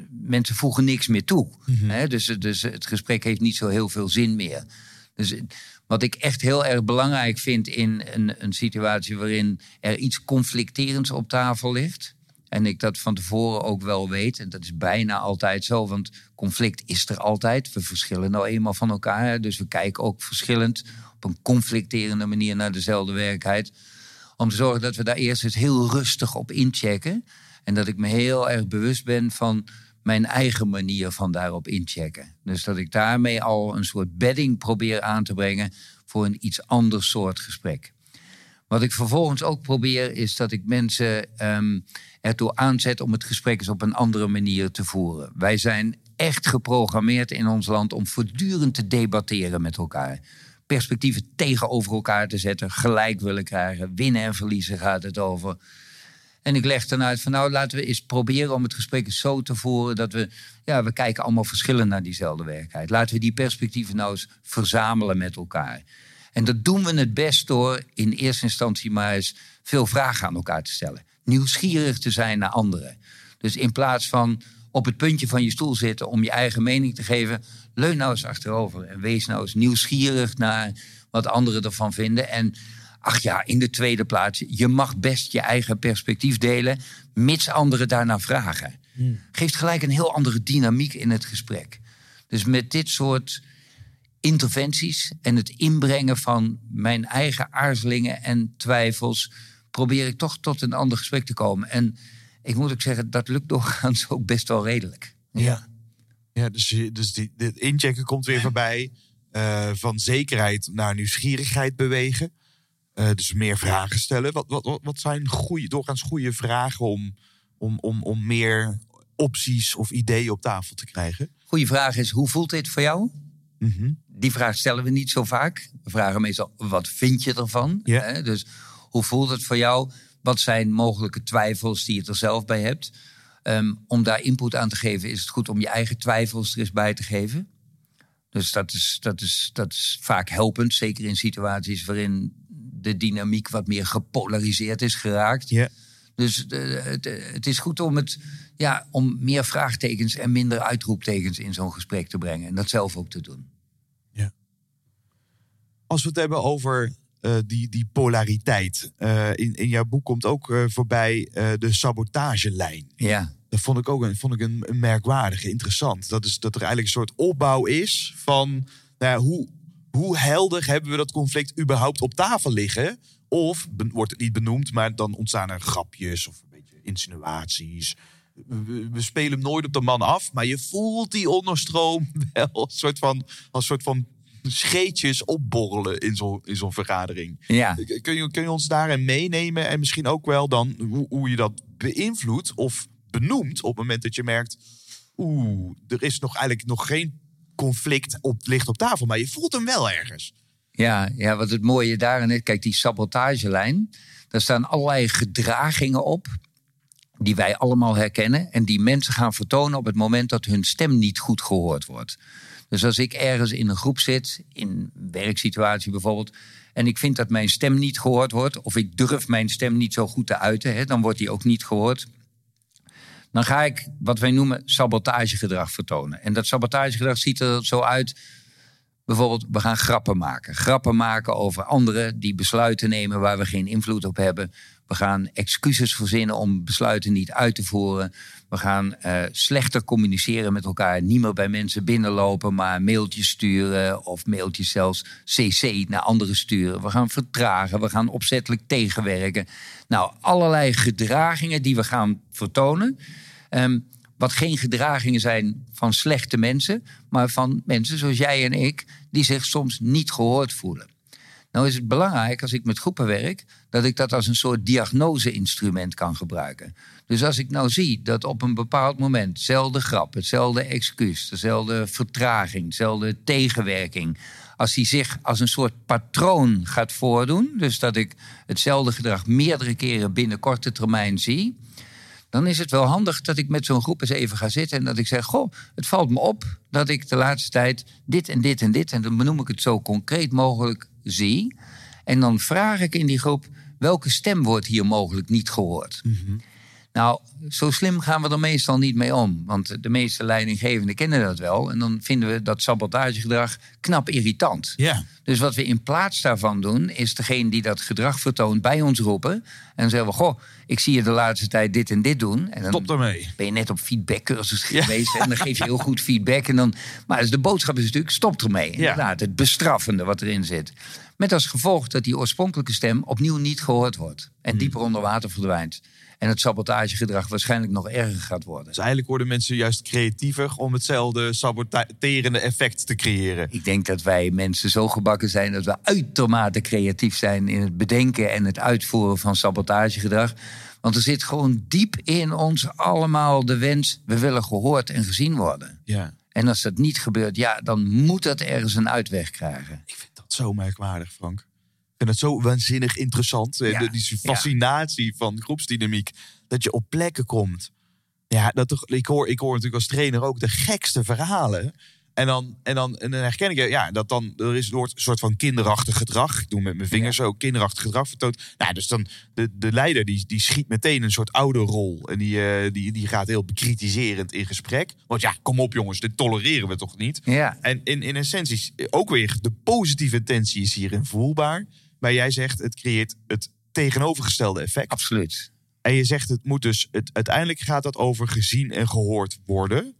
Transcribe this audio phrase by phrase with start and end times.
[0.09, 1.47] mensen voegen niks meer toe.
[2.07, 4.63] Dus, dus het gesprek heeft niet zo heel veel zin meer.
[5.15, 5.35] Dus
[5.87, 11.11] wat ik echt heel erg belangrijk vind in een, een situatie waarin er iets conflicterends
[11.11, 12.14] op tafel ligt.
[12.55, 14.39] En ik dat van tevoren ook wel weet.
[14.39, 17.73] En dat is bijna altijd zo, want conflict is er altijd.
[17.73, 19.41] We verschillen nou eenmaal van elkaar.
[19.41, 20.83] Dus we kijken ook verschillend
[21.15, 23.71] op een conflicterende manier naar dezelfde werkelijkheid.
[24.37, 27.25] Om te zorgen dat we daar eerst eens heel rustig op inchecken.
[27.63, 29.67] En dat ik me heel erg bewust ben van
[30.03, 32.35] mijn eigen manier van daarop inchecken.
[32.43, 35.73] Dus dat ik daarmee al een soort bedding probeer aan te brengen
[36.05, 37.94] voor een iets ander soort gesprek.
[38.67, 41.85] Wat ik vervolgens ook probeer is dat ik mensen um,
[42.21, 45.31] ertoe aanzet om het gesprek eens op een andere manier te voeren.
[45.35, 50.19] Wij zijn echt geprogrammeerd in ons land om voortdurend te debatteren met elkaar.
[50.65, 53.91] Perspectieven tegenover elkaar te zetten, gelijk willen krijgen.
[53.95, 55.57] Winnen en verliezen gaat het over.
[56.41, 59.41] En ik leg dan uit van nou laten we eens proberen om het gesprek zo
[59.41, 60.29] te voeren dat we,
[60.65, 62.89] ja, we kijken allemaal verschillend naar diezelfde werkelijkheid.
[62.89, 65.83] Laten we die perspectieven nou eens verzamelen met elkaar.
[66.35, 70.35] En dat doen we het best door in eerste instantie maar eens veel vragen aan
[70.35, 71.05] elkaar te stellen.
[71.23, 72.97] Nieuwsgierig te zijn naar anderen.
[73.37, 76.95] Dus in plaats van op het puntje van je stoel zitten om je eigen mening
[76.95, 77.43] te geven,
[77.73, 80.71] leun nou eens achterover en wees nou eens nieuwsgierig naar
[81.11, 82.29] wat anderen ervan vinden.
[82.29, 82.53] En
[82.99, 86.79] ach ja, in de tweede plaats, je mag best je eigen perspectief delen,
[87.13, 88.79] mits anderen daarna vragen.
[88.93, 89.19] Hmm.
[89.31, 91.79] Geeft gelijk een heel andere dynamiek in het gesprek.
[92.27, 93.41] Dus met dit soort
[94.25, 99.31] interventies en het inbrengen van mijn eigen aarzelingen en twijfels,
[99.71, 101.69] probeer ik toch tot een ander gesprek te komen.
[101.69, 101.97] En
[102.41, 105.15] ik moet ook zeggen, dat lukt doorgaans ook best wel redelijk.
[105.31, 105.67] Ja,
[106.33, 108.91] ja dus, dus die, dit inchecken komt weer voorbij.
[109.31, 112.33] Uh, van zekerheid naar nieuwsgierigheid bewegen.
[112.93, 114.33] Uh, dus meer vragen stellen.
[114.33, 117.15] Wat, wat, wat zijn goede, doorgaans goede vragen om,
[117.57, 118.79] om, om, om meer
[119.15, 121.29] opties of ideeën op tafel te krijgen?
[121.45, 123.09] Goede vraag is, hoe voelt dit voor jou?
[123.59, 125.69] Mm Die vraag stellen we niet zo vaak.
[125.83, 127.79] We vragen meestal, wat vind je ervan?
[127.83, 128.21] Ja.
[128.21, 128.45] Dus
[128.89, 129.91] hoe voelt het voor jou?
[130.21, 132.91] Wat zijn mogelijke twijfels die je er zelf bij hebt?
[133.43, 136.59] Um, om daar input aan te geven, is het goed om je eigen twijfels er
[136.59, 137.47] eens bij te geven.
[138.29, 142.33] Dus dat is, dat is, dat is vaak helpend, zeker in situaties waarin
[142.79, 145.49] de dynamiek wat meer gepolariseerd is geraakt.
[145.49, 145.69] Ja.
[146.15, 148.17] Dus de, het, het, is goed om, het,
[148.55, 152.47] ja, om meer vraagtekens en minder uitroeptekens in zo'n gesprek te brengen.
[152.47, 153.49] En dat zelf ook te doen.
[155.87, 158.91] Als we het hebben over uh, die, die polariteit.
[158.97, 162.91] Uh, in, in jouw boek komt ook uh, voorbij de sabotagelijn.
[162.95, 163.33] Ja.
[163.49, 166.09] Dat vond ik ook een, vond ik een, een merkwaardige, interessant.
[166.09, 168.49] Dat, is, dat er eigenlijk een soort opbouw is van
[168.97, 169.47] nou ja, hoe,
[169.91, 172.99] hoe helder hebben we dat conflict überhaupt op tafel liggen?
[173.27, 177.95] Of wordt het niet benoemd, maar dan ontstaan er grapjes of een beetje insinuaties.
[178.33, 182.49] We, we spelen hem nooit op de man af, maar je voelt die onderstroom wel
[182.51, 184.05] een soort van, als soort van
[184.51, 187.45] scheetjes opborrelen in zo'n in zo'n vergadering.
[187.47, 187.73] Ja.
[188.01, 191.35] Kun, je, kun je ons daarin meenemen en misschien ook wel dan hoe, hoe je
[191.35, 194.57] dat beïnvloedt of benoemt op het moment dat je merkt,
[195.17, 197.19] oeh, er is nog eigenlijk nog geen
[197.55, 200.33] conflict op, ligt op tafel, maar je voelt hem wel ergens.
[200.71, 203.89] Ja, ja wat het mooie daarin is, kijk, die sabotagelijn,
[204.27, 206.27] daar staan allerlei gedragingen op
[207.17, 210.97] die wij allemaal herkennen en die mensen gaan vertonen op het moment dat hun stem
[210.97, 212.17] niet goed gehoord wordt.
[212.69, 216.35] Dus als ik ergens in een groep zit, in een werksituatie bijvoorbeeld,
[216.73, 219.93] en ik vind dat mijn stem niet gehoord wordt, of ik durf mijn stem niet
[219.93, 222.07] zo goed te uiten, hè, dan wordt die ook niet gehoord.
[223.31, 226.21] Dan ga ik wat wij noemen sabotagegedrag vertonen.
[226.21, 228.19] En dat sabotagegedrag ziet er zo uit.
[229.05, 230.55] Bijvoorbeeld, we gaan grappen maken.
[230.55, 234.51] Grappen maken over anderen die besluiten nemen waar we geen invloed op hebben.
[234.87, 238.13] We gaan excuses verzinnen om besluiten niet uit te voeren.
[238.49, 241.01] We gaan uh, slechter communiceren met elkaar.
[241.01, 244.05] Niet meer bij mensen binnenlopen, maar mailtjes sturen.
[244.05, 246.81] Of mailtjes zelfs CC naar anderen sturen.
[246.81, 247.79] We gaan vertragen.
[247.79, 249.45] We gaan opzettelijk tegenwerken.
[249.87, 252.99] Nou, allerlei gedragingen die we gaan vertonen.
[253.49, 253.87] Um,
[254.17, 259.23] wat geen gedragingen zijn van slechte mensen, maar van mensen zoals jij en ik, die
[259.23, 260.94] zich soms niet gehoord voelen.
[261.55, 264.65] Nou is het belangrijk als ik met groepen werk, dat ik dat als een soort
[264.65, 266.75] diagnose-instrument kan gebruiken.
[267.05, 271.87] Dus als ik nou zie dat op een bepaald moment hetzelfde grap, hetzelfde excuus, dezelfde
[271.87, 274.17] vertraging, dezelfde tegenwerking,
[274.55, 278.13] als die zich als een soort patroon gaat voordoen, dus dat ik
[278.45, 281.57] hetzelfde gedrag meerdere keren binnen korte termijn zie,
[282.29, 284.83] dan is het wel handig dat ik met zo'n groep eens even ga zitten en
[284.83, 288.41] dat ik zeg: Goh, het valt me op dat ik de laatste tijd dit en
[288.41, 291.55] dit en dit, en dan benoem ik het zo concreet mogelijk, zie.
[292.03, 293.45] En dan vraag ik in die groep:
[293.79, 296.01] welke stem wordt hier mogelijk niet gehoord?
[296.03, 296.41] Mm
[296.95, 297.19] nou,
[297.49, 299.43] zo slim gaan we er meestal niet mee om.
[299.45, 301.71] Want de meeste leidinggevenden kennen dat wel.
[301.71, 304.73] En dan vinden we dat sabotagegedrag knap irritant.
[304.75, 305.03] Ja.
[305.23, 308.99] Dus wat we in plaats daarvan doen, is degene die dat gedrag vertoont bij ons
[308.99, 309.45] roepen.
[309.75, 312.51] En zeggen we: Goh, ik zie je de laatste tijd dit en dit doen.
[312.51, 313.29] En dan Stop ermee.
[313.35, 316.47] Ben je net op feedbackcursus geweest en dan geef je heel goed feedback.
[316.47, 316.73] En dan,
[317.07, 318.71] maar dus de boodschap is natuurlijk: stop ermee.
[318.71, 318.77] Ja.
[318.77, 320.73] Inderdaad, het bestraffende wat erin zit.
[321.17, 324.31] Met als gevolg dat die oorspronkelijke stem opnieuw niet gehoord wordt.
[324.41, 324.59] En hmm.
[324.59, 325.81] dieper onder water verdwijnt.
[326.17, 328.65] En het sabotagegedrag waarschijnlijk nog erger gaat worden.
[328.65, 333.47] Dus eigenlijk worden mensen juist creatiever om hetzelfde saboterende effect te creëren.
[333.51, 337.77] Ik denk dat wij mensen zo gebakken zijn dat we uitermate creatief zijn in het
[337.77, 340.33] bedenken en het uitvoeren van sabotagegedrag.
[340.81, 345.35] Want er zit gewoon diep in ons allemaal de wens, we willen gehoord en gezien
[345.35, 345.79] worden.
[345.83, 346.13] Ja.
[346.29, 349.83] En als dat niet gebeurt, ja, dan moet dat ergens een uitweg krijgen.
[349.85, 351.47] Ik vind dat zo merkwaardig, Frank
[351.97, 353.57] vind het zo waanzinnig interessant.
[353.57, 356.11] Ja, de, die fascinatie van groepsdynamiek.
[356.47, 357.71] Dat je op plekken komt.
[358.27, 361.73] Ja, dat toch, ik, hoor, ik hoor natuurlijk als trainer ook de gekste verhalen.
[362.15, 365.19] En dan, en dan, en dan herken ik ja, dat dan er is een soort
[365.19, 366.41] van kinderachtig gedrag.
[366.41, 368.41] Ik doe met mijn vingers zo kinderachtig gedrag vertoond.
[368.57, 372.01] Nou, dus dan de, de leider die, die schiet meteen een soort oude rol.
[372.09, 374.93] En die, uh, die, die gaat heel bekritiserend in gesprek.
[375.07, 377.21] Want ja, kom op jongens, dit tolereren we toch niet?
[377.23, 377.57] Ja.
[377.61, 381.65] En in, in essentie ook weer de positieve intentie is hierin voelbaar.
[381.99, 384.91] Maar jij zegt het creëert het tegenovergestelde effect.
[384.91, 385.51] Absoluut.
[385.81, 389.95] En je zegt het moet dus, het, uiteindelijk gaat dat over gezien en gehoord worden.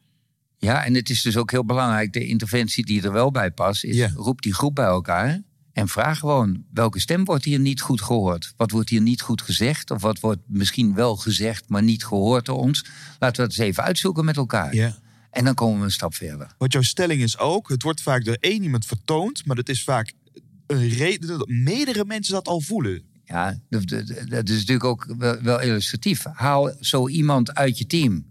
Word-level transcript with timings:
Ja, 0.57 0.85
en 0.85 0.93
het 0.93 1.09
is 1.09 1.21
dus 1.21 1.37
ook 1.37 1.51
heel 1.51 1.65
belangrijk, 1.65 2.13
de 2.13 2.25
interventie 2.25 2.85
die 2.85 3.01
er 3.01 3.11
wel 3.11 3.31
bij 3.31 3.51
past, 3.51 3.83
is 3.83 4.11
roep 4.13 4.41
die 4.41 4.53
groep 4.53 4.75
bij 4.75 4.85
elkaar. 4.85 5.41
En 5.71 5.87
vraag 5.87 6.19
gewoon, 6.19 6.63
welke 6.73 6.99
stem 6.99 7.25
wordt 7.25 7.43
hier 7.43 7.59
niet 7.59 7.81
goed 7.81 8.01
gehoord? 8.01 8.53
Wat 8.57 8.71
wordt 8.71 8.89
hier 8.89 9.01
niet 9.01 9.21
goed 9.21 9.41
gezegd? 9.41 9.91
Of 9.91 10.01
wat 10.01 10.19
wordt 10.19 10.41
misschien 10.47 10.93
wel 10.93 11.15
gezegd, 11.15 11.69
maar 11.69 11.83
niet 11.83 12.05
gehoord 12.05 12.45
door 12.45 12.57
ons? 12.57 12.85
Laten 13.19 13.41
we 13.41 13.47
dat 13.47 13.57
eens 13.57 13.67
even 13.67 13.83
uitzoeken 13.83 14.25
met 14.25 14.37
elkaar. 14.37 14.75
Ja. 14.75 14.97
En 15.31 15.45
dan 15.45 15.53
komen 15.53 15.79
we 15.79 15.85
een 15.85 15.91
stap 15.91 16.13
verder. 16.15 16.53
Want 16.57 16.73
jouw 16.73 16.81
stelling 16.81 17.21
is 17.21 17.37
ook, 17.37 17.69
het 17.69 17.83
wordt 17.83 18.01
vaak 18.01 18.25
door 18.25 18.37
één 18.39 18.63
iemand 18.63 18.85
vertoond, 18.85 19.45
maar 19.45 19.55
dat 19.55 19.69
is 19.69 19.83
vaak 19.83 20.13
een 20.67 20.89
reden 20.89 21.27
dat 21.27 21.47
meerdere 21.47 22.05
mensen 22.05 22.33
dat 22.33 22.47
al 22.47 22.61
voelen. 22.61 23.03
Ja, 23.25 23.59
dat, 23.69 23.91
is 24.49 24.57
natuurlijk 24.57 24.83
ook 24.83 25.15
wel, 25.41 25.61
illustratief. 25.61 26.23
Haal 26.33 26.73
zo 26.79 27.07
iemand 27.07 27.55
uit 27.55 27.77
je 27.77 27.85
team. 27.85 28.25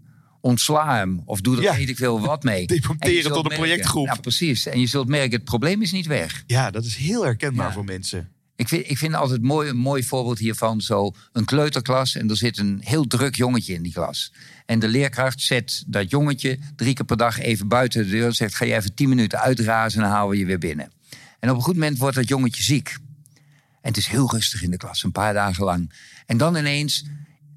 Ontsla 0.45 0.95
hem 0.95 1.21
of 1.25 1.41
doe 1.41 1.55
er 1.57 1.61
ja. 1.61 1.75
weet 1.75 1.89
ik 1.89 1.97
veel 1.97 2.19
wat 2.19 2.43
mee. 2.43 2.67
Deporteren 2.75 3.31
tot 3.31 3.51
een 3.51 3.57
projectgroep. 3.57 4.05
Ja, 4.05 4.15
precies. 4.15 4.65
En 4.65 4.79
je 4.79 4.87
zult 4.87 5.07
merken, 5.07 5.31
het 5.31 5.43
probleem 5.43 5.81
is 5.81 5.91
niet 5.91 6.05
weg. 6.05 6.43
Ja, 6.47 6.71
dat 6.71 6.85
is 6.85 6.95
heel 6.95 7.23
herkenbaar 7.23 7.73
voor 7.73 7.83
mensen. 7.83 8.29
Ik 8.55 8.67
vind, 8.67 8.89
ik 8.89 8.97
vind 8.97 9.13
altijd 9.13 9.41
mooi, 9.41 9.69
een 9.69 9.77
mooi 9.77 10.03
voorbeeld 10.03 10.39
hiervan 10.39 10.81
zo 10.81 11.11
een 11.31 11.45
kleuterklas 11.45 12.15
en 12.15 12.29
er 12.29 12.37
zit 12.37 12.57
een 12.57 12.81
heel 12.83 13.07
druk 13.07 13.35
jongetje 13.35 13.73
in 13.73 13.83
die 13.83 13.93
klas. 13.93 14.33
En 14.65 14.79
de 14.79 14.87
leerkracht 14.87 15.41
zet 15.41 15.83
dat 15.87 16.09
jongetje 16.09 16.59
drie 16.75 16.93
keer 16.93 17.05
per 17.05 17.17
dag 17.17 17.39
even 17.39 17.67
buiten 17.67 18.03
de 18.03 18.09
deur 18.09 18.25
en 18.25 18.35
zegt: 18.35 18.55
ga 18.55 18.65
je 18.65 18.75
even 18.75 18.93
tien 18.93 19.09
minuten 19.09 19.39
uitrazen 19.39 20.01
en 20.01 20.07
dan 20.07 20.15
halen 20.15 20.31
we 20.31 20.37
je 20.37 20.45
weer 20.45 20.59
binnen. 20.59 20.91
En 21.39 21.49
op 21.49 21.55
een 21.55 21.63
goed 21.63 21.73
moment 21.73 21.97
wordt 21.97 22.15
dat 22.15 22.27
jongetje 22.27 22.63
ziek. 22.63 22.97
En 23.81 23.91
het 23.91 23.97
is 23.97 24.07
heel 24.07 24.31
rustig 24.31 24.61
in 24.61 24.71
de 24.71 24.77
klas, 24.77 25.03
een 25.03 25.11
paar 25.11 25.33
dagen 25.33 25.63
lang. 25.63 25.93
En 26.25 26.37
dan 26.37 26.55
ineens 26.55 27.05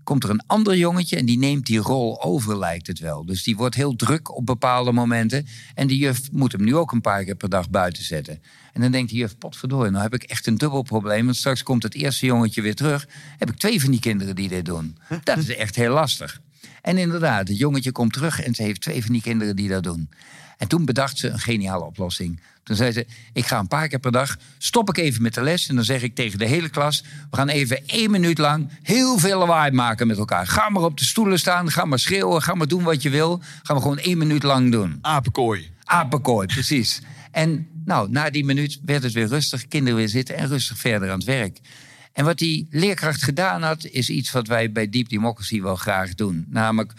komt 0.08 0.24
er 0.24 0.30
een 0.30 0.46
ander 0.46 0.76
jongetje 0.76 1.16
en 1.16 1.26
die 1.26 1.38
neemt 1.38 1.66
die 1.66 1.78
rol 1.78 2.22
over, 2.22 2.58
lijkt 2.58 2.86
het 2.86 2.98
wel. 2.98 3.24
Dus 3.24 3.42
die 3.42 3.56
wordt 3.56 3.74
heel 3.74 3.96
druk 3.96 4.36
op 4.36 4.46
bepaalde 4.46 4.92
momenten. 4.92 5.46
En 5.74 5.86
die 5.86 5.98
juf 5.98 6.32
moet 6.32 6.52
hem 6.52 6.64
nu 6.64 6.76
ook 6.76 6.92
een 6.92 7.00
paar 7.00 7.24
keer 7.24 7.34
per 7.34 7.48
dag 7.48 7.70
buiten 7.70 8.02
zetten. 8.02 8.42
En 8.72 8.80
dan 8.80 8.90
denkt 8.90 9.10
die 9.10 9.18
juf, 9.18 9.38
potverdorie, 9.38 9.90
nou 9.90 10.02
heb 10.02 10.14
ik 10.14 10.22
echt 10.22 10.46
een 10.46 10.58
dubbel 10.58 10.82
probleem. 10.82 11.24
Want 11.24 11.36
straks 11.36 11.62
komt 11.62 11.82
het 11.82 11.94
eerste 11.94 12.26
jongetje 12.26 12.62
weer 12.62 12.74
terug. 12.74 13.08
Heb 13.38 13.50
ik 13.50 13.56
twee 13.56 13.80
van 13.80 13.90
die 13.90 14.00
kinderen 14.00 14.36
die 14.36 14.48
dit 14.48 14.64
doen. 14.64 14.96
Dat 15.24 15.38
is 15.38 15.56
echt 15.56 15.76
heel 15.76 15.92
lastig. 15.92 16.40
En 16.82 16.98
inderdaad, 16.98 17.48
het 17.48 17.58
jongetje 17.58 17.92
komt 17.92 18.12
terug 18.12 18.42
en 18.42 18.54
ze 18.54 18.62
heeft 18.62 18.80
twee 18.80 19.02
van 19.04 19.12
die 19.12 19.22
kinderen 19.22 19.56
die 19.56 19.68
dat 19.68 19.82
doen. 19.82 20.08
En 20.58 20.68
toen 20.68 20.84
bedacht 20.84 21.18
ze 21.18 21.28
een 21.28 21.38
geniale 21.38 21.84
oplossing. 21.84 22.40
Toen 22.62 22.76
zei 22.76 22.92
ze: 22.92 23.06
Ik 23.32 23.46
ga 23.46 23.58
een 23.58 23.68
paar 23.68 23.88
keer 23.88 23.98
per 23.98 24.12
dag, 24.12 24.36
stop 24.58 24.88
ik 24.88 24.98
even 24.98 25.22
met 25.22 25.34
de 25.34 25.42
les. 25.42 25.68
En 25.68 25.74
dan 25.74 25.84
zeg 25.84 26.02
ik 26.02 26.14
tegen 26.14 26.38
de 26.38 26.44
hele 26.44 26.68
klas: 26.68 27.02
We 27.30 27.36
gaan 27.36 27.48
even 27.48 27.86
één 27.86 28.10
minuut 28.10 28.38
lang 28.38 28.70
heel 28.82 29.18
veel 29.18 29.38
lawaai 29.38 29.70
maken 29.70 30.06
met 30.06 30.18
elkaar. 30.18 30.46
Ga 30.46 30.68
maar 30.68 30.82
op 30.82 30.98
de 30.98 31.04
stoelen 31.04 31.38
staan, 31.38 31.70
ga 31.70 31.84
maar 31.84 31.98
schreeuwen, 31.98 32.42
ga 32.42 32.54
maar 32.54 32.68
doen 32.68 32.82
wat 32.82 33.02
je 33.02 33.10
wil. 33.10 33.42
Gaan 33.62 33.76
we 33.76 33.82
gewoon 33.82 33.98
één 33.98 34.18
minuut 34.18 34.42
lang 34.42 34.72
doen. 34.72 34.98
Apenkooi. 35.00 35.70
Apenkooi, 35.84 36.46
precies. 36.46 37.00
En 37.30 37.68
nou, 37.84 38.10
na 38.10 38.30
die 38.30 38.44
minuut 38.44 38.80
werd 38.84 39.02
het 39.02 39.12
weer 39.12 39.26
rustig, 39.26 39.68
kinderen 39.68 39.98
weer 39.98 40.08
zitten 40.08 40.36
en 40.36 40.48
rustig 40.48 40.78
verder 40.78 41.10
aan 41.10 41.18
het 41.18 41.26
werk. 41.26 41.58
En 42.12 42.24
wat 42.24 42.38
die 42.38 42.66
leerkracht 42.70 43.22
gedaan 43.22 43.62
had, 43.62 43.84
is 43.84 44.10
iets 44.10 44.30
wat 44.30 44.46
wij 44.46 44.72
bij 44.72 44.88
Deep 44.88 45.08
Democracy 45.08 45.60
wel 45.60 45.76
graag 45.76 46.14
doen. 46.14 46.46
Namelijk 46.48 46.92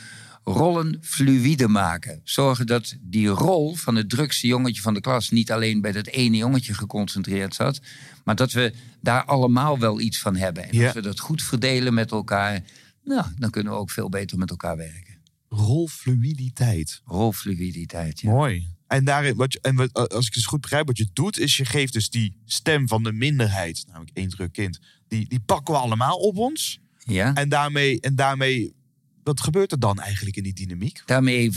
rollen 0.52 0.98
fluïde 1.02 1.68
maken. 1.68 2.22
Zorgen 2.24 2.68
dat 2.68 2.96
die 3.02 3.28
rol 3.28 3.76
van 3.76 3.96
het 3.96 4.10
drukste 4.10 4.48
jongetje 4.48 4.82
van 4.82 4.94
de 4.94 5.02
klas 5.02 5.30
niet 5.30 5.52
alleen 5.52 5.82
bij 5.82 5.92
dat 5.92 6.08
ene 6.08 6.38
jongetje 6.38 6.74
geconcentreerd 6.74 7.56
zat, 7.56 7.82
maar 8.24 8.36
dat 8.36 8.52
we 8.52 8.74
daar 9.02 9.24
allemaal 9.26 9.80
wel 9.80 10.00
iets 10.00 10.20
van 10.20 10.36
hebben. 10.36 10.70
En 10.70 10.84
als 10.84 10.94
we 10.94 11.02
dat 11.02 11.20
goed 11.20 11.44
verdelen 11.44 11.94
met 11.94 12.12
elkaar, 12.12 12.64
nou, 13.04 13.26
dan 13.38 13.50
kunnen 13.50 13.74
we 13.74 13.80
ook 13.80 13.92
veel 13.92 14.10
beter 14.10 14.38
met 14.38 14.50
elkaar 14.50 14.78
werken. 14.78 15.18
Rolfluiditeit. 15.50 17.02
Rolfluiditeit, 17.06 18.20
ja. 18.20 18.30
Mooi. 18.30 18.68
En, 18.88 19.04
daarin, 19.04 19.36
wat 19.36 19.54
je, 19.54 19.60
en 19.62 19.76
wat, 19.76 19.94
als 20.12 20.28
ik 20.28 20.34
het 20.34 20.46
goed 20.46 20.62
begrijp, 20.62 20.88
wat 20.88 20.98
je 20.98 21.10
doet, 21.14 21.40
is 21.40 21.58
je 21.58 21.66
geeft 21.66 21.94
dus 21.94 22.10
die 22.10 22.36
stem 22.46 22.88
van 22.88 23.04
de 23.04 23.12
minderheid, 23.12 23.84
namelijk 23.88 24.18
één 24.18 24.30
druk 24.30 24.54
kind, 24.54 24.80
die, 25.08 25.28
die 25.28 25.40
pakken 25.40 25.74
we 25.74 25.80
allemaal 25.80 26.18
op 26.18 26.38
ons. 26.38 26.80
Ja. 27.06 27.34
En 27.34 27.50
daarmee, 27.50 28.00
en 28.00 28.16
daarmee, 28.16 28.74
wat 29.30 29.42
gebeurt 29.42 29.72
er 29.72 29.80
dan 29.80 30.00
eigenlijk 30.00 30.36
in 30.36 30.44
die 30.44 30.54
dynamiek? 30.54 31.02
Daarmee 31.06 31.52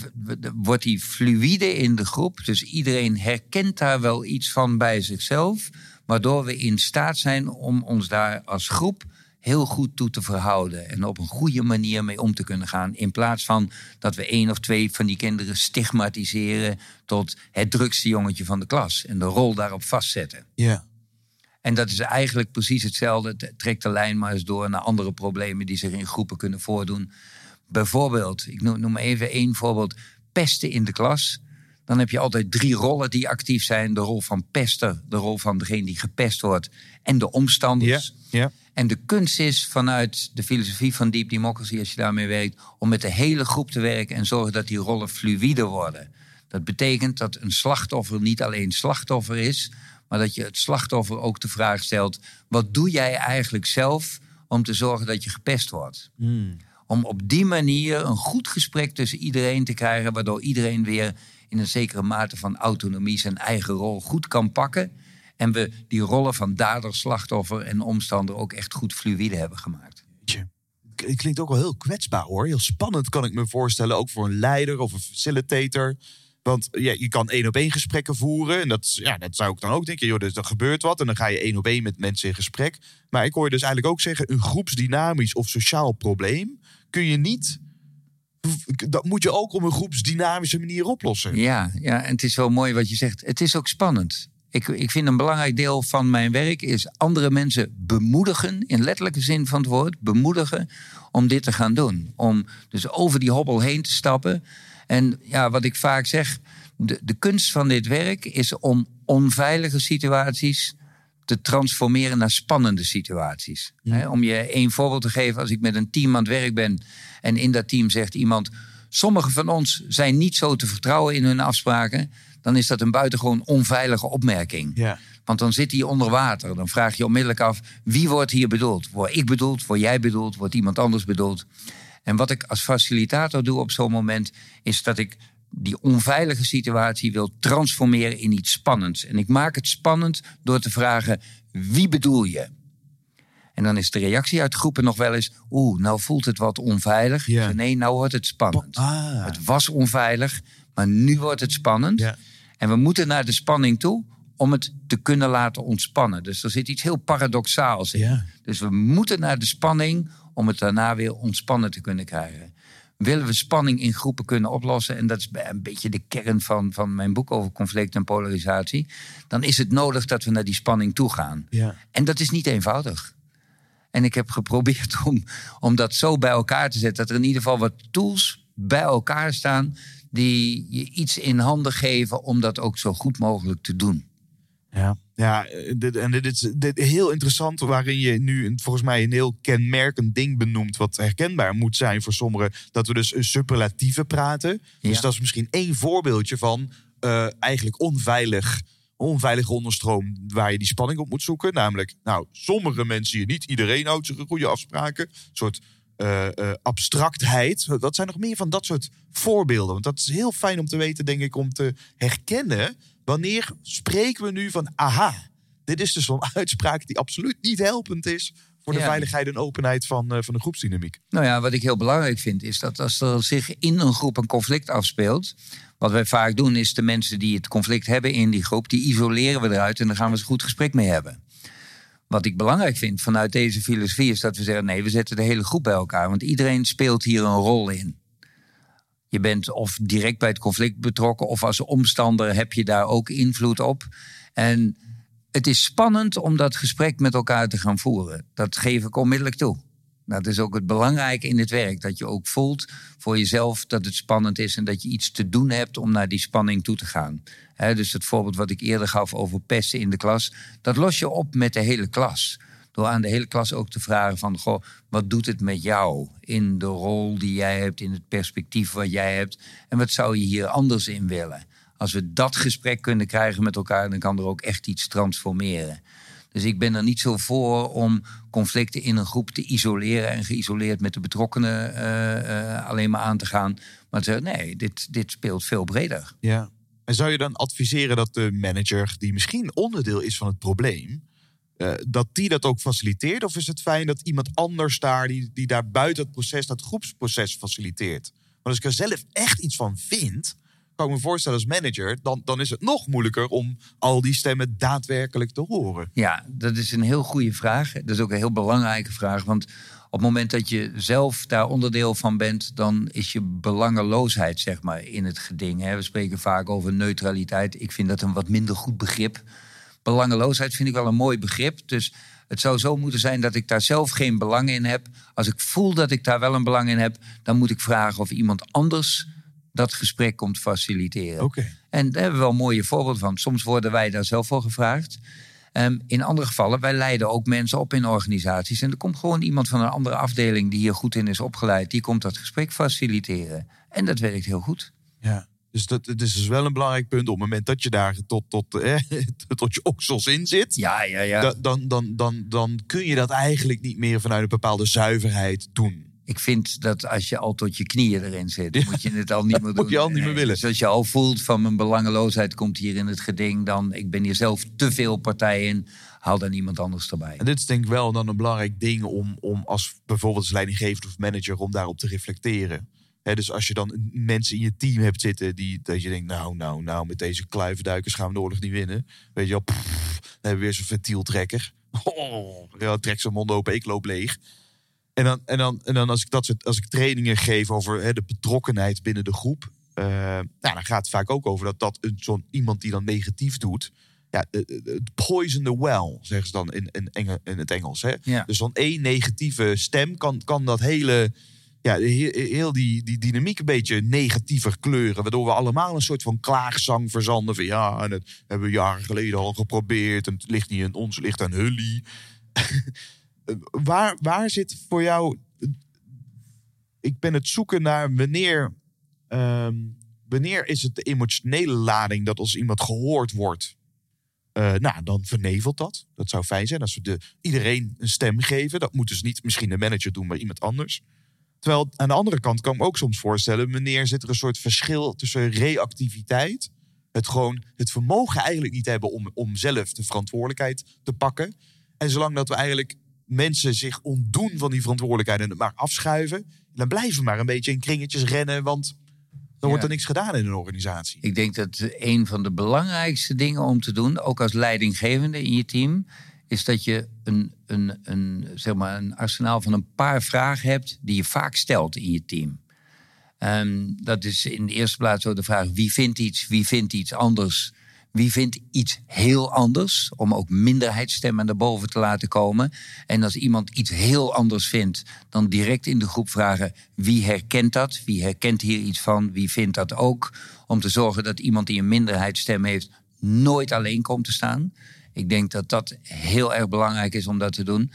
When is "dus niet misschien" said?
428.88-429.48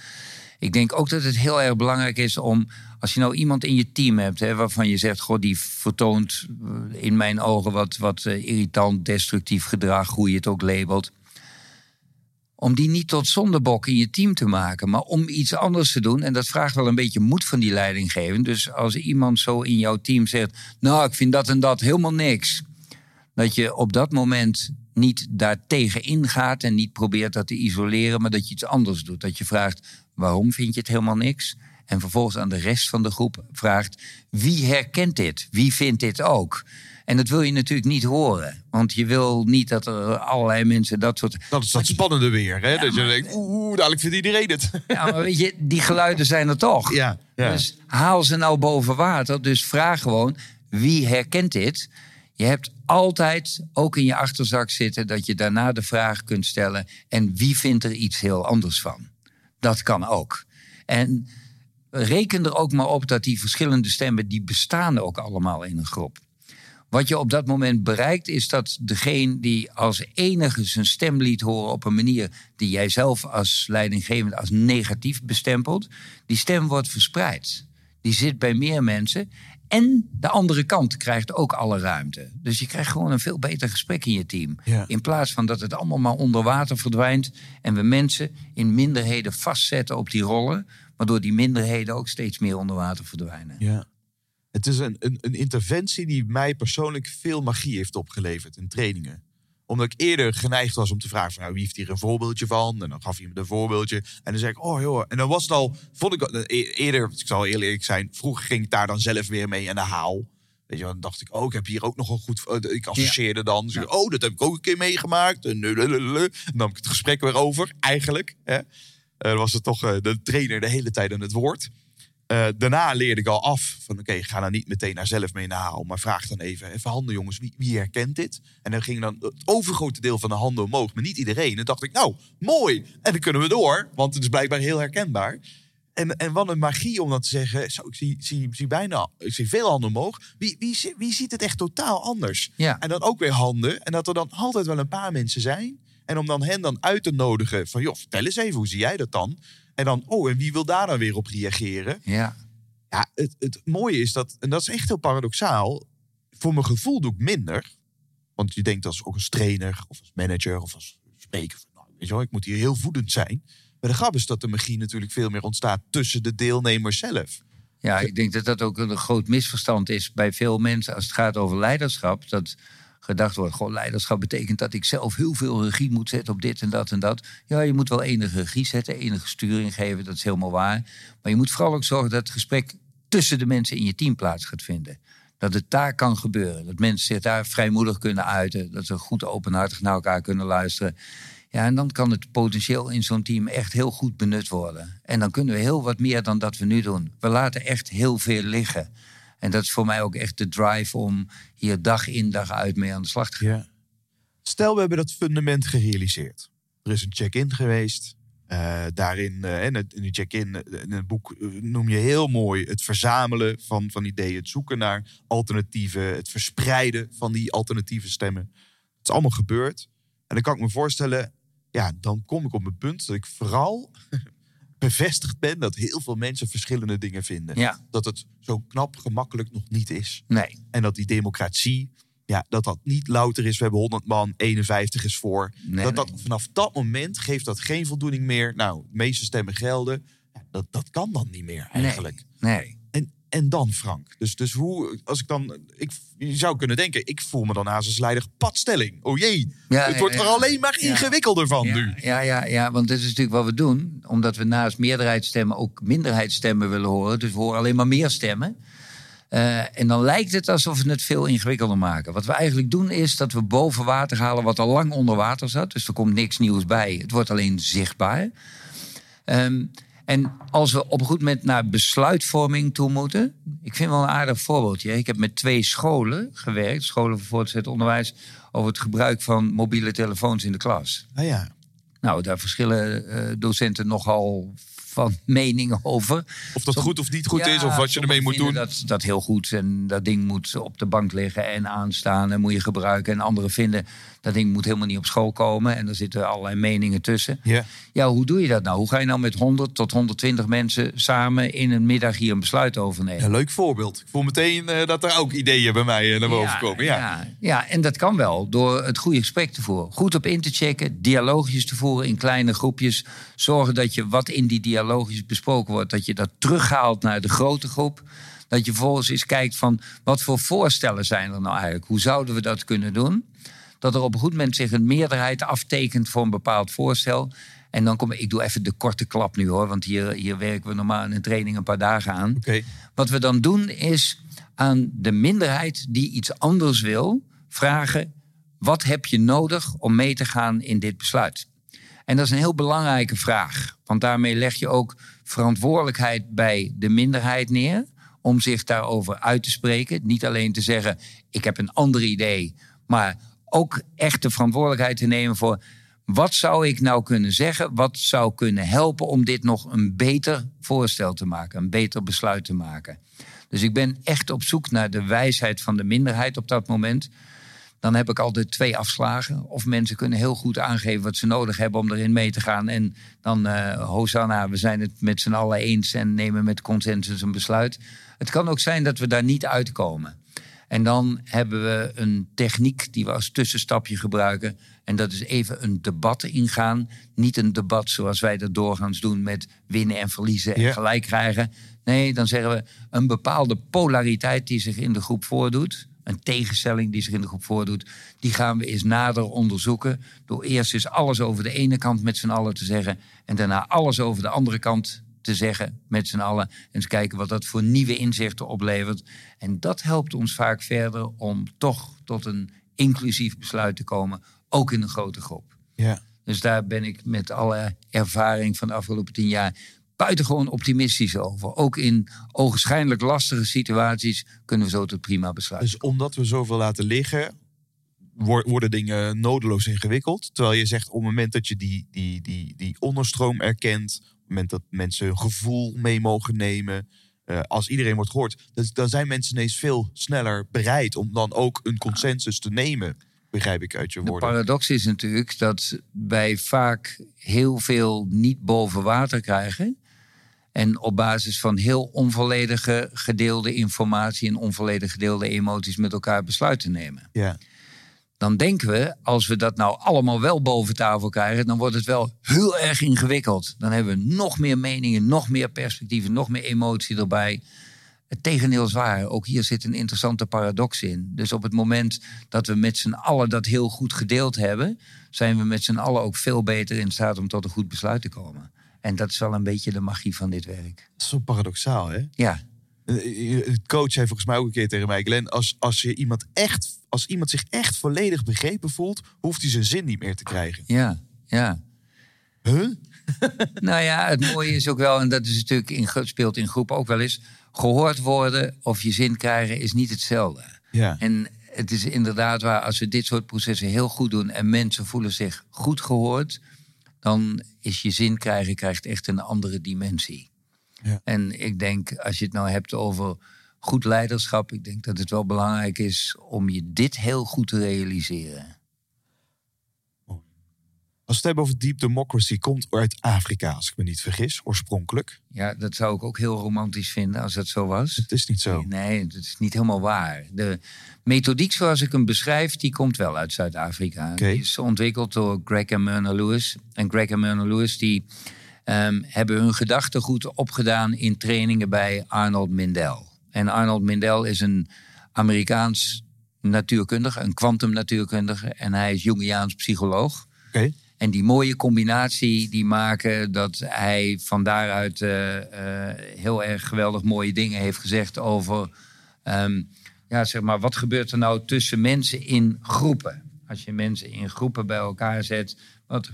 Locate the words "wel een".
16.75-16.95, 144.65-144.87, 273.89-274.09, 479.17-479.43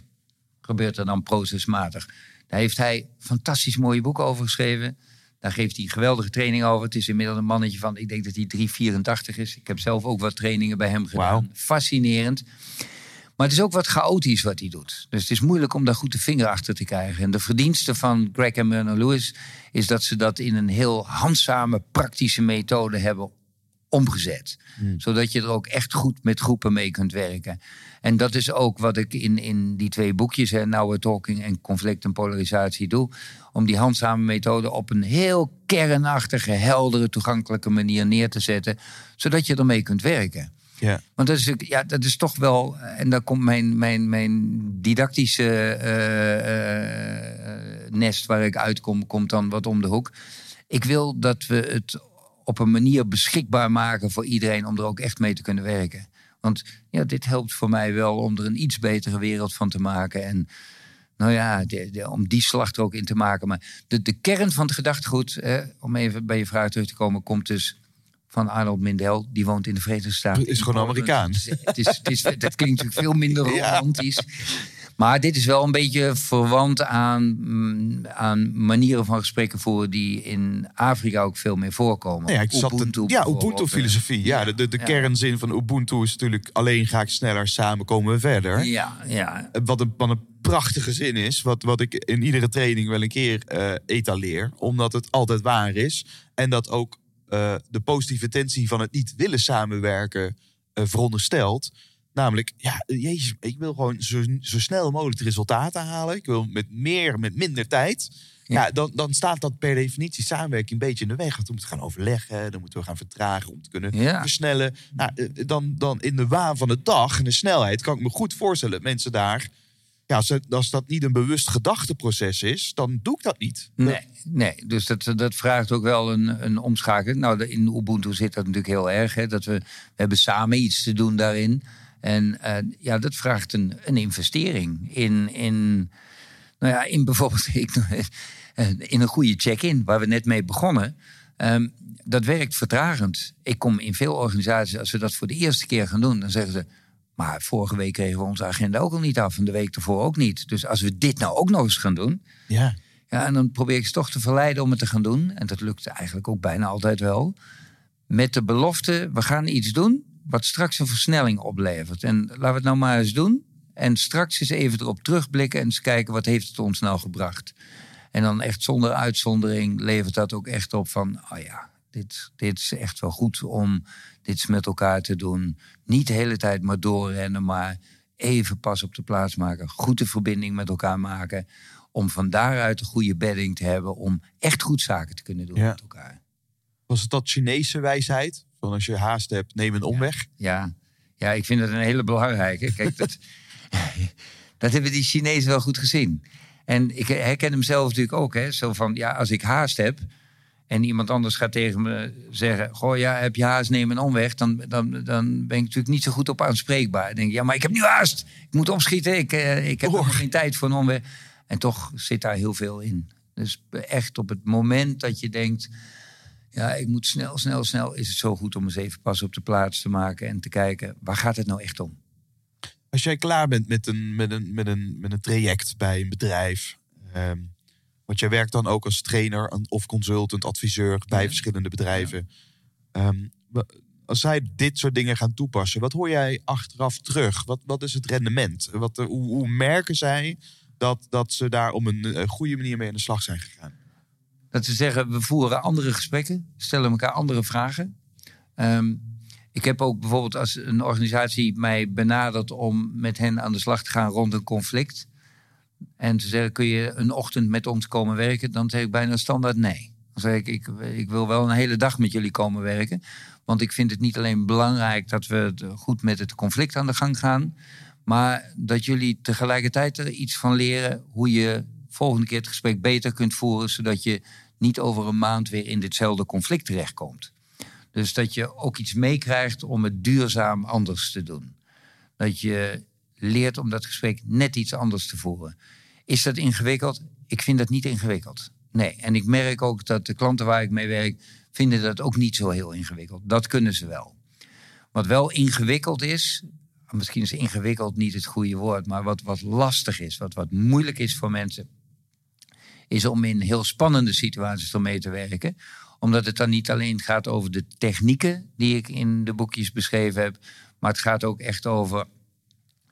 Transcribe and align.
gebeurt 0.61 0.97
er 0.97 1.05
dan 1.05 1.23
procesmatig? 1.23 2.07
Daar 2.53 2.61
heeft 2.61 2.77
hij 2.77 3.07
fantastisch 3.19 3.77
mooie 3.77 4.01
boeken 4.01 4.23
over 4.23 4.43
geschreven. 4.43 4.97
Daar 5.39 5.51
geeft 5.51 5.77
hij 5.77 5.85
geweldige 5.85 6.29
training 6.29 6.63
over. 6.63 6.85
Het 6.85 6.95
is 6.95 7.07
inmiddels 7.07 7.37
een 7.37 7.45
mannetje 7.45 7.77
van, 7.77 7.97
ik 7.97 8.07
denk 8.09 8.23
dat 8.23 8.35
hij 8.35 8.45
384 8.45 9.37
is. 9.37 9.55
Ik 9.55 9.67
heb 9.67 9.79
zelf 9.79 10.03
ook 10.03 10.19
wat 10.19 10.35
trainingen 10.35 10.77
bij 10.77 10.89
hem 10.89 11.05
gedaan. 11.05 11.43
Wow. 11.43 11.53
Fascinerend. 11.53 12.43
Maar 13.35 13.47
het 13.47 13.51
is 13.51 13.61
ook 13.61 13.71
wat 13.71 13.87
chaotisch 13.87 14.41
wat 14.41 14.59
hij 14.59 14.69
doet. 14.69 15.07
Dus 15.09 15.21
het 15.21 15.31
is 15.31 15.39
moeilijk 15.39 15.73
om 15.73 15.85
daar 15.85 15.95
goed 15.95 16.11
de 16.11 16.19
vinger 16.19 16.47
achter 16.47 16.73
te 16.73 16.85
krijgen. 16.85 17.23
En 17.23 17.31
de 17.31 17.39
verdienste 17.39 17.95
van 17.95 18.29
Greg 18.33 18.51
en 18.51 18.67
Myrna 18.67 18.93
Lewis 18.93 19.35
is 19.71 19.87
dat 19.87 20.03
ze 20.03 20.15
dat 20.15 20.39
in 20.39 20.55
een 20.55 20.69
heel 20.69 21.07
handzame, 21.07 21.81
praktische 21.91 22.41
methode 22.41 22.97
hebben 22.97 23.31
omgezet. 23.93 24.57
Hmm. 24.75 24.99
Zodat 24.99 25.31
je 25.31 25.41
er 25.41 25.47
ook 25.47 25.67
echt 25.67 25.93
goed 25.93 26.23
met 26.23 26.39
groepen 26.39 26.73
mee 26.73 26.91
kunt 26.91 27.11
werken. 27.11 27.59
En 28.01 28.17
dat 28.17 28.35
is 28.35 28.51
ook 28.51 28.77
wat 28.77 28.97
ik 28.97 29.13
in, 29.13 29.37
in 29.37 29.77
die 29.77 29.89
twee 29.89 30.13
boekjes, 30.13 30.51
hè, 30.51 30.65
Now 30.65 30.97
Talking 30.97 31.43
en 31.43 31.61
Conflict 31.61 32.03
en 32.03 32.13
Polarisatie, 32.13 32.87
doe. 32.87 33.09
Om 33.51 33.65
die 33.65 33.77
handzame 33.77 34.23
methode 34.23 34.71
op 34.71 34.89
een 34.89 35.03
heel 35.03 35.51
kernachtige, 35.65 36.51
heldere, 36.51 37.09
toegankelijke 37.09 37.69
manier 37.69 38.05
neer 38.05 38.29
te 38.29 38.39
zetten. 38.39 38.77
Zodat 39.15 39.47
je 39.47 39.55
ermee 39.55 39.83
kunt 39.83 40.01
werken. 40.01 40.51
Ja. 40.79 41.01
Want 41.15 41.27
dat 41.27 41.37
is, 41.37 41.53
ja, 41.57 41.83
dat 41.83 42.03
is 42.03 42.17
toch 42.17 42.37
wel, 42.37 42.77
en 42.77 43.09
daar 43.09 43.21
komt 43.21 43.43
mijn, 43.43 43.77
mijn, 43.77 44.09
mijn 44.09 44.59
didactische 44.81 45.79
uh, 45.83 46.37
uh, 47.85 47.99
nest 47.99 48.25
waar 48.25 48.43
ik 48.43 48.57
uitkom, 48.57 49.07
komt 49.07 49.29
dan 49.29 49.49
wat 49.49 49.65
om 49.65 49.81
de 49.81 49.87
hoek. 49.87 50.11
Ik 50.67 50.83
wil 50.83 51.19
dat 51.19 51.45
we 51.45 51.55
het 51.55 51.99
op 52.43 52.59
een 52.59 52.71
manier 52.71 53.07
beschikbaar 53.07 53.71
maken 53.71 54.11
voor 54.11 54.25
iedereen 54.25 54.65
om 54.65 54.77
er 54.77 54.83
ook 54.83 54.99
echt 54.99 55.19
mee 55.19 55.33
te 55.33 55.41
kunnen 55.41 55.63
werken. 55.63 56.07
Want 56.39 56.63
ja, 56.89 57.03
dit 57.03 57.25
helpt 57.25 57.53
voor 57.53 57.69
mij 57.69 57.93
wel 57.93 58.17
om 58.17 58.37
er 58.37 58.45
een 58.45 58.61
iets 58.61 58.79
betere 58.79 59.19
wereld 59.19 59.53
van 59.53 59.69
te 59.69 59.79
maken. 59.79 60.25
En 60.25 60.47
nou 61.17 61.31
ja, 61.31 61.65
de, 61.65 61.89
de, 61.91 62.09
om 62.09 62.27
die 62.27 62.41
slag 62.41 62.71
er 62.71 62.83
ook 62.83 62.93
in 62.93 63.05
te 63.05 63.15
maken. 63.15 63.47
Maar 63.47 63.83
de, 63.87 64.01
de 64.01 64.13
kern 64.13 64.51
van 64.51 64.65
het 64.65 64.75
gedachtegoed, 64.75 65.39
om 65.79 65.95
even 65.95 66.25
bij 66.25 66.37
je 66.37 66.45
vraag 66.45 66.69
terug 66.69 66.87
te 66.87 66.95
komen, 66.95 67.23
komt 67.23 67.47
dus 67.47 67.79
van 68.27 68.49
Arnold 68.49 68.79
Mindel. 68.79 69.27
Die 69.29 69.45
woont 69.45 69.67
in 69.67 69.73
de 69.73 69.81
Verenigde 69.81 70.11
Staten. 70.11 70.47
Is 70.47 70.61
gewoon 70.61 70.83
Amerikaan. 70.83 71.31
Het 71.31 71.37
is, 71.37 71.57
het 71.63 71.77
is, 71.77 71.97
het 71.97 72.09
is, 72.09 72.21
dat 72.21 72.55
klinkt 72.55 72.83
natuurlijk 72.83 72.93
veel 72.93 73.13
minder 73.13 73.43
romantisch. 73.59 74.19
Maar 74.95 75.19
dit 75.19 75.35
is 75.35 75.45
wel 75.45 75.63
een 75.63 75.71
beetje 75.71 76.15
verwant 76.15 76.81
aan, 76.83 77.35
mm, 77.39 78.07
aan 78.07 78.65
manieren 78.65 79.05
van 79.05 79.19
gesprekken 79.19 79.59
voeren 79.59 79.89
die 79.89 80.23
in 80.23 80.67
Afrika 80.73 81.21
ook 81.21 81.37
veel 81.37 81.55
meer 81.55 81.73
voorkomen. 81.73 82.33
Ja, 82.33 82.41
ik 82.41 82.51
zat 82.51 82.73
Ubuntu 82.73 83.03
ja. 83.07 83.27
Ubuntu-filosofie. 83.27 84.23
Ja, 84.25 84.43
de, 84.43 84.53
de, 84.53 84.67
de 84.67 84.77
Ja. 84.77 84.83
kernzin 84.83 85.39
van 85.39 85.55
Ubuntu 85.55 86.01
is 86.01 86.11
natuurlijk 86.11 86.49
alleen 86.53 86.87
ga 86.87 87.01
ik 87.01 87.09
sneller, 87.09 87.47
samen 87.47 87.85
komen 87.85 88.13
we 88.13 88.19
verder. 88.19 88.65
Ja, 88.65 88.97
ja. 89.07 89.49
Wat 89.65 89.81
een, 89.81 89.93
wat 89.97 90.09
een 90.09 90.19
prachtige 90.41 90.93
zin 90.93 91.15
is, 91.15 91.41
wat, 91.41 91.63
wat 91.63 91.81
ik 91.81 91.93
in 91.93 92.21
iedere 92.23 92.49
training 92.49 92.87
wel 92.89 93.01
een 93.01 93.07
keer 93.07 93.43
eh, 93.45 93.73
etaleer. 93.85 94.51
Omdat 94.57 94.93
het 94.93 95.11
altijd 95.11 95.41
waar 95.41 95.75
is. 95.75 96.05
En 96.35 96.49
dat 96.49 96.69
ook 96.69 96.99
eh, 97.27 97.55
de 97.69 97.79
positieve 97.79 98.23
intentie 98.23 98.67
van 98.67 98.79
het 98.79 98.91
niet 98.93 99.13
willen 99.17 99.39
samenwerken 99.39 100.37
eh, 100.73 100.83
verondersteld. 100.87 101.71
Namelijk, 102.13 102.51
ja, 102.57 102.83
jezus, 102.85 103.33
ik 103.39 103.55
wil 103.59 103.73
gewoon 103.73 104.01
zo, 104.01 104.23
zo 104.39 104.59
snel 104.59 104.91
mogelijk 104.91 105.19
resultaten 105.19 105.81
halen. 105.81 106.15
Ik 106.15 106.25
wil 106.25 106.45
met 106.45 106.65
meer, 106.71 107.19
met 107.19 107.35
minder 107.35 107.67
tijd. 107.67 108.09
Ja, 108.43 108.71
dan, 108.71 108.91
dan 108.95 109.13
staat 109.13 109.41
dat 109.41 109.57
per 109.57 109.75
definitie 109.75 110.23
samenwerking 110.23 110.81
een 110.81 110.87
beetje 110.87 111.03
in 111.03 111.09
de 111.09 111.15
weg. 111.23 111.35
Want 111.35 111.47
we 111.47 111.53
moeten 111.53 111.69
gaan 111.71 111.79
overleggen, 111.81 112.51
dan 112.51 112.59
moeten 112.61 112.79
we 112.79 112.85
gaan 112.85 112.97
vertragen 112.97 113.51
om 113.51 113.61
te 113.61 113.69
kunnen 113.69 113.91
Ja. 114.01 114.21
versnellen. 114.21 114.75
Nou, 114.95 115.11
eh, 115.15 115.27
dan, 115.45 115.73
dan 115.77 116.01
in 116.01 116.15
de 116.15 116.27
waan 116.27 116.57
van 116.57 116.67
de 116.67 116.81
dag 116.83 117.17
en 117.17 117.23
de 117.23 117.31
snelheid 117.31 117.81
kan 117.81 117.95
ik 117.97 118.01
me 118.03 118.09
goed 118.09 118.33
voorstellen 118.33 118.73
dat 118.75 118.83
mensen 118.83 119.11
daar. 119.11 119.47
Ja, 120.07 120.15
als, 120.15 120.29
het- 120.29 120.53
als 120.53 120.69
dat 120.69 120.87
niet 120.87 121.03
een 121.03 121.11
bewust 121.11 121.49
gedachteproces 121.49 122.43
is, 122.43 122.73
dan 122.73 122.99
doe 123.01 123.15
ik 123.17 123.23
dat 123.23 123.39
niet. 123.39 123.69
Nee, 123.75 123.97
nee. 124.23 124.63
dus 124.67 124.85
dat, 124.85 125.11
dat 125.15 125.35
vraagt 125.35 125.71
ook 125.71 125.83
wel 125.83 126.11
een, 126.11 126.45
een 126.45 126.57
omschakeling. 126.57 127.19
Nou, 127.19 127.43
in 127.45 127.67
Ubuntu 127.75 128.13
zit 128.13 128.33
dat 128.33 128.45
natuurlijk 128.45 128.73
heel 128.73 128.91
erg. 128.91 129.13
Hè, 129.15 129.27
dat 129.27 129.43
we, 129.45 129.53
we 129.53 129.63
hebben 129.95 130.17
samen 130.17 130.57
iets 130.61 130.83
te 130.83 130.93
doen 130.93 131.15
daarin. 131.15 131.63
En 132.03 132.41
eh, 132.41 132.57
ja, 132.79 132.97
dat 132.97 133.15
vraagt 133.15 133.53
een, 133.53 133.73
een 133.85 133.97
investering 133.97 134.95
in, 134.95 135.33
in, 135.33 135.89
nou 136.59 136.73
ja, 136.73 136.83
in 136.83 137.05
bijvoorbeeld 137.05 137.47
ik, 137.53 137.75
eh, 138.55 138.69
in 138.77 139.01
een 139.01 139.07
goede 139.07 139.33
check-in, 139.37 139.83
waar 139.83 139.99
we 139.99 140.05
net 140.05 140.25
mee 140.25 140.43
begonnen. 140.43 140.97
Ehm, 141.37 141.67
dat 142.03 142.25
werkt 142.25 142.55
vertragend. 142.55 143.33
Ik 143.43 143.59
kom 143.59 143.79
in 143.79 143.93
veel 143.93 144.13
organisaties, 144.13 144.77
als 144.77 144.91
we 144.91 144.97
dat 144.97 145.13
voor 145.13 145.27
de 145.27 145.33
eerste 145.33 145.65
keer 145.65 145.87
gaan 145.87 146.01
doen, 146.01 146.19
dan 146.19 146.29
zeggen 146.29 146.51
ze. 146.51 146.65
Maar 147.15 147.41
vorige 147.41 147.75
week 147.75 147.93
kregen 147.93 148.17
we 148.17 148.23
onze 148.23 148.45
agenda 148.45 148.79
ook 148.79 148.93
al 148.93 148.99
niet 148.99 149.19
af 149.19 149.37
en 149.37 149.45
de 149.45 149.51
week 149.51 149.75
ervoor 149.75 150.01
ook 150.01 150.17
niet. 150.17 150.47
Dus 150.47 150.65
als 150.65 150.81
we 150.81 150.97
dit 150.97 151.19
nou 151.19 151.35
ook 151.35 151.49
nog 151.49 151.61
eens 151.61 151.77
gaan 151.77 151.95
doen, 151.95 152.23
Ja. 152.47 152.75
ja, 153.07 153.25
en 153.25 153.33
dan 153.33 153.51
probeer 153.51 153.77
ik 153.77 153.85
ze 153.85 153.91
toch 153.91 154.11
te 154.11 154.19
verleiden 154.19 154.63
om 154.63 154.69
het 154.69 154.79
te 154.79 154.87
gaan 154.87 155.01
doen. 155.01 155.31
En 155.31 155.47
dat 155.47 155.61
lukt 155.61 155.87
eigenlijk 155.87 156.27
ook 156.27 156.41
bijna 156.41 156.65
altijd 156.65 156.99
wel. 156.99 157.33
Met 158.07 158.33
de 158.33 158.43
belofte, 158.43 159.09
we 159.13 159.21
gaan 159.21 159.47
iets 159.47 159.71
doen 159.71 160.12
wat 160.23 160.45
straks 160.45 160.79
een 160.79 160.87
versnelling 160.87 161.39
oplevert. 161.39 162.03
En 162.03 162.25
laten 162.25 162.39
we 162.39 162.53
het 162.53 162.63
nou 162.63 162.77
maar 162.77 162.99
eens 162.99 163.13
doen. 163.13 163.45
En 163.73 163.97
straks 163.97 164.39
eens 164.39 164.49
even 164.49 164.79
erop 164.79 165.03
terugblikken 165.03 165.59
en 165.59 165.65
eens 165.65 165.81
kijken 165.81 166.13
wat 166.13 166.25
heeft 166.25 166.47
het 166.47 166.59
ons 166.59 166.79
nou 166.79 166.99
gebracht. 166.99 167.53
En 168.11 168.21
dan 168.21 168.41
echt 168.41 168.63
zonder 168.63 168.91
uitzondering 168.93 169.79
levert 169.81 170.13
dat 170.13 170.33
ook 170.33 170.47
echt 170.47 170.73
op 170.73 170.87
van, 170.87 171.21
oh 171.29 171.37
ja, 171.39 171.69
dit, 171.89 172.31
dit 172.35 172.59
is 172.59 172.73
echt 172.73 172.99
wel 172.99 173.09
goed 173.11 173.43
om 173.43 173.83
dit 174.21 174.47
met 174.47 174.65
elkaar 174.65 175.01
te 175.01 175.15
doen. 175.15 175.57
Niet 175.85 176.07
de 176.07 176.13
hele 176.13 176.37
tijd 176.37 176.61
maar 176.61 176.79
doorrennen, 176.79 177.43
maar 177.43 177.77
even 178.15 178.59
pas 178.59 178.83
op 178.83 178.95
de 178.95 179.01
plaats 179.01 179.35
maken. 179.35 179.69
Goed 179.69 179.97
de 179.97 180.05
verbinding 180.05 180.55
met 180.55 180.69
elkaar 180.69 180.99
maken. 180.99 181.47
Om 181.91 182.09
van 182.09 182.29
daaruit 182.29 182.79
een 182.79 182.85
goede 182.85 183.15
bedding 183.15 183.55
te 183.55 183.63
hebben 183.63 183.95
om 183.95 184.21
echt 184.39 184.61
goed 184.61 184.81
zaken 184.81 185.15
te 185.15 185.23
kunnen 185.23 185.45
doen 185.45 185.57
Ja. 185.57 185.69
met 185.69 185.81
elkaar. 185.81 186.21
Was 186.85 187.01
het 187.01 187.09
dat 187.09 187.29
Chinese 187.29 187.79
wijsheid? 187.79 188.45
Van 188.63 188.73
als 188.73 188.85
je 188.85 188.97
haast 188.97 189.29
hebt, 189.29 189.55
neem 189.55 189.73
een 189.73 189.83
omweg. 189.83 190.25
Ja, 190.35 190.73
ja 191.15 191.31
ik 191.31 191.45
vind 191.45 191.59
dat 191.59 191.69
een 191.69 191.77
hele 191.77 192.03
belangrijke. 192.03 192.73
Kijk, 192.73 192.97
dat, 192.97 193.17
dat 194.57 194.71
hebben 194.71 194.91
die 194.91 195.03
Chinezen 195.03 195.49
wel 195.49 195.59
goed 195.59 195.77
gezien. 195.77 196.23
En 196.65 196.97
ik 196.97 197.07
herken 197.07 197.51
hem 197.51 197.63
zelf 197.63 197.87
natuurlijk 197.87 198.17
ook. 198.17 198.33
Hè, 198.33 198.51
zo 198.51 198.73
van, 198.73 198.95
ja, 198.95 199.11
als 199.11 199.31
ik 199.31 199.41
haast 199.41 199.77
heb 199.77 199.99
en 200.67 200.83
iemand 200.83 201.09
anders 201.09 201.35
gaat 201.35 201.51
tegen 201.51 201.81
me 201.81 202.13
zeggen... 202.31 202.75
goh, 202.75 202.97
ja, 202.97 203.15
heb 203.15 203.35
je 203.35 203.43
haast, 203.43 203.69
neem 203.69 203.91
een 203.91 203.97
omweg... 203.97 204.33
dan, 204.33 204.63
dan, 204.67 205.03
dan 205.03 205.47
ben 205.47 205.57
ik 205.57 205.63
natuurlijk 205.63 205.93
niet 205.93 206.03
zo 206.03 206.11
goed 206.11 206.29
op 206.29 206.41
aanspreekbaar. 206.41 207.05
Dan 207.05 207.15
denk 207.15 207.27
ik, 207.27 207.33
ja, 207.33 207.43
maar 207.43 207.55
ik 207.55 207.61
heb 207.61 207.71
nu 207.71 207.81
haast. 207.81 208.19
Ik 208.21 208.53
moet 208.53 208.69
opschieten, 208.69 209.17
ik, 209.17 209.33
eh, 209.33 209.69
ik 209.69 209.81
heb 209.81 209.89
Oh. 209.89 209.95
nog 209.95 210.17
geen 210.17 210.29
tijd 210.29 210.55
voor 210.55 210.69
een 210.69 210.75
omweg. 210.75 211.01
En 211.47 211.59
toch 211.59 211.91
zit 211.95 212.21
daar 212.21 212.35
heel 212.35 212.53
veel 212.53 212.79
in. 212.79 213.09
Dus 213.33 213.63
echt 213.87 214.17
op 214.17 214.29
het 214.29 214.43
moment 214.43 214.99
dat 214.99 215.19
je 215.19 215.29
denkt... 215.29 215.69
Ja, 216.53 216.73
ik 216.73 216.87
moet 216.87 217.05
snel, 217.05 217.37
snel, 217.37 217.63
snel. 217.63 217.93
Is 217.93 218.07
het 218.07 218.17
zo 218.17 218.35
goed 218.35 218.55
om 218.55 218.63
eens 218.63 218.75
even 218.75 219.01
pas 219.01 219.21
op 219.21 219.33
de 219.33 219.41
plaats 219.41 219.81
te 219.81 219.89
maken 219.89 220.27
en 220.27 220.39
te 220.39 220.49
kijken 220.49 220.95
waar 221.01 221.17
gaat 221.17 221.35
het 221.35 221.47
nou 221.47 221.61
echt 221.61 221.79
om? 221.79 222.01
Als 222.89 223.03
jij 223.03 223.17
klaar 223.17 223.47
bent 223.47 223.67
met 223.67 223.87
een, 223.87 224.15
met 224.15 224.31
een, 224.31 224.53
met 224.53 224.67
een, 224.67 224.97
met 224.99 225.11
een 225.13 225.19
traject 225.21 225.77
bij 225.77 226.01
een 226.01 226.09
bedrijf. 226.09 226.77
ehm, 227.13 227.39
want 228.05 228.19
jij 228.19 228.29
werkt 228.29 228.51
dan 228.51 228.67
ook 228.67 228.85
als 228.85 229.01
trainer 229.01 229.47
of 229.67 229.85
consultant, 229.85 230.45
adviseur 230.45 230.97
bij 231.07 231.21
Ja. 231.21 231.27
verschillende 231.27 231.69
bedrijven. 231.69 232.29
Ehm, 232.91 233.27
als 234.05 234.19
zij 234.19 234.47
dit 234.55 234.77
soort 234.77 234.95
dingen 234.95 235.17
gaan 235.17 235.33
toepassen, 235.33 235.81
wat 235.81 235.91
hoor 235.93 236.09
jij 236.09 236.41
achteraf 236.43 236.97
terug? 236.99 237.43
Wat, 237.45 237.59
wat 237.65 237.83
is 237.83 237.93
het 237.93 238.05
rendement? 238.05 238.69
Wat, 238.71 238.97
eh, 238.97 239.05
hoe, 239.05 239.23
hoe 239.25 239.47
merken 239.47 239.95
zij 239.95 240.37
dat, 240.77 241.05
dat 241.09 241.33
ze 241.33 241.49
daar 241.49 241.71
op 241.71 241.85
een 241.85 242.05
eh, 242.05 242.27
goede 242.27 242.55
manier 242.55 242.77
mee 242.77 242.87
aan 242.87 242.93
de 242.93 242.99
slag 242.99 243.21
zijn 243.21 243.39
gegaan? 243.39 243.73
Dat 244.53 244.65
ze 244.65 244.73
zeggen, 244.73 245.09
we 245.09 245.21
voeren 245.21 245.61
andere 245.61 245.93
gesprekken, 245.93 246.53
stellen 246.57 246.91
elkaar 246.91 247.11
andere 247.11 247.43
vragen. 247.43 247.95
Ehm, 248.55 248.93
ik 249.51 249.65
heb 249.65 249.81
ook 249.81 249.99
bijvoorbeeld 249.99 250.35
als 250.35 250.55
een 250.55 250.81
organisatie 250.81 251.59
mij 251.59 251.91
benadert 251.91 252.51
om 252.51 252.91
met 252.95 253.17
hen 253.17 253.41
aan 253.41 253.51
de 253.51 253.59
slag 253.59 253.83
te 253.83 253.89
gaan 253.89 254.09
rond 254.09 254.33
een 254.33 254.43
conflict. 254.43 255.07
En 255.97 256.17
te 256.17 256.27
zeggen, 256.27 256.51
kun 256.51 256.65
je 256.65 256.91
een 256.95 257.11
ochtend 257.11 257.49
met 257.49 257.67
ons 257.67 257.87
komen 257.87 258.15
werken? 258.15 258.51
Dan 258.51 258.69
zeg 258.69 258.81
ik 258.81 258.91
bijna 258.91 259.17
standaard 259.17 259.55
nee. 259.55 259.93
Dan 260.13 260.21
zeg 260.21 260.35
ik, 260.35 260.47
ik, 260.47 260.67
ik 260.93 261.09
wil 261.09 261.27
wel 261.27 261.43
een 261.43 261.55
hele 261.55 261.77
dag 261.77 261.97
met 261.97 262.11
jullie 262.11 262.31
komen 262.31 262.61
werken. 262.61 263.01
Want 263.45 263.61
ik 263.61 263.71
vind 263.71 263.91
het 263.91 263.99
niet 263.99 264.17
alleen 264.17 264.45
belangrijk 264.45 265.09
dat 265.09 265.25
we 265.25 265.53
goed 265.75 266.01
met 266.01 266.19
het 266.19 266.35
conflict 266.35 266.75
aan 266.75 266.87
de 266.87 266.93
gang 266.93 267.19
gaan. 267.19 267.55
Maar 268.03 268.53
dat 268.55 268.85
jullie 268.85 269.19
tegelijkertijd 269.21 269.97
er 269.97 270.09
iets 270.09 270.37
van 270.37 270.53
leren 270.53 271.03
hoe 271.11 271.31
je 271.31 271.65
volgende 271.93 272.27
keer 272.27 272.37
het 272.37 272.47
gesprek 272.47 272.81
beter 272.81 273.13
kunt 273.13 273.33
voeren. 273.33 273.69
Zodat 273.69 274.03
je 274.03 274.21
niet 274.63 274.79
over 274.79 275.07
een 275.07 275.17
maand 275.17 275.49
weer 275.49 275.67
in 275.67 275.79
ditzelfde 275.79 276.25
conflict 276.25 276.65
terechtkomt. 276.65 277.33
Dus 277.91 278.13
dat 278.13 278.33
je 278.33 278.55
ook 278.55 278.77
iets 278.77 278.93
meekrijgt 278.93 279.63
om 279.63 279.83
het 279.83 280.03
duurzaam 280.03 280.65
anders 280.65 281.11
te 281.11 281.23
doen. 281.23 281.55
Dat 282.15 282.39
je 282.39 282.85
leert 283.15 283.57
om 283.57 283.69
dat 283.69 283.85
gesprek 283.85 284.21
net 284.25 284.55
iets 284.55 284.73
anders 284.73 285.07
te 285.07 285.17
voeren. 285.17 285.57
Is 286.05 286.23
dat 286.23 286.37
ingewikkeld? 286.37 287.01
Ik 287.27 287.41
vind 287.41 287.57
dat 287.57 287.69
niet 287.69 287.85
ingewikkeld. 287.85 288.49
Nee, 288.71 288.95
en 288.95 289.15
ik 289.15 289.25
merk 289.25 289.61
ook 289.61 289.85
dat 289.85 290.05
de 290.05 290.13
klanten 290.13 290.45
waar 290.45 290.61
ik 290.61 290.69
mee 290.69 290.87
werk... 290.87 291.21
vinden 291.51 291.81
dat 291.81 292.01
ook 292.01 292.15
niet 292.15 292.35
zo 292.35 292.49
heel 292.49 292.71
ingewikkeld. 292.71 293.21
Dat 293.25 293.47
kunnen 293.47 293.73
ze 293.73 293.87
wel. 293.87 294.15
Wat 294.91 295.05
wel 295.05 295.31
ingewikkeld 295.31 296.01
is... 296.01 296.43
misschien 296.91 297.21
is 297.21 297.31
ingewikkeld 297.31 297.97
niet 297.97 298.13
het 298.13 298.25
goede 298.25 298.55
woord... 298.55 298.87
maar 298.87 299.03
wat, 299.03 299.21
wat 299.21 299.41
lastig 299.41 299.99
is, 299.99 300.17
wat, 300.17 300.33
wat 300.33 300.51
moeilijk 300.51 300.99
is 300.99 301.15
voor 301.15 301.31
mensen... 301.31 301.69
is 302.93 303.05
om 303.05 303.23
in 303.23 303.41
heel 303.41 303.63
spannende 303.63 304.13
situaties 304.13 304.73
ermee 304.73 304.99
te 304.99 305.09
werken 305.09 305.55
omdat 306.03 306.25
het 306.25 306.37
dan 306.37 306.49
niet 306.49 306.71
alleen 306.71 307.01
gaat 307.01 307.27
over 307.27 307.51
de 307.51 307.65
technieken 307.77 308.51
die 308.57 308.75
ik 308.75 308.87
in 308.87 309.23
de 309.23 309.33
boekjes 309.33 309.71
beschreven 309.71 310.21
heb, 310.21 310.37
maar 310.79 310.91
het 310.91 310.99
gaat 310.99 311.23
ook 311.23 311.39
echt 311.39 311.65
over 311.65 312.05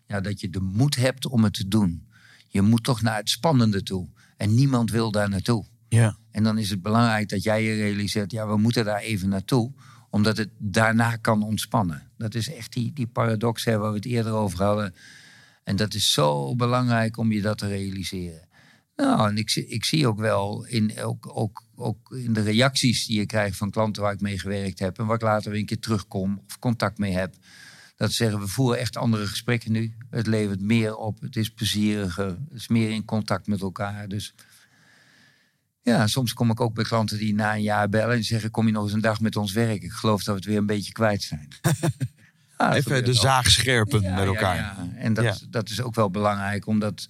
ja, 0.07 0.21
dat 0.21 0.39
je 0.39 0.49
de 0.49 0.59
moed 0.59 0.95
hebt 0.95 1.25
om 1.25 1.43
het 1.43 1.53
te 1.53 1.67
doen. 1.67 2.07
Je 2.47 2.61
moet 2.61 2.83
toch 2.83 3.01
naar 3.01 3.17
het 3.17 3.29
spannende 3.29 3.83
toe. 3.83 4.07
En 4.37 4.55
niemand 4.55 4.91
wil 4.91 5.11
daar 5.11 5.29
naartoe. 5.29 5.65
Ja. 5.89 6.17
En 6.31 6.43
dan 6.43 6.57
is 6.57 6.69
het 6.69 6.81
belangrijk 6.81 7.29
dat 7.29 7.43
jij 7.43 7.63
je 7.63 7.75
realiseert, 7.75 8.31
ja, 8.31 8.47
we 8.47 8.57
moeten 8.57 8.85
daar 8.85 8.99
even 8.99 9.29
naartoe, 9.29 9.71
omdat 10.09 10.37
het 10.37 10.49
daarna 10.57 11.15
kan 11.15 11.43
ontspannen. 11.43 12.11
Dat 12.17 12.35
is 12.35 12.53
echt 12.53 12.73
die, 12.73 12.93
die 12.93 13.07
paradox 13.07 13.65
hè, 13.65 13.77
waar 13.77 13.89
we 13.89 13.95
het 13.95 14.05
eerder 14.05 14.33
over 14.33 14.63
hadden. 14.63 14.95
En 15.63 15.75
dat 15.75 15.93
is 15.93 16.11
zo 16.13 16.55
belangrijk 16.55 17.17
om 17.17 17.31
je 17.31 17.41
dat 17.41 17.57
te 17.57 17.67
realiseren. 17.67 18.49
Nou, 19.01 19.29
en 19.29 19.37
ik, 19.37 19.49
zie- 19.49 19.67
ik 19.67 19.85
zie 19.85 20.07
ook 20.07 20.19
wel 20.19 20.65
in, 20.65 21.01
ook, 21.03 21.37
ook, 21.37 21.63
ook 21.75 22.11
in 22.11 22.33
de 22.33 22.41
reacties 22.41 23.05
die 23.05 23.19
je 23.19 23.25
krijgt 23.25 23.57
van 23.57 23.69
klanten 23.71 24.01
waar 24.01 24.13
ik 24.13 24.21
mee 24.21 24.39
gewerkt 24.39 24.79
heb. 24.79 24.99
En 24.99 25.05
waar 25.05 25.15
ik 25.15 25.21
later 25.21 25.51
weer 25.51 25.59
een 25.59 25.65
keer 25.65 25.79
terugkom 25.79 26.41
of 26.47 26.59
contact 26.59 26.97
mee 26.97 27.13
heb. 27.13 27.35
Dat 27.95 28.09
ze 28.09 28.15
zeggen, 28.15 28.39
we 28.39 28.47
voeren 28.47 28.79
echt 28.79 28.97
andere 28.97 29.27
gesprekken 29.27 29.71
nu. 29.71 29.93
Het 30.09 30.27
levert 30.27 30.61
meer 30.61 30.95
op, 30.95 31.21
het 31.21 31.35
is 31.35 31.49
plezieriger, 31.49 32.25
het 32.27 32.37
is 32.59 32.67
meer 32.67 32.89
in 32.89 33.05
contact 33.05 33.47
met 33.47 33.61
elkaar. 33.61 34.07
Dus 34.07 34.33
ja, 35.81 36.07
soms 36.07 36.33
kom 36.33 36.49
ik 36.51 36.59
ook 36.59 36.73
bij 36.73 36.83
klanten 36.83 37.17
die 37.17 37.33
na 37.33 37.53
een 37.55 37.61
jaar 37.61 37.89
bellen 37.89 38.15
en 38.15 38.23
zeggen: 38.23 38.51
Kom 38.51 38.65
je 38.65 38.71
nog 38.71 38.83
eens 38.83 38.93
een 38.93 39.01
dag 39.01 39.19
met 39.19 39.35
ons 39.35 39.51
werken? 39.51 39.83
Ik 39.85 39.91
geloof 39.91 40.23
dat 40.23 40.33
we 40.35 40.39
het 40.39 40.45
weer 40.49 40.57
een 40.57 40.65
beetje 40.65 40.91
kwijt 40.91 41.23
zijn. 41.23 41.47
Ja, 42.57 42.73
Even 42.75 43.05
de 43.05 43.13
zaag 43.13 43.51
scherpen 43.51 44.01
Ja, 44.01 44.15
met 44.15 44.25
elkaar. 44.25 44.55
ja. 44.55 44.87
En 44.95 45.13
dat, 45.13 45.45
dat 45.49 45.69
is 45.69 45.81
ook 45.81 45.95
wel 45.95 46.09
belangrijk 46.09 46.67
om 46.67 46.79
dat, 46.79 47.09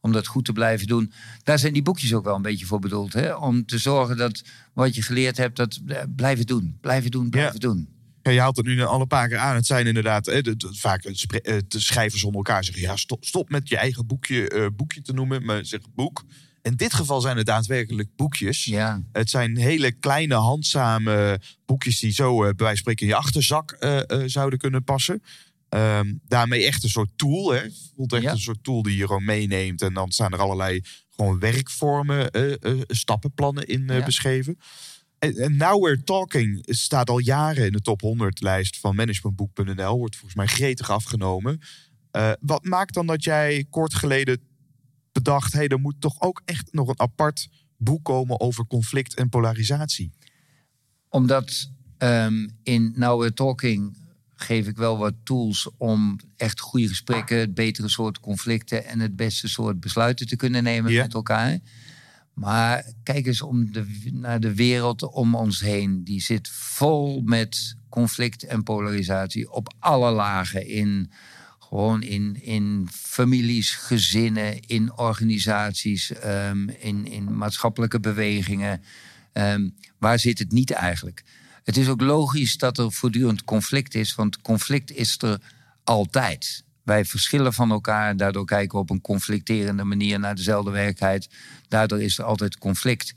om 0.00 0.12
dat 0.12 0.26
goed 0.26 0.44
te 0.44 0.52
blijven 0.52 0.86
doen. 0.86 1.12
Daar 1.42 1.58
zijn 1.58 1.72
die 1.72 1.82
boekjes 1.82 2.14
ook 2.14 2.24
wel 2.24 2.34
een 2.34 2.42
beetje 2.42 2.66
voor 2.66 2.78
bedoeld. 2.78 3.12
Hè? 3.12 3.34
Om 3.34 3.66
te 3.66 3.78
zorgen 3.78 4.16
dat 4.16 4.42
wat 4.72 4.94
je 4.94 5.02
geleerd 5.02 5.36
hebt, 5.36 5.56
dat 5.56 5.80
eh, 5.86 6.02
blijven 6.16 6.46
doen. 6.46 6.78
Blijven 6.80 7.10
doen, 7.10 7.30
blijven 7.30 7.60
doen. 7.60 7.88
Ja, 8.22 8.30
je 8.30 8.40
haalt 8.40 8.56
het 8.56 8.66
nu 8.66 8.82
al 8.82 9.00
een 9.00 9.06
paar 9.06 9.28
keer 9.28 9.38
aan. 9.38 9.54
Het 9.54 9.66
zijn 9.66 9.86
inderdaad 9.86 10.26
eh, 10.26 10.42
de- 10.42 10.56
de- 10.56 10.74
vaak 10.74 11.08
spre- 11.12 11.38
eh, 11.38 11.56
de 11.68 11.80
schrijvers 11.80 12.22
onder 12.24 12.36
elkaar 12.36 12.64
zeggen... 12.64 12.82
ja, 12.82 12.96
stop, 12.96 13.24
stop 13.24 13.50
met 13.50 13.68
je 13.68 13.76
eigen 13.76 14.06
boekje, 14.06 14.48
eh, 14.48 14.66
boekje 14.76 15.02
te 15.02 15.12
noemen, 15.12 15.44
maar 15.44 15.64
zeg 15.64 15.80
boek. 15.94 16.24
In 16.62 16.74
dit 16.76 16.94
geval 16.94 17.20
zijn 17.20 17.36
het 17.36 17.46
daadwerkelijk 17.46 18.08
boekjes. 18.16 18.64
Ja, 18.64 19.02
Het 19.12 19.30
zijn 19.30 19.56
hele 19.56 19.92
kleine, 19.92 20.34
handzame 20.34 21.40
boekjes... 21.66 21.98
die 22.00 22.10
zo 22.12 22.32
eh, 22.34 22.38
bij 22.38 22.48
wijze 22.56 22.66
van 22.66 22.76
spreken 22.76 23.02
in 23.06 23.12
je 23.12 23.18
achterzak 23.18 23.70
eh, 23.70 23.98
eh, 24.10 24.22
zouden 24.26 24.58
kunnen 24.58 24.84
passen. 24.84 25.22
Ehm, 25.68 26.14
daarmee 26.26 26.66
echt 26.66 26.82
een 26.82 26.88
soort 26.88 27.10
tool. 27.16 27.50
Hè? 27.50 27.58
Het 27.58 27.92
voelt 27.96 28.12
echt 28.12 28.22
Ja. 28.22 28.30
een 28.30 28.38
soort 28.38 28.64
tool 28.64 28.82
die 28.82 28.96
je 28.96 29.06
gewoon 29.06 29.24
meeneemt. 29.24 29.82
En 29.82 29.94
dan 29.94 30.10
staan 30.10 30.32
er 30.32 30.38
allerlei 30.38 30.80
gewoon 31.10 31.38
werkvormen, 31.38 32.30
eh, 32.30 32.80
stappenplannen 32.86 33.66
in 33.66 33.90
eh, 33.90 33.98
Ja. 33.98 34.04
beschreven. 34.04 34.58
En, 35.18 35.36
en 35.36 35.56
Now 35.56 35.84
We're 35.84 36.02
Talking 36.04 36.58
staat 36.62 37.10
al 37.10 37.18
jaren 37.18 37.66
in 37.66 37.72
de 37.72 37.80
top 37.80 38.00
100 38.00 38.40
lijst 38.40 38.78
van 38.78 38.96
managementboek.nl. 38.96 39.98
Wordt 39.98 40.16
volgens 40.16 40.34
mij 40.34 40.46
gretig 40.46 40.90
afgenomen. 40.90 41.60
Uh, 42.12 42.32
wat 42.40 42.64
maakt 42.64 42.94
dan 42.94 43.06
dat 43.06 43.24
jij 43.24 43.66
kort 43.70 43.94
geleden 43.94 44.40
bedacht... 45.12 45.52
hé, 45.52 45.58
hey, 45.58 45.68
er 45.68 45.80
moet 45.80 46.00
toch 46.00 46.20
ook 46.20 46.42
echt 46.44 46.72
nog 46.72 46.88
een 46.88 47.00
apart 47.00 47.48
boek 47.76 48.04
komen 48.04 48.40
over 48.40 48.66
conflict 48.66 49.14
en 49.14 49.28
polarisatie? 49.28 50.12
Omdat 51.08 51.70
um, 51.98 52.50
in 52.62 52.92
Now 52.96 53.20
We're 53.20 53.32
Talking 53.34 53.96
geef 54.40 54.66
ik 54.66 54.76
wel 54.76 54.98
wat 54.98 55.14
tools 55.22 55.70
om 55.76 56.16
echt 56.36 56.60
goede 56.60 56.88
gesprekken, 56.88 57.38
het 57.38 57.54
betere 57.54 57.88
soort 57.88 58.20
conflicten 58.20 58.84
en 58.86 59.00
het 59.00 59.16
beste 59.16 59.48
soort 59.48 59.80
besluiten 59.80 60.26
te 60.26 60.36
kunnen 60.36 60.62
nemen 60.62 60.94
met 60.94 61.14
elkaar. 61.14 61.58
Maar 62.34 62.84
kijk 63.02 63.26
eens 63.26 63.42
om 63.42 63.72
de, 63.72 64.10
naar 64.12 64.40
de 64.40 64.54
wereld 64.54 65.02
om 65.02 65.34
ons 65.34 65.60
heen. 65.60 66.04
Die 66.04 66.20
zit 66.20 66.48
vol 66.48 67.22
met 67.24 67.76
conflict 67.88 68.42
en 68.42 68.62
polarisatie 68.62 69.50
op 69.50 69.74
alle 69.78 70.10
lagen. 70.10 70.66
In, 70.66 71.10
gewoon 71.58 72.02
in, 72.02 72.42
in 72.42 72.88
families, 72.92 73.74
gezinnen, 73.74 74.60
in 74.60 74.98
organisaties, 74.98 76.12
um, 76.24 76.68
in, 76.68 77.06
in 77.06 77.36
maatschappelijke 77.36 78.00
bewegingen. 78.00 78.82
Um, 79.32 79.74
waar 79.98 80.18
zit 80.18 80.38
het 80.38 80.52
niet 80.52 80.70
eigenlijk? 80.70 81.24
Het 81.68 81.76
is 81.76 81.88
ook 81.88 82.00
logisch 82.00 82.56
dat 82.56 82.78
er 82.78 82.92
voortdurend 82.92 83.44
conflict 83.44 83.94
is, 83.94 84.14
want 84.14 84.40
conflict 84.40 84.92
is 84.92 85.22
er 85.22 85.40
altijd. 85.84 86.64
Wij 86.82 87.04
verschillen 87.04 87.52
van 87.52 87.70
elkaar, 87.70 88.16
daardoor 88.16 88.44
kijken 88.44 88.74
we 88.74 88.82
op 88.82 88.90
een 88.90 89.00
conflicterende 89.00 89.84
manier 89.84 90.18
naar 90.18 90.34
dezelfde 90.34 90.70
werkelijkheid. 90.70 91.28
Daardoor 91.68 92.02
is 92.02 92.18
er 92.18 92.24
altijd 92.24 92.58
conflict. 92.58 93.14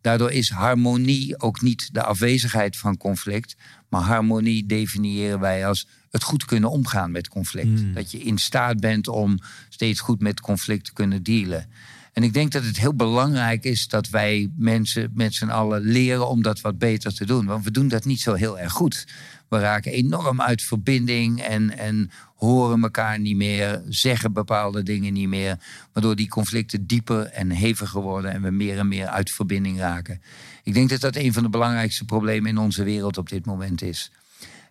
Daardoor 0.00 0.32
is 0.32 0.50
harmonie 0.50 1.40
ook 1.40 1.60
niet 1.60 1.88
de 1.92 2.02
afwezigheid 2.02 2.76
van 2.76 2.96
conflict, 2.96 3.56
maar 3.88 4.02
harmonie 4.02 4.66
definiëren 4.66 5.40
wij 5.40 5.66
als 5.66 5.88
het 6.10 6.22
goed 6.22 6.44
kunnen 6.44 6.70
omgaan 6.70 7.10
met 7.10 7.28
conflict. 7.28 7.80
Hmm. 7.80 7.94
Dat 7.94 8.10
je 8.10 8.18
in 8.18 8.38
staat 8.38 8.80
bent 8.80 9.08
om 9.08 9.38
steeds 9.68 10.00
goed 10.00 10.20
met 10.20 10.40
conflict 10.40 10.84
te 10.84 10.92
kunnen 10.92 11.22
dealen. 11.22 11.70
En 12.16 12.22
ik 12.22 12.32
denk 12.32 12.52
dat 12.52 12.64
het 12.64 12.78
heel 12.78 12.94
belangrijk 12.94 13.64
is 13.64 13.88
dat 13.88 14.08
wij 14.08 14.50
mensen 14.56 15.10
met 15.14 15.34
z'n 15.34 15.48
allen 15.48 15.80
leren 15.82 16.28
om 16.28 16.42
dat 16.42 16.60
wat 16.60 16.78
beter 16.78 17.14
te 17.14 17.26
doen. 17.26 17.46
Want 17.46 17.64
we 17.64 17.70
doen 17.70 17.88
dat 17.88 18.04
niet 18.04 18.20
zo 18.20 18.34
heel 18.34 18.58
erg 18.58 18.72
goed. 18.72 19.06
We 19.48 19.58
raken 19.58 19.92
enorm 19.92 20.40
uit 20.40 20.62
verbinding 20.62 21.42
en, 21.42 21.78
en 21.78 22.10
horen 22.36 22.82
elkaar 22.82 23.20
niet 23.20 23.36
meer, 23.36 23.82
zeggen 23.88 24.32
bepaalde 24.32 24.82
dingen 24.82 25.12
niet 25.12 25.28
meer. 25.28 25.58
Waardoor 25.92 26.16
die 26.16 26.28
conflicten 26.28 26.86
dieper 26.86 27.26
en 27.26 27.50
heviger 27.50 28.00
worden 28.00 28.32
en 28.32 28.42
we 28.42 28.50
meer 28.50 28.78
en 28.78 28.88
meer 28.88 29.06
uit 29.06 29.30
verbinding 29.30 29.78
raken. 29.78 30.22
Ik 30.62 30.74
denk 30.74 30.88
dat 30.88 31.00
dat 31.00 31.16
een 31.16 31.32
van 31.32 31.42
de 31.42 31.48
belangrijkste 31.48 32.04
problemen 32.04 32.50
in 32.50 32.58
onze 32.58 32.84
wereld 32.84 33.18
op 33.18 33.28
dit 33.28 33.46
moment 33.46 33.82
is. 33.82 34.10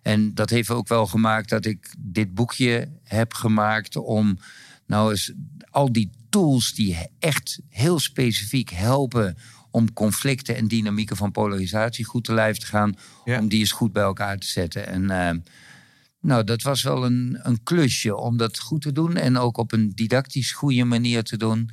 En 0.02 0.34
dat 0.34 0.50
heeft 0.50 0.70
ook 0.70 0.88
wel 0.88 1.06
gemaakt 1.06 1.48
dat 1.48 1.64
ik 1.64 1.94
dit 1.98 2.34
boekje 2.34 2.88
heb 3.02 3.34
gemaakt 3.34 3.96
om 3.96 4.38
nou 4.86 5.10
eens 5.10 5.32
al 5.76 5.92
die 5.92 6.10
tools 6.28 6.74
die 6.74 6.96
echt 7.18 7.60
heel 7.68 7.98
specifiek 7.98 8.70
helpen 8.70 9.36
om 9.70 9.92
conflicten 9.92 10.56
en 10.56 10.68
dynamieken 10.68 11.16
van 11.16 11.32
polarisatie 11.32 12.04
goed 12.04 12.24
te 12.24 12.32
lijf 12.32 12.58
te 12.58 12.66
gaan, 12.66 12.96
om 13.24 13.48
die 13.48 13.58
eens 13.58 13.72
goed 13.72 13.92
bij 13.92 14.02
elkaar 14.02 14.38
te 14.38 14.46
zetten. 14.46 14.86
En 14.86 15.02
uh, 15.02 15.42
nou, 16.20 16.44
dat 16.44 16.62
was 16.62 16.82
wel 16.82 17.04
een, 17.04 17.38
een 17.42 17.62
klusje 17.62 18.16
om 18.16 18.36
dat 18.36 18.58
goed 18.58 18.82
te 18.82 18.92
doen 18.92 19.16
en 19.16 19.36
ook 19.38 19.56
op 19.56 19.72
een 19.72 19.92
didactisch 19.94 20.52
goede 20.52 20.84
manier 20.84 21.22
te 21.22 21.36
doen. 21.36 21.70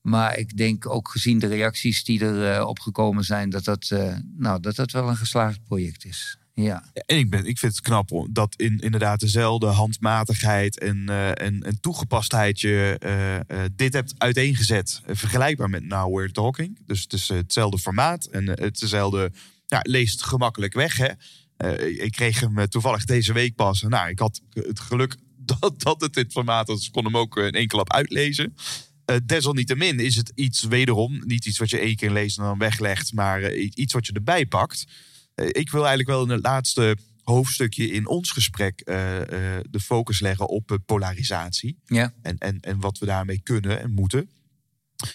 Maar 0.00 0.38
ik 0.38 0.56
denk 0.56 0.88
ook 0.88 1.08
gezien 1.08 1.38
de 1.38 1.46
reacties 1.46 2.04
die 2.04 2.24
er 2.24 2.58
uh, 2.58 2.66
op 2.66 2.78
gekomen 2.78 3.24
zijn, 3.24 3.50
dat 3.50 3.64
dat, 3.64 3.90
uh, 3.92 4.16
nou, 4.36 4.60
dat 4.60 4.76
dat 4.76 4.90
wel 4.90 5.08
een 5.08 5.16
geslaagd 5.16 5.64
project 5.64 6.04
is. 6.04 6.38
Ja. 6.54 6.84
En 6.92 7.18
ik, 7.18 7.30
ben, 7.30 7.46
ik 7.46 7.58
vind 7.58 7.72
het 7.72 7.84
knap 7.84 8.26
dat 8.30 8.54
in 8.56 8.78
inderdaad 8.78 9.20
dezelfde 9.20 9.66
handmatigheid 9.66 10.78
en, 10.78 11.06
uh, 11.08 11.28
en, 11.28 11.62
en 11.62 11.80
toegepastheid 11.80 12.60
je 12.60 13.00
uh, 13.04 13.56
uh, 13.58 13.64
dit 13.72 13.92
hebt 13.92 14.14
uiteengezet. 14.18 15.00
vergelijkbaar 15.06 15.70
met 15.70 15.84
Now 15.84 16.28
Talking. 16.28 16.78
Dus 16.86 17.02
het 17.02 17.12
is 17.12 17.28
hetzelfde 17.28 17.78
formaat 17.78 18.24
en 18.24 18.46
het 18.46 18.78
dezelfde. 18.78 19.32
Ja, 19.66 19.80
leest 19.82 20.22
gemakkelijk 20.22 20.72
weg. 20.72 20.96
Hè? 20.96 21.10
ik 22.02 22.12
kreeg 22.12 22.40
hem 22.40 22.68
toevallig 22.68 23.04
deze 23.04 23.32
week 23.32 23.54
pas. 23.54 23.82
Nou, 23.82 24.08
ik 24.08 24.18
had 24.18 24.40
het 24.52 24.80
geluk 24.80 25.16
dat, 25.60 25.74
dat 25.82 26.00
het 26.00 26.14
dit 26.14 26.32
formaat 26.32 26.68
was. 26.68 26.86
Ik 26.86 26.92
kon 26.92 27.04
hem 27.04 27.16
ook 27.16 27.36
in 27.36 27.52
één 27.52 27.66
klap 27.66 27.92
uitlezen. 27.92 28.54
desalniettemin 29.26 30.00
is 30.00 30.16
het 30.16 30.32
iets 30.34 30.62
wederom, 30.62 31.22
niet 31.26 31.46
iets 31.46 31.58
wat 31.58 31.70
je 31.70 31.78
één 31.78 31.96
keer 31.96 32.10
leest 32.10 32.38
en 32.38 32.44
dan 32.44 32.58
weglegt, 32.58 33.12
maar 33.12 33.54
iets 33.54 33.92
wat 33.92 34.06
je 34.06 34.12
erbij 34.12 34.46
pakt. 34.46 34.84
Eh, 35.34 35.46
ik 35.46 35.70
wil 35.70 35.80
eigenlijk 35.80 36.08
wel 36.08 36.22
in 36.22 36.30
het 36.30 36.42
laatste 36.42 36.96
hoofdstukje 37.22 37.90
in 37.90 38.08
ons 38.08 38.30
gesprek 38.30 38.82
uh, 38.84 39.18
uh, 39.18 39.26
de 39.70 39.80
focus 39.80 40.20
leggen 40.20 40.48
op 40.48 40.78
polarisatie. 40.86 41.78
Ja. 41.84 42.12
En, 42.22 42.38
en, 42.38 42.60
en 42.60 42.80
wat 42.80 42.98
we 42.98 43.06
daarmee 43.06 43.40
kunnen 43.42 43.80
en 43.80 43.90
moeten. 43.90 44.30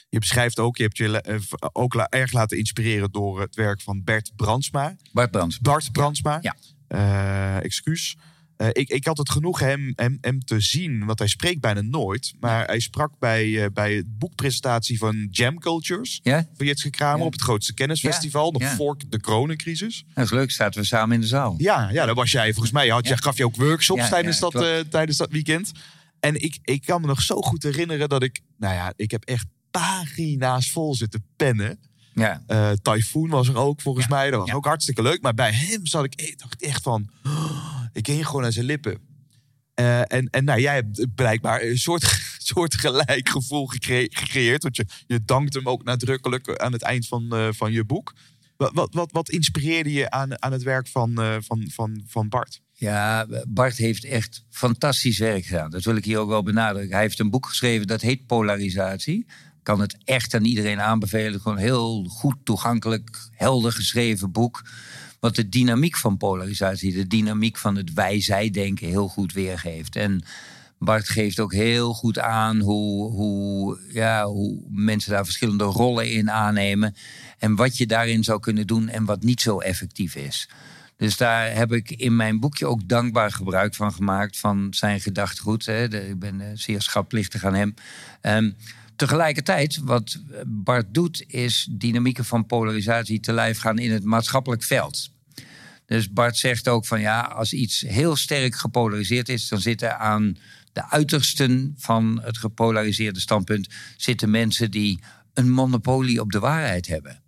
Je 0.10 0.20
beschrijft 0.20 0.60
ook, 0.60 0.78
je 0.78 0.84
hebt 0.84 0.98
je 0.98 1.40
ook 1.72 1.96
erg 1.96 2.32
laten 2.32 2.58
inspireren 2.58 3.12
door 3.12 3.42
het 3.42 3.56
werk 3.56 3.82
van 3.82 4.04
Bert 4.04 4.32
Brandsma. 4.36 4.96
Bart 5.12 5.32
Brandsma. 5.32 5.72
Bart 5.72 5.92
Brandsma. 5.92 6.40
Ja. 6.42 7.60
Excuus. 7.62 8.18
Uh, 8.62 8.68
ik, 8.72 8.90
ik 8.90 9.06
had 9.06 9.18
het 9.18 9.30
genoeg 9.30 9.60
hem, 9.60 9.94
hem, 9.96 10.18
hem 10.22 10.40
te 10.40 10.60
zien, 10.60 11.06
want 11.06 11.20
hij 11.20 11.28
spreekt 11.28 11.62
bijna 11.62 11.82
nooit. 11.82 12.34
Maar 12.40 12.66
hij 12.66 12.80
sprak 12.80 13.20
bij, 13.20 13.46
uh, 13.46 13.66
bij 13.74 13.94
het 13.94 14.18
boekpresentatie 14.18 14.98
van 14.98 15.28
Jam 15.32 15.60
Cultures. 15.60 16.20
Ja? 16.24 16.48
Van 16.54 16.66
Jitske 16.66 16.90
Kramer 16.90 17.26
op 17.26 17.32
het 17.32 17.42
grootste 17.42 17.74
kennisfestival. 17.74 18.52
Nog 18.52 18.64
voor 18.64 18.98
de 19.08 19.20
coronacrisis. 19.20 20.06
Dat 20.14 20.26
is 20.26 20.32
leuk, 20.32 20.52
zaten 20.52 20.82
we 20.82 20.88
samen 20.88 21.16
in 21.16 21.22
de 21.22 21.28
zaal. 21.28 21.56
Ja, 21.58 21.90
ja 21.90 22.06
daar 22.06 22.16
was 22.16 22.32
jij 22.32 22.52
volgens 22.52 22.72
mij. 22.72 22.88
Had, 22.88 23.08
jij, 23.08 23.18
gaf 23.18 23.38
je 23.38 23.46
ook 23.46 23.56
workshops 23.56 24.10
tijdens, 24.10 24.40
dat, 24.40 24.56
uh, 24.56 24.80
tijdens 24.80 25.18
dat 25.18 25.32
weekend. 25.32 25.72
En 26.20 26.42
ik, 26.42 26.60
ik 26.62 26.86
kan 26.86 27.02
me 27.02 27.08
nog 27.08 27.22
zo 27.22 27.42
goed 27.42 27.64
herinneren 27.64 28.10
dat 28.10 28.24
ik... 28.24 28.42
Nou 28.58 28.74
ja, 28.74 28.94
ik 28.96 29.12
heb 29.12 29.24
echt 29.24 29.46
pagina's 29.72 30.72
vol 30.72 30.96
zitten 30.96 31.26
pennen. 31.36 31.80
Ja. 32.14 32.44
Typhoon 32.82 33.30
was 33.30 33.48
er 33.48 33.58
ook 33.58 33.82
volgens 33.82 34.08
mij. 34.08 34.32
Dat 34.32 34.40
was 34.40 34.54
ook 34.54 34.66
hartstikke 34.66 35.02
leuk. 35.02 35.22
Maar 35.22 35.34
bij 35.34 35.52
hem 35.52 35.86
zat 35.86 36.04
ik 36.04 36.14
e-, 36.16 36.36
dacht 36.36 36.62
echt 36.62 36.84
van... 36.84 37.10
Oh, 37.24 37.79
ik 37.94 38.08
ging 38.08 38.28
gewoon 38.28 38.46
aan 38.46 38.52
zijn 38.52 38.66
lippen. 38.66 39.10
Uh, 39.80 40.00
en, 40.00 40.28
en 40.30 40.44
nou, 40.44 40.62
jij 40.62 40.76
hebt 40.76 41.16
blijkbaar 41.16 41.62
een 41.62 41.78
soort, 41.78 42.22
soort 42.38 42.76
gelijk 42.76 43.30
gevoel 43.30 43.66
gecreëerd. 43.68 44.64
Want 44.64 44.76
je, 44.76 44.86
je 45.08 45.26
dankt 45.26 45.54
hem 45.54 45.68
ook 45.68 45.84
nadrukkelijk 45.84 46.58
aan 46.58 46.72
het 46.72 46.82
eind 46.82 47.08
van, 47.08 47.28
uh, 47.34 47.48
van 47.52 47.72
je 47.72 47.86
boek. 47.86 48.14
Wat, 48.58 48.72
wat, 48.74 48.94
wat, 48.94 49.12
wat, 49.12 49.30
inspireerde 49.30 49.92
je 49.92 50.10
aan, 50.10 50.42
aan 50.42 50.52
het 50.52 50.64
werk 50.64 50.88
van, 50.88 51.12
uh, 51.20 51.36
van, 51.40 51.70
van, 51.72 52.04
van 52.08 52.30
Bart? 52.30 52.62
Ja, 52.74 53.28
Bart 53.48 53.78
heeft 53.78 54.06
echt 54.06 54.46
fantastisch 54.50 55.18
werk 55.18 55.46
gedaan. 55.46 55.70
Dat 55.70 55.84
wil 55.84 55.96
ik 55.96 56.06
hier 56.06 56.18
ook 56.18 56.30
wel 56.30 56.44
benadrukken. 56.44 56.94
Hij 56.94 57.02
heeft 57.02 57.20
een 57.20 57.30
boek 57.30 57.48
geschreven 57.48 57.88
dat 57.88 58.02
heet 58.02 58.26
Polarisatie. 58.26 59.26
Kan 59.64 59.82
het 59.82 59.98
echt 60.04 60.34
aan 60.34 60.46
iedereen 60.46 60.82
aanbevelen. 60.82 61.42
Gewoon 61.42 61.58
heel 61.58 62.04
goed 62.04 62.36
toegankelijk, 62.44 63.30
helder 63.32 63.72
geschreven 63.72 64.32
boek 64.32 64.62
wat 65.20 65.36
de 65.36 65.50
dynamiek 65.50 65.98
van 65.98 66.18
polarisatie, 66.18 66.94
de 66.94 67.08
dynamiek 67.08 67.58
van 67.58 67.76
het 67.76 67.94
wij-zij-denken 67.94 68.88
heel 68.88 69.08
goed 69.08 69.34
weergeeft. 69.34 69.96
En 69.96 70.24
Bart 70.80 71.10
geeft 71.10 71.40
ook 71.40 71.54
heel 71.54 71.94
goed 71.94 72.20
aan 72.20 72.60
hoe, 72.60 73.12
hoe, 73.12 73.80
ja, 73.90 74.26
hoe 74.26 74.62
mensen 74.70 75.12
daar 75.12 75.26
verschillende 75.26 75.64
rollen 75.64 76.12
in 76.12 76.32
aannemen. 76.32 76.96
En 77.38 77.56
wat 77.56 77.78
je 77.78 77.86
daarin 77.86 78.24
zou 78.24 78.40
kunnen 78.40 78.68
doen 78.68 78.90
en 78.90 79.06
wat 79.06 79.24
niet 79.24 79.42
zo 79.42 79.60
effectief 79.60 80.16
is. 80.16 80.50
Dus 80.98 81.18
daar 81.18 81.56
heb 81.56 81.72
ik 81.72 81.90
in 81.90 82.16
mijn 82.16 82.40
boekje 82.40 82.66
ook 82.66 82.88
dankbaar 82.88 83.32
gebruik 83.32 83.76
van 83.76 83.94
gemaakt. 83.94 84.38
Van 84.38 84.68
zijn 84.70 85.00
gedachtegoed. 85.00 85.68
Ik 85.68 86.20
ben 86.20 86.42
eh, 86.42 86.48
zeer 86.54 86.82
schatplichtig 86.82 87.46
aan 87.46 87.54
hem. 87.54 87.74
Um, 88.22 88.56
Tegelijkertijd, 89.00 89.80
wat 89.84 90.20
Bart 90.48 90.94
doet, 90.94 91.24
is 91.28 91.68
dynamieken 91.72 92.26
van 92.26 92.46
polarisatie 92.46 93.20
te 93.20 93.34
lijf 93.34 93.60
gaan 93.60 93.78
in 93.78 93.92
het 93.92 94.04
maatschappelijk 94.04 94.64
veld. 94.64 95.12
Dus 95.86 96.12
Bart 96.12 96.38
zegt 96.38 96.68
ook 96.68 96.86
van 96.86 97.02
ja, 97.02 97.22
als 97.22 97.54
iets 97.54 97.82
heel 97.82 98.16
sterk 98.16 98.56
gepolariseerd 98.56 99.30
is, 99.30 99.48
dan 99.48 99.60
zitten 99.60 100.00
aan 100.00 100.38
de 100.74 100.90
uitersten 100.90 101.76
van 101.78 102.22
het 102.24 102.38
gepolariseerde 102.38 103.20
standpunt 103.20 103.68
zitten 103.98 104.30
mensen 104.30 104.72
die 104.72 105.00
een 105.34 105.50
monopolie 105.50 106.22
op 106.22 106.32
de 106.32 106.40
waarheid 106.40 106.88
hebben. 106.88 107.22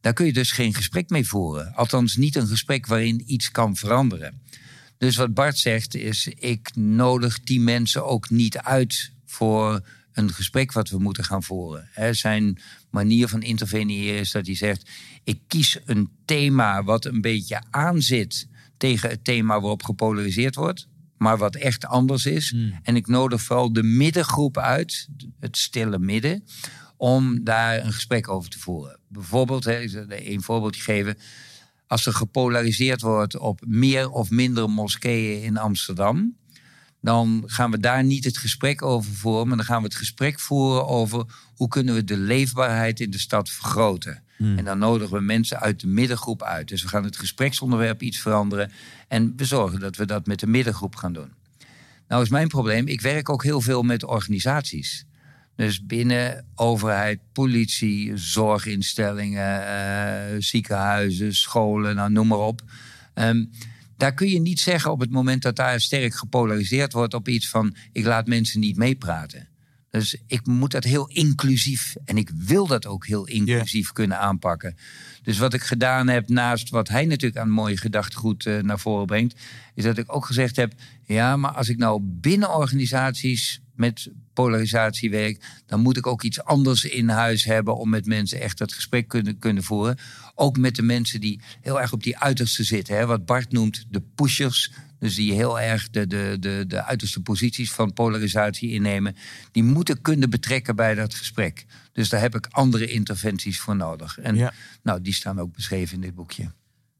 Daar 0.00 0.12
kun 0.12 0.26
je 0.26 0.32
dus 0.32 0.52
geen 0.52 0.74
gesprek 0.74 1.10
mee 1.10 1.26
voeren. 1.26 1.74
Althans, 1.74 2.16
niet 2.16 2.36
een 2.36 2.46
gesprek 2.46 2.86
waarin 2.86 3.32
iets 3.32 3.50
kan 3.50 3.76
veranderen. 3.76 4.42
Dus 4.98 5.16
wat 5.16 5.34
Bart 5.34 5.58
zegt 5.58 5.94
is: 5.94 6.26
ik 6.26 6.76
nodig 6.76 7.40
die 7.40 7.60
mensen 7.60 8.06
ook 8.06 8.30
niet 8.30 8.58
uit 8.58 9.12
voor 9.26 9.82
een 10.18 10.32
gesprek 10.32 10.72
wat 10.72 10.88
we 10.88 10.98
moeten 10.98 11.24
gaan 11.24 11.42
voeren. 11.42 11.88
zijn 12.10 12.60
manier 12.90 13.28
van 13.28 13.42
interveneren 13.42 14.18
is 14.18 14.30
dat 14.30 14.46
hij 14.46 14.54
zegt: 14.54 14.90
ik 15.24 15.40
kies 15.46 15.78
een 15.84 16.10
thema 16.24 16.84
wat 16.84 17.04
een 17.04 17.20
beetje 17.20 17.62
aanzit 17.70 18.48
tegen 18.76 19.10
het 19.10 19.24
thema 19.24 19.60
waarop 19.60 19.82
gepolariseerd 19.82 20.54
wordt, 20.54 20.88
maar 21.16 21.38
wat 21.38 21.54
echt 21.54 21.86
anders 21.86 22.26
is. 22.26 22.50
Hmm. 22.50 22.78
En 22.82 22.96
ik 22.96 23.06
nodig 23.06 23.42
vooral 23.42 23.72
de 23.72 23.82
middengroep 23.82 24.58
uit, 24.58 25.08
het 25.40 25.56
stille 25.56 25.98
midden, 25.98 26.44
om 26.96 27.44
daar 27.44 27.84
een 27.84 27.92
gesprek 27.92 28.28
over 28.28 28.50
te 28.50 28.58
voeren. 28.58 28.98
Bijvoorbeeld, 29.08 29.64
hè, 29.64 29.80
ik 29.80 29.90
zal 29.90 30.04
een 30.08 30.42
voorbeeldje 30.42 30.82
geven. 30.82 31.18
Als 31.86 32.06
er 32.06 32.12
gepolariseerd 32.12 33.00
wordt 33.00 33.38
op 33.38 33.60
meer 33.66 34.10
of 34.10 34.30
minder 34.30 34.70
moskeeën 34.70 35.42
in 35.42 35.56
Amsterdam, 35.56 36.36
dan 37.00 37.42
gaan 37.46 37.70
we 37.70 37.78
daar 37.78 38.04
niet 38.04 38.24
het 38.24 38.38
gesprek 38.38 38.82
over 38.82 39.12
voeren, 39.12 39.48
maar 39.48 39.56
dan 39.56 39.66
gaan 39.66 39.78
we 39.82 39.88
het 39.88 39.96
gesprek 39.96 40.40
voeren 40.40 40.86
over 40.86 41.24
hoe 41.54 41.68
kunnen 41.68 41.94
we 41.94 42.04
de 42.04 42.16
leefbaarheid 42.16 43.00
in 43.00 43.10
de 43.10 43.18
stad 43.18 43.50
vergroten. 43.50 44.22
En 44.38 44.64
dan 44.64 44.78
nodigen 44.78 45.16
we 45.16 45.22
mensen 45.22 45.60
uit 45.60 45.80
de 45.80 45.86
middengroep 45.86 46.42
uit. 46.42 46.68
Dus 46.68 46.82
we 46.82 46.88
gaan 46.88 47.04
het 47.04 47.16
gespreksonderwerp 47.16 48.02
iets 48.02 48.18
veranderen 48.18 48.72
en 49.08 49.32
we 49.36 49.44
zorgen 49.44 49.80
dat 49.80 49.96
we 49.96 50.06
dat 50.06 50.26
met 50.26 50.40
de 50.40 50.46
middengroep 50.46 50.96
gaan 50.96 51.12
doen. 51.12 51.32
Nou 52.08 52.22
is 52.22 52.28
mijn 52.28 52.48
probleem, 52.48 52.86
ik 52.86 53.00
werk 53.00 53.28
ook 53.28 53.42
heel 53.42 53.60
veel 53.60 53.82
met 53.82 54.04
organisaties. 54.04 55.06
Dus 55.56 55.86
binnen 55.86 56.44
overheid, 56.54 57.20
politie, 57.32 58.16
zorginstellingen, 58.16 59.66
eh, 59.66 60.36
ziekenhuizen, 60.38 61.34
scholen, 61.34 61.94
nou, 61.94 62.10
noem 62.10 62.26
maar 62.26 62.38
op. 62.38 62.62
Ehm, 63.14 63.44
daar 63.98 64.14
kun 64.14 64.28
je 64.28 64.40
niet 64.40 64.60
zeggen 64.60 64.90
op 64.90 65.00
het 65.00 65.10
moment 65.10 65.42
dat 65.42 65.56
daar 65.56 65.80
sterk 65.80 66.14
gepolariseerd 66.14 66.92
wordt 66.92 67.14
op 67.14 67.28
iets 67.28 67.48
van 67.48 67.74
ik 67.92 68.04
laat 68.04 68.26
mensen 68.26 68.60
niet 68.60 68.76
meepraten. 68.76 69.48
Dus 69.90 70.16
ik 70.26 70.46
moet 70.46 70.70
dat 70.70 70.84
heel 70.84 71.08
inclusief 71.08 71.94
en 72.04 72.16
ik 72.16 72.30
wil 72.34 72.66
dat 72.66 72.86
ook 72.86 73.06
heel 73.06 73.26
inclusief 73.26 73.92
kunnen 73.92 74.18
aanpakken. 74.18 74.76
Dus 75.22 75.38
wat 75.38 75.54
ik 75.54 75.62
gedaan 75.62 76.08
heb, 76.08 76.28
naast 76.28 76.70
wat 76.70 76.88
hij 76.88 77.04
natuurlijk 77.04 77.40
aan 77.40 77.50
mooie 77.50 77.76
gedachtegoed 77.76 78.44
uh, 78.44 78.62
naar 78.62 78.78
voren 78.78 79.06
brengt, 79.06 79.40
is 79.74 79.84
dat 79.84 79.98
ik 79.98 80.14
ook 80.14 80.26
gezegd 80.26 80.56
heb: 80.56 80.72
ja, 81.04 81.36
maar 81.36 81.50
als 81.52 81.68
ik 81.68 81.78
nou 81.78 82.00
binnen 82.02 82.54
organisaties 82.54 83.60
met 83.74 84.10
polarisatie 84.42 85.10
werk, 85.10 85.62
dan 85.66 85.80
moet 85.80 85.96
ik 85.96 86.06
ook 86.06 86.22
iets 86.22 86.44
anders 86.44 86.84
in 86.84 87.08
huis 87.08 87.44
hebben 87.44 87.76
om 87.76 87.88
met 87.88 88.06
mensen 88.06 88.40
echt 88.40 88.58
dat 88.58 88.72
gesprek 88.72 89.08
kunnen, 89.08 89.38
kunnen 89.38 89.62
voeren. 89.62 89.98
Ook 90.34 90.58
met 90.58 90.76
de 90.76 90.82
mensen 90.82 91.20
die 91.20 91.40
heel 91.60 91.80
erg 91.80 91.92
op 91.92 92.02
die 92.02 92.18
uiterste 92.18 92.64
zitten. 92.64 92.96
Hè, 92.96 93.06
wat 93.06 93.24
Bart 93.24 93.52
noemt 93.52 93.84
de 93.90 94.02
pushers. 94.14 94.72
Dus 94.98 95.14
die 95.14 95.32
heel 95.32 95.60
erg 95.60 95.90
de, 95.90 96.06
de, 96.06 96.36
de, 96.40 96.64
de 96.66 96.84
uiterste 96.84 97.20
posities 97.20 97.72
van 97.72 97.92
polarisatie 97.92 98.70
innemen. 98.70 99.16
Die 99.52 99.62
moeten 99.62 100.02
kunnen 100.02 100.30
betrekken 100.30 100.76
bij 100.76 100.94
dat 100.94 101.14
gesprek. 101.14 101.64
Dus 101.92 102.08
daar 102.08 102.20
heb 102.20 102.34
ik 102.34 102.46
andere 102.50 102.86
interventies 102.86 103.60
voor 103.60 103.76
nodig. 103.76 104.18
En 104.18 104.52
nou, 104.82 105.00
die 105.00 105.14
staan 105.14 105.40
ook 105.40 105.52
beschreven 105.54 105.94
in 105.94 106.00
dit 106.00 106.14
boekje. 106.14 106.52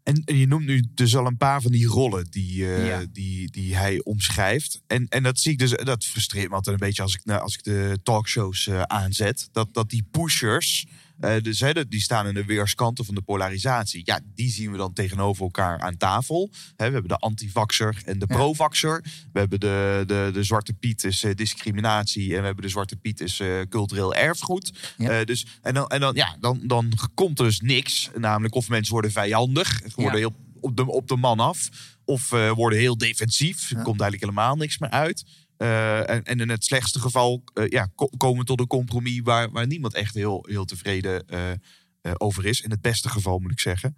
En, 0.08 0.22
en, 0.24 0.36
je 0.36 0.46
noemt 0.46 0.66
nu 0.66 0.84
dus 0.94 1.16
al 1.16 1.26
een 1.26 1.36
paar 1.36 1.62
van 1.62 1.72
die 1.72 1.86
rollen 1.86 2.26
die, 2.30 2.56
uh, 2.56 2.98
die, 3.12 3.50
die 3.50 3.76
hij 3.76 4.00
omschrijft. 4.02 4.80
En, 4.86 5.06
en 5.08 5.22
dat 5.22 5.38
zie 5.38 5.52
ik 5.52 5.58
dus, 5.58 5.70
dat 5.70 6.04
frustreert 6.04 6.48
me 6.48 6.54
altijd 6.54 6.80
een 6.80 6.86
beetje 6.86 7.02
als 7.02 7.14
ik, 7.14 7.30
als 7.30 7.54
ik 7.54 7.62
de 7.62 7.98
talkshows 8.02 8.66
uh, 8.66 8.82
aanzet. 8.82 9.48
Dat, 9.52 9.74
dat 9.74 9.90
die 9.90 10.06
pushers, 10.10 10.86
uh, 11.20 11.40
dus, 11.42 11.60
hè, 11.60 11.88
die 11.88 12.00
staan 12.00 12.26
in 12.26 12.34
de 12.34 12.44
weerskanten 12.44 13.04
van 13.04 13.14
de 13.14 13.20
polarisatie. 13.20 14.02
Ja, 14.04 14.20
die 14.34 14.50
zien 14.50 14.70
we 14.70 14.76
dan 14.76 14.92
tegenover 14.92 15.42
elkaar 15.42 15.80
aan 15.80 15.96
tafel. 15.96 16.50
We 16.76 16.82
hebben 16.82 17.08
de 17.08 17.16
antivaxer 17.16 18.02
en 18.04 18.18
de 18.18 18.26
provaxer. 18.26 19.04
We 19.32 19.38
hebben 19.38 19.60
de, 19.60 20.04
de, 20.06 20.30
de 20.32 20.42
Zwarte 20.42 20.72
Piet 20.72 21.04
is 21.04 21.24
uh, 21.24 21.34
discriminatie. 21.34 22.34
En 22.34 22.38
we 22.40 22.46
hebben 22.46 22.64
de 22.64 22.70
Zwarte 22.70 22.96
Piet 22.96 23.20
is 23.20 23.40
uh, 23.40 23.60
cultureel 23.68 24.14
erfgoed. 24.14 24.94
Ja. 24.96 25.24
dus, 25.24 25.46
en 25.62 25.74
dan, 25.74 25.86
en 25.86 26.00
dan, 26.00 26.14
ja, 26.14 26.36
dan, 26.40 26.60
dan 26.62 26.92
komt 27.14 27.36
dus 27.36 27.60
niks. 27.60 28.10
Namelijk 28.14 28.54
of 28.54 28.68
mensen 28.68 28.92
worden 28.92 29.12
vijandig. 29.12 29.80
Worden 29.94 30.20
ja. 30.20 30.28
heel 30.28 30.36
op 30.60 30.76
de, 30.76 30.86
op 30.86 31.08
de 31.08 31.16
man 31.16 31.40
af. 31.40 31.68
Of 32.04 32.28
worden 32.54 32.78
heel 32.78 32.98
defensief. 32.98 33.70
Er 33.70 33.82
komt 33.82 34.00
eigenlijk 34.00 34.20
helemaal 34.20 34.56
niks 34.56 34.78
meer 34.78 34.90
uit. 34.90 35.24
Uh, 35.58 36.10
en, 36.10 36.24
en, 36.24 36.40
in 36.40 36.48
het 36.48 36.64
slechtste 36.64 37.00
geval 37.00 37.42
uh, 37.54 37.68
ja, 37.68 37.88
ko 37.94 38.06
komen 38.16 38.44
tot 38.44 38.60
een 38.60 38.66
compromis 38.66 39.20
waar, 39.20 39.50
waar 39.50 39.66
niemand 39.66 39.94
echt 39.94 40.14
heel, 40.14 40.46
heel 40.48 40.64
tevreden 40.64 41.24
uh, 41.30 42.12
over 42.16 42.46
is. 42.46 42.60
In 42.60 42.70
het 42.70 42.80
beste 42.80 43.08
geval 43.08 43.38
moet 43.38 43.50
ik 43.50 43.60
zeggen. 43.60 43.96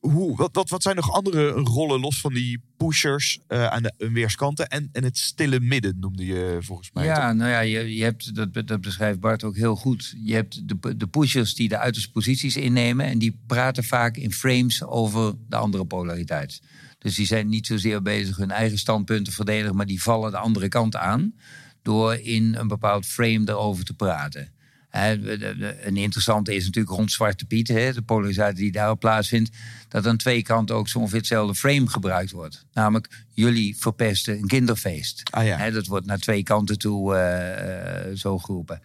Hoe, 0.00 0.36
wat, 0.36 0.50
wat, 0.52 0.68
wat 0.68 0.82
zijn 0.82 0.96
nog 0.96 1.12
andere 1.12 1.50
rollen 1.50 2.00
los 2.00 2.20
van 2.20 2.34
die 2.34 2.62
pushers 2.76 3.40
aan 3.48 3.82
de 3.82 3.92
weerskanten 4.12 4.68
en, 4.68 4.88
en 4.92 5.04
het 5.04 5.18
stille 5.18 5.60
midden 5.60 5.98
noemde 5.98 6.26
je 6.26 6.58
volgens 6.60 6.90
mij. 6.92 7.04
Ja, 7.04 7.28
toch? 7.28 7.36
nou 7.36 7.50
ja, 7.50 7.60
je, 7.60 7.96
je 7.96 8.02
hebt, 8.02 8.34
dat, 8.34 8.66
dat 8.66 8.80
beschrijft 8.80 9.20
Bart 9.20 9.44
ook 9.44 9.56
heel 9.56 9.76
goed. 9.76 10.14
Je 10.24 10.34
hebt 10.34 10.68
de, 10.68 10.96
de 10.96 11.06
pushers 11.06 11.54
die 11.54 11.68
de 11.68 11.78
uiterste 11.78 12.10
posities 12.10 12.56
innemen 12.56 13.06
en 13.06 13.18
die 13.18 13.38
praten 13.46 13.84
vaak 13.84 14.16
in 14.16 14.32
frames 14.32 14.82
over 14.82 15.34
de 15.48 15.56
andere 15.56 15.84
polariteit. 15.84 16.60
Dus 17.00 17.14
die 17.14 17.26
zijn 17.26 17.48
niet 17.48 17.66
zozeer 17.66 18.02
bezig 18.02 18.36
hun 18.36 18.50
eigen 18.50 18.78
standpunten 18.78 19.24
te 19.24 19.32
verdedigen, 19.32 19.76
maar 19.76 19.86
die 19.86 20.02
vallen 20.02 20.30
de 20.30 20.36
andere 20.36 20.68
kant 20.68 20.96
aan 20.96 21.34
door 21.82 22.14
in 22.14 22.54
een 22.54 22.68
bepaald 22.68 23.06
frame 23.06 23.42
erover 23.44 23.84
te 23.84 23.94
praten. 23.94 24.52
Een 24.90 25.96
interessante 25.96 26.54
is 26.54 26.64
natuurlijk 26.64 26.94
rond 26.94 27.12
Zwarte 27.12 27.44
Piet, 27.44 27.66
de 27.66 28.02
polarisatie 28.06 28.56
die 28.56 28.72
daarop 28.72 29.00
plaatsvindt, 29.00 29.50
dat 29.88 30.06
aan 30.06 30.16
twee 30.16 30.42
kanten 30.42 30.76
ook 30.76 30.88
zo 30.88 30.98
ongeveer 30.98 31.18
hetzelfde 31.18 31.54
frame 31.54 31.88
gebruikt 31.88 32.30
wordt. 32.30 32.66
Namelijk, 32.72 33.24
jullie 33.30 33.76
verpesten 33.78 34.38
een 34.38 34.46
kinderfeest. 34.46 35.22
Ah, 35.30 35.46
ja. 35.46 35.70
Dat 35.70 35.86
wordt 35.86 36.06
naar 36.06 36.18
twee 36.18 36.42
kanten 36.42 36.78
toe 36.78 37.14
uh, 37.14 38.16
zo 38.16 38.38
geroepen. 38.38 38.80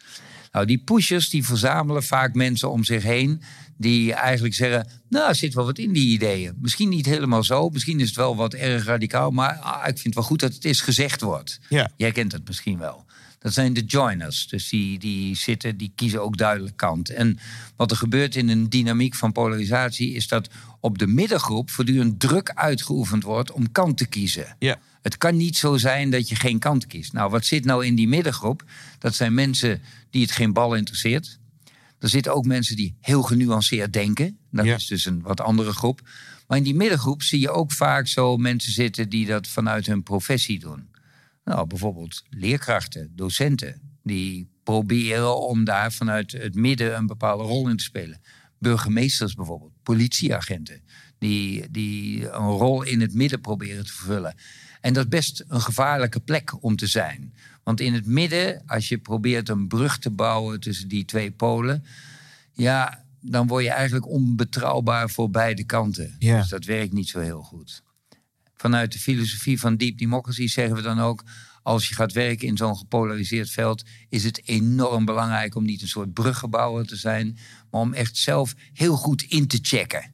Nou, 0.51 0.65
die 0.67 0.77
pushers 0.77 1.29
die 1.29 1.45
verzamelen 1.45 2.03
vaak 2.03 2.33
mensen 2.33 2.71
om 2.71 2.83
zich 2.83 3.03
heen 3.03 3.41
die 3.77 4.13
eigenlijk 4.13 4.55
zeggen, 4.55 4.87
nou, 5.09 5.29
er 5.29 5.35
zit 5.35 5.53
wel 5.53 5.65
wat 5.65 5.77
in 5.77 5.93
die 5.93 6.13
ideeën. 6.13 6.57
Misschien 6.61 6.89
niet 6.89 7.05
helemaal 7.05 7.43
zo, 7.43 7.69
misschien 7.69 7.99
is 7.99 8.07
het 8.07 8.15
wel 8.15 8.35
wat 8.35 8.53
erg 8.53 8.85
radicaal, 8.85 9.31
maar 9.31 9.53
ah, 9.53 9.79
ik 9.79 9.93
vind 9.93 10.03
het 10.03 10.13
wel 10.13 10.23
goed 10.23 10.39
dat 10.39 10.53
het 10.53 10.65
eens 10.65 10.81
gezegd 10.81 11.21
wordt. 11.21 11.59
Ja. 11.69 11.91
Jij 11.97 12.11
kent 12.11 12.31
het 12.31 12.47
misschien 12.47 12.77
wel. 12.77 13.05
Dat 13.45 13.53
zijn 13.53 13.73
de 13.73 13.83
joiners. 13.83 14.47
Dus 14.47 14.69
die, 14.69 14.99
die 14.99 15.35
zitten, 15.35 15.77
die 15.77 15.91
kiezen 15.95 16.21
ook 16.21 16.37
duidelijk 16.37 16.77
kant. 16.77 17.09
En 17.09 17.39
wat 17.75 17.91
er 17.91 17.97
gebeurt 17.97 18.35
in 18.35 18.49
een 18.49 18.69
dynamiek 18.69 19.15
van 19.15 19.31
polarisatie 19.31 20.13
is 20.13 20.27
dat 20.27 20.49
op 20.79 20.97
de 20.97 21.07
middengroep 21.07 21.69
voortdurend 21.69 22.19
druk 22.19 22.49
uitgeoefend 22.49 23.23
wordt 23.23 23.51
om 23.51 23.71
kant 23.71 23.97
te 23.97 24.05
kiezen. 24.05 24.55
Ja. 24.59 24.79
Het 25.01 25.17
kan 25.17 25.37
niet 25.37 25.57
zo 25.57 25.77
zijn 25.77 26.09
dat 26.09 26.29
je 26.29 26.35
geen 26.35 26.59
kant 26.59 26.87
kiest. 26.87 27.13
Nou, 27.13 27.29
wat 27.29 27.45
zit 27.45 27.65
nou 27.65 27.85
in 27.85 27.95
die 27.95 28.07
middengroep? 28.07 28.63
Dat 28.99 29.15
zijn 29.15 29.33
mensen 29.33 29.81
die 30.09 30.21
het 30.21 30.31
geen 30.31 30.53
bal 30.53 30.75
interesseert. 30.75 31.39
Er 32.05 32.11
zitten 32.11 32.33
ook 32.33 32.45
mensen 32.45 32.75
die 32.75 32.95
heel 33.01 33.21
genuanceerd 33.21 33.93
denken. 33.93 34.37
Dat 34.51 34.65
Ja. 34.65 34.75
is 34.75 34.87
dus 34.87 35.05
een 35.05 35.21
wat 35.21 35.41
andere 35.41 35.71
groep. 35.73 36.01
Maar 36.47 36.57
in 36.57 36.63
die 36.63 36.75
middengroep 36.75 37.23
zie 37.23 37.39
je 37.39 37.49
ook 37.49 37.71
vaak 37.71 38.07
zo 38.07 38.37
mensen 38.37 38.71
zitten 38.71 39.09
die 39.09 39.25
dat 39.25 39.47
vanuit 39.47 39.85
hun 39.85 40.03
professie 40.03 40.59
doen. 40.59 40.89
Nou, 41.43 41.67
bijvoorbeeld 41.67 42.23
leerkrachten, 42.29 43.11
docenten, 43.15 43.81
die 44.03 44.47
proberen 44.63 45.41
om 45.47 45.63
daar 45.63 45.93
vanuit 45.93 46.31
het 46.31 46.55
midden 46.55 46.95
een 46.95 47.07
bepaalde 47.07 47.43
rol 47.43 47.69
in 47.69 47.77
te 47.77 47.83
spelen. 47.83 48.21
Burgemeesters 48.59 49.33
bijvoorbeeld, 49.33 49.73
politieagenten, 49.83 50.81
die, 51.17 51.71
die 51.71 52.23
een 52.29 52.49
rol 52.49 52.83
in 52.83 53.01
het 53.01 53.13
midden 53.13 53.41
proberen 53.41 53.85
te 53.85 53.93
vervullen. 53.93 54.35
En 54.85 54.93
dat 54.93 55.03
is 55.03 55.09
best 55.09 55.43
een 55.47 55.61
gevaarlijke 55.61 56.19
plek 56.19 56.63
om 56.63 56.75
te 56.75 56.87
zijn. 56.87 57.33
Want 57.63 57.79
in 57.79 57.93
het 57.93 58.05
midden, 58.05 58.63
als 58.65 58.89
je 58.89 58.97
probeert 58.97 59.49
een 59.49 59.67
brug 59.67 59.97
te 59.97 60.09
bouwen 60.09 60.59
tussen 60.59 60.87
die 60.87 61.05
twee 61.05 61.31
polen, 61.31 61.85
ja, 62.53 63.03
dan 63.19 63.47
word 63.47 63.63
je 63.63 63.69
eigenlijk 63.69 64.07
onbetrouwbaar 64.07 65.09
voor 65.09 65.29
beide 65.29 65.63
kanten. 65.63 66.15
Ja. 66.19 66.39
Dus 66.39 66.49
dat 66.49 66.65
werkt 66.65 66.93
niet 66.93 67.09
zo 67.09 67.19
heel 67.19 67.41
goed. 67.41 67.83
Vanuit 68.55 68.91
de 68.91 68.99
filosofie 68.99 69.59
van 69.59 69.77
deep 69.77 69.97
democracy 69.97 70.47
zeggen 70.47 70.75
we 70.75 70.81
dan 70.81 70.99
ook, 70.99 71.23
als 71.63 71.89
je 71.89 71.95
gaat 71.95 72.13
werken 72.13 72.47
in 72.47 72.57
zo'n 72.57 72.77
gepolariseerd 72.77 73.49
veld, 73.49 73.83
is 74.09 74.23
het 74.23 74.47
enorm 74.47 75.05
belangrijk 75.05 75.55
om 75.55 75.65
niet 75.65 75.81
een 75.81 75.87
soort 75.87 76.13
bruggenbouwer 76.13 76.87
te 76.87 76.95
zijn, 76.95 77.37
maar 77.71 77.81
om 77.81 77.93
echt 77.93 78.17
zelf 78.17 78.53
heel 78.73 78.95
goed 78.95 79.21
in 79.21 79.47
te 79.47 79.59
checken. 79.61 80.13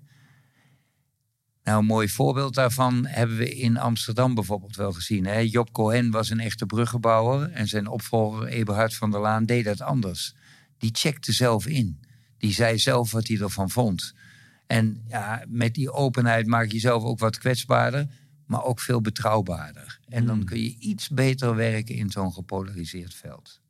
Nou, 1.72 1.84
een 1.84 1.89
mooi 1.89 2.10
voorbeeld 2.10 2.53
daarvan 2.53 3.06
hebben 3.06 3.38
we 3.38 3.56
in 3.56 3.77
Amsterdam 3.77 4.34
bijvoorbeeld 4.34 4.76
wel 4.76 4.91
gezien. 4.91 5.26
Hè? 5.26 5.38
Job 5.38 5.72
Cohen 5.72 6.11
was 6.11 6.30
een 6.30 6.39
echte 6.39 6.65
bruggenbouwer 6.65 7.52
en 7.52 7.68
zijn 7.68 7.88
opvolger 7.88 8.48
Eberhard 8.48 8.95
van 8.95 9.11
der 9.11 9.19
Laan 9.19 9.45
deed 9.45 9.65
dat 9.65 9.81
anders. 9.81 10.34
Die 10.77 10.89
checkte 10.93 11.31
zelf 11.31 11.68
in. 11.68 11.99
Die 12.38 12.53
zei 12.53 12.80
zelf 12.80 13.11
wat 13.11 13.27
hij 13.27 13.39
ervan 13.39 13.69
vond. 13.69 14.14
En 14.68 15.03
ja, 15.07 15.45
met 15.48 15.73
die 15.73 15.91
openheid 15.91 16.48
maak 16.48 16.65
je 16.65 16.73
jezelf 16.73 17.03
ook 17.03 17.19
wat 17.19 17.38
kwetsbaarder, 17.38 18.07
maar 18.45 18.64
ook 18.64 18.80
veel 18.80 19.02
betrouwbaarder. 19.02 19.99
En 20.07 20.26
dan 20.26 20.43
kun 20.43 20.60
je 20.60 20.76
iets 20.80 21.10
beter 21.10 21.56
werken 21.56 21.95
in 21.95 22.10
zo'n 22.10 22.34
gepolariseerd 22.34 23.14
veld. 23.14 23.61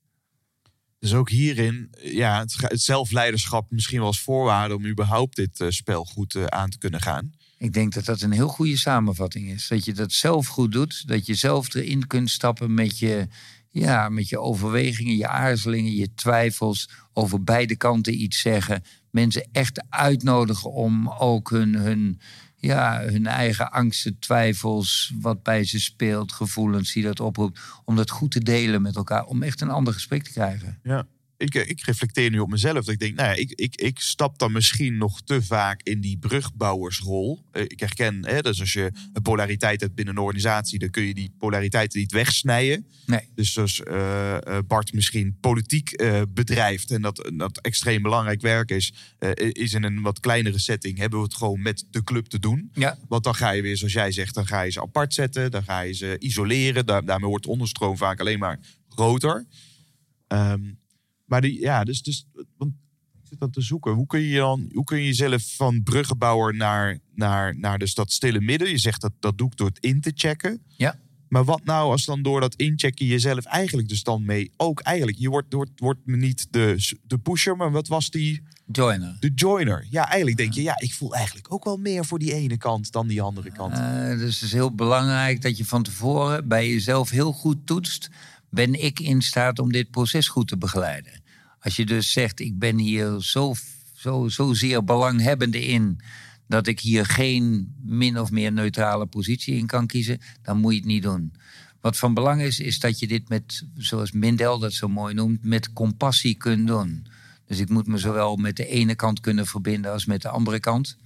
Dus 1.00 1.14
ook 1.14 1.30
hierin, 1.30 1.90
ja, 2.02 2.40
het 2.40 2.82
zelfleiderschap 2.82 3.72
misschien 3.72 3.98
wel 3.98 4.08
als 4.08 4.22
voorwaarde 4.22 4.76
om 4.76 4.86
überhaupt 4.86 5.36
dit 5.36 5.60
eh, 5.60 5.70
spel 5.70 6.06
goed 6.06 6.36
eh, 6.36 6.46
aan 6.46 6.70
te 6.70 6.78
kunnen 6.78 7.02
gaan. 7.02 7.32
Ik 7.62 7.74
denk 7.74 7.94
dat 7.94 8.06
dat 8.06 8.22
een 8.22 8.32
heel 8.32 8.48
goede 8.48 8.78
samenvatting 8.78 9.50
is. 9.50 9.68
Dat 9.68 9.86
je 9.86 9.94
dat 9.94 10.12
zelf 10.12 10.48
goed 10.48 10.72
doet. 10.72 11.08
Dat 11.08 11.26
je 11.26 11.34
zelf 11.34 11.74
erin 11.74 12.08
kunt 12.08 12.30
stappen 12.30 12.74
met 12.74 13.00
je, 13.00 13.28
ja, 13.70 14.10
met 14.10 14.30
je 14.30 14.40
overwegingen, 14.40 15.16
je 15.16 15.28
aarzelingen, 15.28 15.96
je 15.96 16.14
twijfels. 16.14 16.90
Over 17.14 17.44
beide 17.44 17.76
kanten 17.76 18.22
iets 18.22 18.40
zeggen. 18.40 18.84
Mensen 19.12 19.48
echt 19.52 19.84
uitnodigen 19.90 20.72
om 20.72 21.10
ook 21.10 21.50
hun, 21.50 21.74
hun, 21.74 22.20
ja, 22.56 23.02
hun 23.02 23.26
eigen 23.26 23.72
angsten, 23.72 24.20
twijfels, 24.20 25.14
wat 25.20 25.44
bij 25.44 25.64
ze 25.64 25.80
speelt, 25.80 26.32
gevoelens 26.32 26.94
die 26.94 27.04
dat 27.04 27.20
oproept. 27.20 27.60
Om 27.86 27.96
dat 27.96 28.10
goed 28.10 28.32
te 28.32 28.44
delen 28.44 28.82
met 28.82 28.96
elkaar. 28.96 29.26
Om 29.26 29.44
echt 29.44 29.62
een 29.62 29.70
ander 29.70 29.94
gesprek 29.94 30.24
te 30.24 30.32
krijgen. 30.32 30.80
Ja. 30.84 31.08
Ik, 31.42 31.56
ik 31.56 31.82
reflecteer 31.82 32.30
nu 32.30 32.40
op 32.40 32.50
mezelf. 32.50 32.74
Dat 32.86 32.88
ik 32.94 33.00
denk, 33.00 33.16
nou 33.16 33.30
ja, 33.30 33.36
ik, 33.36 33.52
ik, 33.52 33.76
ik 33.76 34.00
stap 34.00 34.40
dan 34.40 34.52
misschien 34.52 34.98
nog 34.98 35.22
te 35.22 35.42
vaak 35.42 35.82
in 35.84 36.02
die 36.02 36.18
brugbouwersrol. 36.18 37.46
Eh, 37.52 37.64
Ik 37.64 37.80
herken, 37.80 38.26
hè, 38.26 38.42
dus 38.42 38.60
als 38.60 38.74
je 38.74 38.92
een 39.14 39.22
polariteit 39.22 39.82
hebt 39.82 39.96
binnen 39.96 40.16
een 40.16 40.22
organisatie, 40.22 40.80
dan 40.80 40.90
kun 40.90 41.04
je 41.04 41.14
die 41.14 41.34
polariteit 41.38 41.94
niet 41.94 42.12
wegsnijden. 42.12 42.86
Nee. 43.06 43.30
Dus 43.36 43.58
als 43.58 43.84
eh, 43.84 44.36
eh, 44.58 44.64
Bart 44.68 44.94
misschien 44.94 45.38
politiek 45.40 45.92
eh, 45.92 46.22
bedrijft 46.30 46.92
en 46.92 47.02
dat, 47.02 47.32
dat 47.34 47.58
extreem 47.62 48.02
belangrijk 48.02 48.42
werk 48.42 48.72
is, 48.72 48.94
eh, 49.20 49.32
is 49.36 49.74
in 49.74 49.84
een 49.84 50.02
wat 50.02 50.20
kleinere 50.20 50.60
setting, 50.60 50.98
hebben 50.98 51.20
we 51.20 51.26
het 51.26 51.36
gewoon 51.36 51.62
met 51.62 51.86
de 51.90 52.04
club 52.04 52.26
te 52.26 52.40
doen. 52.40 52.70
Ja. 52.74 52.98
Want 53.08 53.24
dan 53.24 53.36
ga 53.36 53.52
je 53.52 53.62
weer, 53.62 53.78
zoals 53.78 53.94
jij 53.94 54.12
zegt, 54.12 54.34
dan 54.36 54.48
ga 54.48 54.62
je 54.62 54.72
ze 54.72 54.82
apart 54.82 55.14
zetten, 55.14 55.52
dan 55.52 55.64
ga 55.64 55.80
je 55.82 55.94
ze 55.94 56.16
isoleren. 56.20 56.86
Daar, 56.86 57.06
daarmee 57.06 57.30
wordt 57.30 57.44
de 57.46 57.50
onderstroom 57.52 57.98
vaak 57.98 58.20
alleen 58.20 58.40
maar 58.40 58.60
groter. 58.90 59.46
Ehm, 60.28 60.62
maar 61.32 61.42
die, 61.42 61.60
ja, 61.60 61.84
dus, 61.84 62.02
dus 62.02 62.26
want 62.58 62.74
ik 63.14 63.28
zit 63.30 63.40
dat 63.40 63.54
te 63.54 63.62
zoeken. 63.62 63.92
Hoe 63.92 64.06
kun 64.06 64.20
je 64.20 64.38
dan, 64.38 64.70
hoe 64.74 64.84
kun 64.84 64.98
je 64.98 65.06
jezelf 65.06 65.56
van 65.56 65.84
bruggenbouwer 65.84 66.56
naar, 66.56 67.00
naar, 67.16 67.58
naar 67.58 67.80
dus 67.80 67.94
dat 67.94 68.12
stille 68.12 68.42
midden? 68.42 68.70
Je 68.70 68.78
zegt 68.78 69.02
dat 69.02 69.12
dat 69.20 69.38
doe 69.38 69.48
ik 69.48 69.58
door 69.58 69.68
het 69.68 69.80
in 69.80 70.02
te 70.02 70.12
checken. 70.16 70.62
Ja. 70.68 71.00
Maar 71.28 71.44
wat 71.44 71.64
nou 71.64 71.92
als 71.92 72.06
dan 72.06 72.22
door 72.22 72.40
dat 72.42 72.56
inchecken 72.56 73.06
jezelf 73.06 73.46
eigenlijk 73.46 73.90
dus 73.90 74.04
dan 74.04 74.26
mee 74.26 74.52
ook 74.58 74.80
eigenlijk 74.80 75.18
je 75.18 75.30
wordt 75.30 75.54
wordt 75.54 75.80
wordt 75.80 76.00
me 76.06 76.18
niet 76.18 76.48
de 76.50 76.98
de 77.08 77.18
pusher, 77.18 77.56
maar 77.56 77.72
wat 77.72 77.88
was 77.88 78.10
die 78.10 78.42
Joiner. 78.72 79.18
de 79.20 79.32
joiner? 79.36 79.88
Ja, 79.90 80.08
eigenlijk 80.08 80.38
denk 80.38 80.54
je 80.54 80.62
ja, 80.62 80.80
ik 80.80 80.94
voel 80.94 81.16
eigenlijk 81.16 81.54
ook 81.54 81.64
wel 81.64 81.78
meer 81.78 82.06
voor 82.06 82.20
die 82.20 82.34
ene 82.34 82.58
kant 82.58 82.92
dan 82.92 83.08
die 83.08 83.22
andere 83.22 83.52
kant. 83.52 83.74
Eh, 83.74 84.10
dus 84.10 84.36
het 84.36 84.44
is 84.44 84.54
heel 84.54 84.76
belangrijk 84.76 85.42
dat 85.42 85.58
je 85.58 85.66
van 85.66 85.84
tevoren 85.84 86.48
bij 86.48 86.70
jezelf 86.70 87.10
heel 87.10 87.32
goed 87.32 87.66
toetst. 87.66 88.10
Ben 88.50 88.84
ik 88.84 89.00
in 89.00 89.22
staat 89.22 89.60
om 89.60 89.72
dit 89.72 89.92
proces 89.92 90.28
goed 90.28 90.48
te 90.48 90.58
begeleiden? 90.58 91.21
Als 91.62 91.76
je 91.76 91.86
dus 91.86 92.12
zegt, 92.12 92.40
ik 92.40 92.60
ben 92.60 92.78
hier 92.78 93.22
zo, 93.22 93.54
zo, 93.94 94.28
zozeer 94.28 94.84
belanghebbende 94.84 95.66
in... 95.66 96.02
dat 96.48 96.68
ik 96.68 96.80
hier 96.80 97.06
geen 97.06 97.76
min 97.82 98.20
of 98.20 98.32
meer 98.32 98.52
neutrale 98.52 99.06
positie 99.06 99.56
in 99.56 99.66
kan 99.66 99.88
kiezen... 99.88 100.20
dan 100.42 100.58
moet 100.58 100.72
je 100.72 100.78
het 100.78 100.88
niet 100.88 101.04
doen. 101.04 101.34
Wat 101.82 101.98
van 101.98 102.14
belang 102.14 102.42
is, 102.42 102.60
is 102.60 102.80
dat 102.80 103.00
je 103.00 103.08
dit 103.08 103.30
met, 103.30 103.66
zoals 103.78 104.12
Mindel 104.12 104.60
dat 104.60 104.74
zo 104.74 104.88
mooi 104.88 105.14
noemt... 105.14 105.44
met 105.44 105.74
compassie 105.74 106.36
kunt 106.36 106.68
doen. 106.68 107.06
Dus 107.46 107.60
ik 107.60 107.70
moet 107.70 107.88
me 107.88 107.98
zowel 107.98 108.36
met 108.36 108.56
de 108.56 108.68
ene 108.68 108.96
kant 108.96 109.20
kunnen 109.20 109.46
verbinden 109.46 109.92
als 109.92 110.06
met 110.06 110.22
de 110.22 110.30
andere 110.30 110.60
kant... 110.60 110.98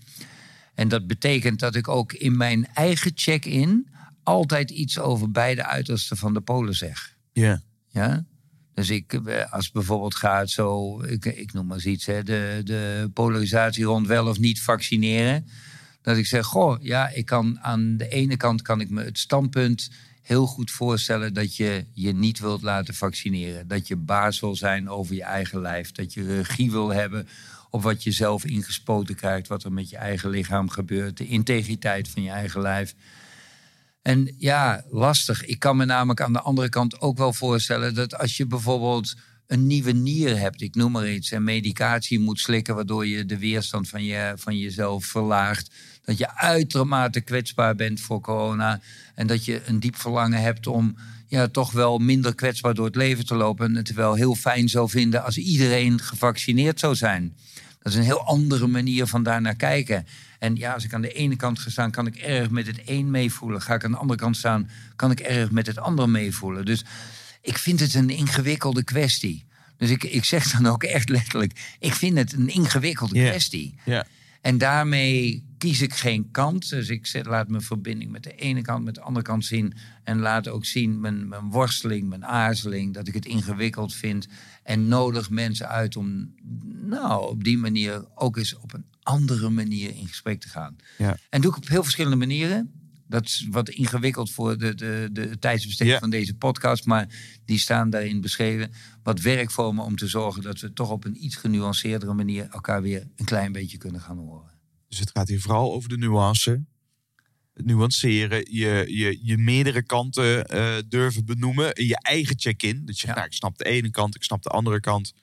En 0.75 0.87
dat 0.87 1.07
betekent 1.07 1.59
dat 1.59 1.75
ik 1.75 1.87
ook 1.87 2.13
in 2.13 2.37
mijn 2.37 2.67
eigen 2.73 3.11
check-in 3.15 3.87
altijd 4.23 4.71
iets 4.71 4.99
over 4.99 5.31
beide 5.31 5.65
uitersten 5.65 6.17
van 6.17 6.33
de 6.33 6.41
polen 6.41 6.75
zeg. 6.75 7.15
Ja. 7.33 7.61
Ja? 7.89 8.25
Dus 8.75 8.89
ik, 8.89 9.13
eh, 9.13 9.53
als 9.53 9.71
bijvoorbeeld 9.71 10.15
gaat 10.15 10.49
zo, 10.49 11.01
ik, 11.03 11.25
ik 11.25 11.53
noem 11.53 11.65
maar 11.65 11.75
eens 11.75 11.85
iets, 11.85 12.05
hè, 12.05 12.23
de, 12.23 12.61
de 12.63 13.09
polarisatie 13.13 13.83
rond 13.83 14.07
wel 14.07 14.27
of 14.27 14.39
niet 14.39 14.61
vaccineren. 14.61 15.47
Dat 16.01 16.17
ik 16.17 16.25
zeg, 16.25 16.45
goh, 16.45 16.83
ja, 16.83 17.09
ik 17.09 17.25
kan 17.25 17.59
aan 17.59 17.97
de 17.97 18.07
ene 18.07 18.37
kant 18.37 18.61
kan 18.61 18.81
ik 18.81 18.89
me 18.89 19.03
het 19.03 19.19
standpunt 19.19 19.89
heel 20.21 20.45
goed 20.45 20.71
voorstellen 20.71 21.33
dat 21.33 21.55
je 21.55 21.85
je 21.93 22.13
niet 22.13 22.39
wilt 22.39 22.61
laten 22.61 22.93
vaccineren. 22.93 23.67
Dat 23.67 23.87
je 23.87 23.95
baas 23.95 24.39
wil 24.39 24.55
zijn 24.55 24.89
over 24.89 25.15
je 25.15 25.23
eigen 25.23 25.61
lijf. 25.61 25.91
Dat 25.91 26.13
je 26.13 26.35
regie 26.35 26.71
wil 26.71 26.89
hebben 26.89 27.27
op 27.69 27.81
wat 27.81 28.03
je 28.03 28.11
zelf 28.11 28.45
ingespoten 28.45 29.15
krijgt, 29.15 29.47
wat 29.47 29.63
er 29.63 29.73
met 29.73 29.89
je 29.89 29.97
eigen 29.97 30.29
lichaam 30.29 30.69
gebeurt, 30.69 31.17
de 31.17 31.27
integriteit 31.27 32.07
van 32.07 32.23
je 32.23 32.29
eigen 32.29 32.61
lijf. 32.61 32.95
En 34.05 34.35
ja, 34.37 34.83
lastig. 34.89 35.45
Ik 35.45 35.59
kan 35.59 35.77
me 35.77 35.85
namelijk 35.85 36.21
aan 36.21 36.33
de 36.33 36.41
andere 36.41 36.69
kant 36.69 37.01
ook 37.01 37.17
wel 37.17 37.33
voorstellen 37.33 37.95
dat 37.95 38.17
als 38.17 38.37
je 38.37 38.45
bijvoorbeeld 38.45 39.15
een 39.47 39.67
nieuwe 39.67 39.91
nier 39.91 40.39
hebt, 40.39 40.61
ik 40.61 40.75
noem 40.75 40.91
maar 40.91 41.09
iets, 41.09 41.31
en 41.31 41.43
medicatie 41.43 42.19
moet 42.19 42.39
slikken 42.39 42.75
waardoor 42.75 43.07
je 43.07 43.25
de 43.25 43.37
weerstand 43.37 43.89
van, 43.89 44.03
je, 44.03 44.33
van 44.35 44.57
jezelf 44.57 45.05
verlaagt, 45.05 45.71
dat 46.03 46.17
je 46.17 46.35
uitermate 46.35 47.21
kwetsbaar 47.21 47.75
bent 47.75 47.99
voor 47.99 48.21
corona 48.21 48.81
en 49.15 49.27
dat 49.27 49.45
je 49.45 49.61
een 49.65 49.79
diep 49.79 49.95
verlangen 49.95 50.41
hebt 50.41 50.67
om 50.67 50.95
ja, 51.27 51.47
toch 51.47 51.71
wel 51.71 51.97
minder 51.97 52.35
kwetsbaar 52.35 52.73
door 52.73 52.85
het 52.85 52.95
leven 52.95 53.25
te 53.25 53.35
lopen 53.35 53.65
en 53.65 53.75
het 53.75 53.93
wel 53.93 54.13
heel 54.13 54.35
fijn 54.35 54.69
zou 54.69 54.89
vinden 54.89 55.23
als 55.23 55.37
iedereen 55.37 55.99
gevaccineerd 55.99 56.79
zou 56.79 56.95
zijn. 56.95 57.35
Dat 57.81 57.93
is 57.93 57.99
een 57.99 58.05
heel 58.05 58.25
andere 58.25 58.67
manier 58.67 59.07
van 59.07 59.23
daar 59.23 59.41
naar 59.41 59.55
kijken. 59.55 60.05
En 60.45 60.55
ja, 60.55 60.73
als 60.73 60.83
ik 60.83 60.93
aan 60.93 61.01
de 61.01 61.11
ene 61.11 61.35
kant 61.35 61.59
ga 61.59 61.69
staan, 61.69 61.91
kan 61.91 62.07
ik 62.07 62.15
erg 62.15 62.49
met 62.49 62.67
het 62.67 62.81
een 62.85 63.11
meevoelen. 63.11 63.61
Ga 63.61 63.73
ik 63.73 63.83
aan 63.83 63.91
de 63.91 63.97
andere 63.97 64.19
kant 64.19 64.37
staan, 64.37 64.69
kan 64.95 65.11
ik 65.11 65.19
erg 65.19 65.51
met 65.51 65.67
het 65.67 65.79
ander 65.79 66.09
meevoelen. 66.09 66.65
Dus 66.65 66.85
ik 67.41 67.57
vind 67.57 67.79
het 67.79 67.93
een 67.93 68.09
ingewikkelde 68.09 68.83
kwestie. 68.83 69.45
Dus 69.77 69.89
ik, 69.89 70.03
ik 70.03 70.23
zeg 70.23 70.51
dan 70.51 70.67
ook 70.67 70.83
echt 70.83 71.09
letterlijk, 71.09 71.75
ik 71.79 71.93
vind 71.93 72.17
het 72.17 72.33
een 72.33 72.49
ingewikkelde 72.49 73.13
kwestie. 73.13 73.75
Ja. 73.83 74.05
En 74.41 74.57
daarmee 74.57 75.43
kies 75.65 75.81
ik 75.81 75.93
geen 75.93 76.31
kant. 76.31 76.69
Dus 76.69 76.89
ik 76.89 77.05
zet, 77.05 77.25
laat 77.25 77.47
mijn 77.47 77.61
verbinding 77.61 78.11
met 78.11 78.23
de 78.23 78.35
ene 78.35 78.61
kant, 78.61 78.83
met 78.83 78.95
de 78.95 79.01
andere 79.01 79.25
kant 79.25 79.45
zien. 79.45 79.73
En 80.03 80.19
laat 80.19 80.47
ook 80.47 80.65
zien 80.65 80.99
mijn, 80.99 81.27
mijn 81.27 81.49
worsteling, 81.49 82.09
mijn 82.09 82.25
aarzeling. 82.25 82.93
Dat 82.93 83.07
ik 83.07 83.13
het 83.13 83.25
ingewikkeld 83.25 83.93
vind. 83.93 84.27
En 84.63 84.87
nodig 84.87 85.29
mensen 85.29 85.69
uit 85.69 85.95
om 85.95 86.33
nou, 86.83 87.29
op 87.29 87.43
die 87.43 87.57
manier 87.57 88.05
ook 88.15 88.37
eens 88.37 88.55
op 88.55 88.73
een 88.73 88.85
andere 89.03 89.49
manier 89.49 89.95
in 89.95 90.07
gesprek 90.07 90.39
te 90.39 90.49
gaan. 90.49 90.75
Ja. 90.97 91.17
En 91.29 91.41
doe 91.41 91.51
ik 91.51 91.57
op 91.57 91.67
heel 91.67 91.83
verschillende 91.83 92.17
manieren. 92.17 92.71
Dat 93.07 93.25
is 93.25 93.47
wat 93.51 93.69
ingewikkeld 93.69 94.31
voor 94.31 94.57
de, 94.57 94.75
de, 94.75 95.09
de 95.11 95.39
tijdsbesteding 95.39 95.99
van 95.99 96.09
deze 96.09 96.35
podcast. 96.35 96.85
Maar 96.85 97.07
die 97.45 97.59
staan 97.59 97.89
daarin 97.89 98.21
beschreven. 98.21 98.71
Wat 99.03 99.21
werkvormen 99.21 99.85
om 99.85 99.95
te 99.95 100.07
zorgen 100.07 100.41
dat 100.41 100.59
we 100.59 100.73
toch 100.73 100.89
op 100.89 101.05
een 101.05 101.23
iets 101.23 101.35
genuanceerdere 101.35 102.13
manier 102.13 102.47
elkaar 102.51 102.81
weer 102.81 103.07
een 103.15 103.25
klein 103.25 103.51
beetje 103.51 103.77
kunnen 103.77 104.01
gaan 104.01 104.17
horen. 104.17 104.54
Dus 104.87 104.99
het 104.99 105.11
gaat 105.11 105.27
hier 105.27 105.41
vooral 105.41 105.73
over 105.73 105.89
de 105.89 105.97
nuance. 105.97 106.65
Het 107.53 107.65
nuanceren, 107.65 108.37
je, 108.51 108.85
je, 108.87 109.19
je 109.21 109.37
meerdere 109.37 109.83
kanten 109.83 110.45
eh, 110.45 110.75
durven 110.87 111.25
benoemen. 111.25 111.73
in 111.73 111.85
Je 111.87 111.99
eigen 112.01 112.39
check-in. 112.39 112.85
Dat 112.85 112.99
je, 112.99 113.07
Ja. 113.07 113.13
nou, 113.13 113.25
ik 113.25 113.33
snap 113.33 113.57
de 113.57 113.65
ene 113.65 113.89
kant, 113.89 114.15
ik 114.15 114.23
snap 114.23 114.43
de 114.43 114.49
andere 114.49 114.79
kant. 114.79 115.13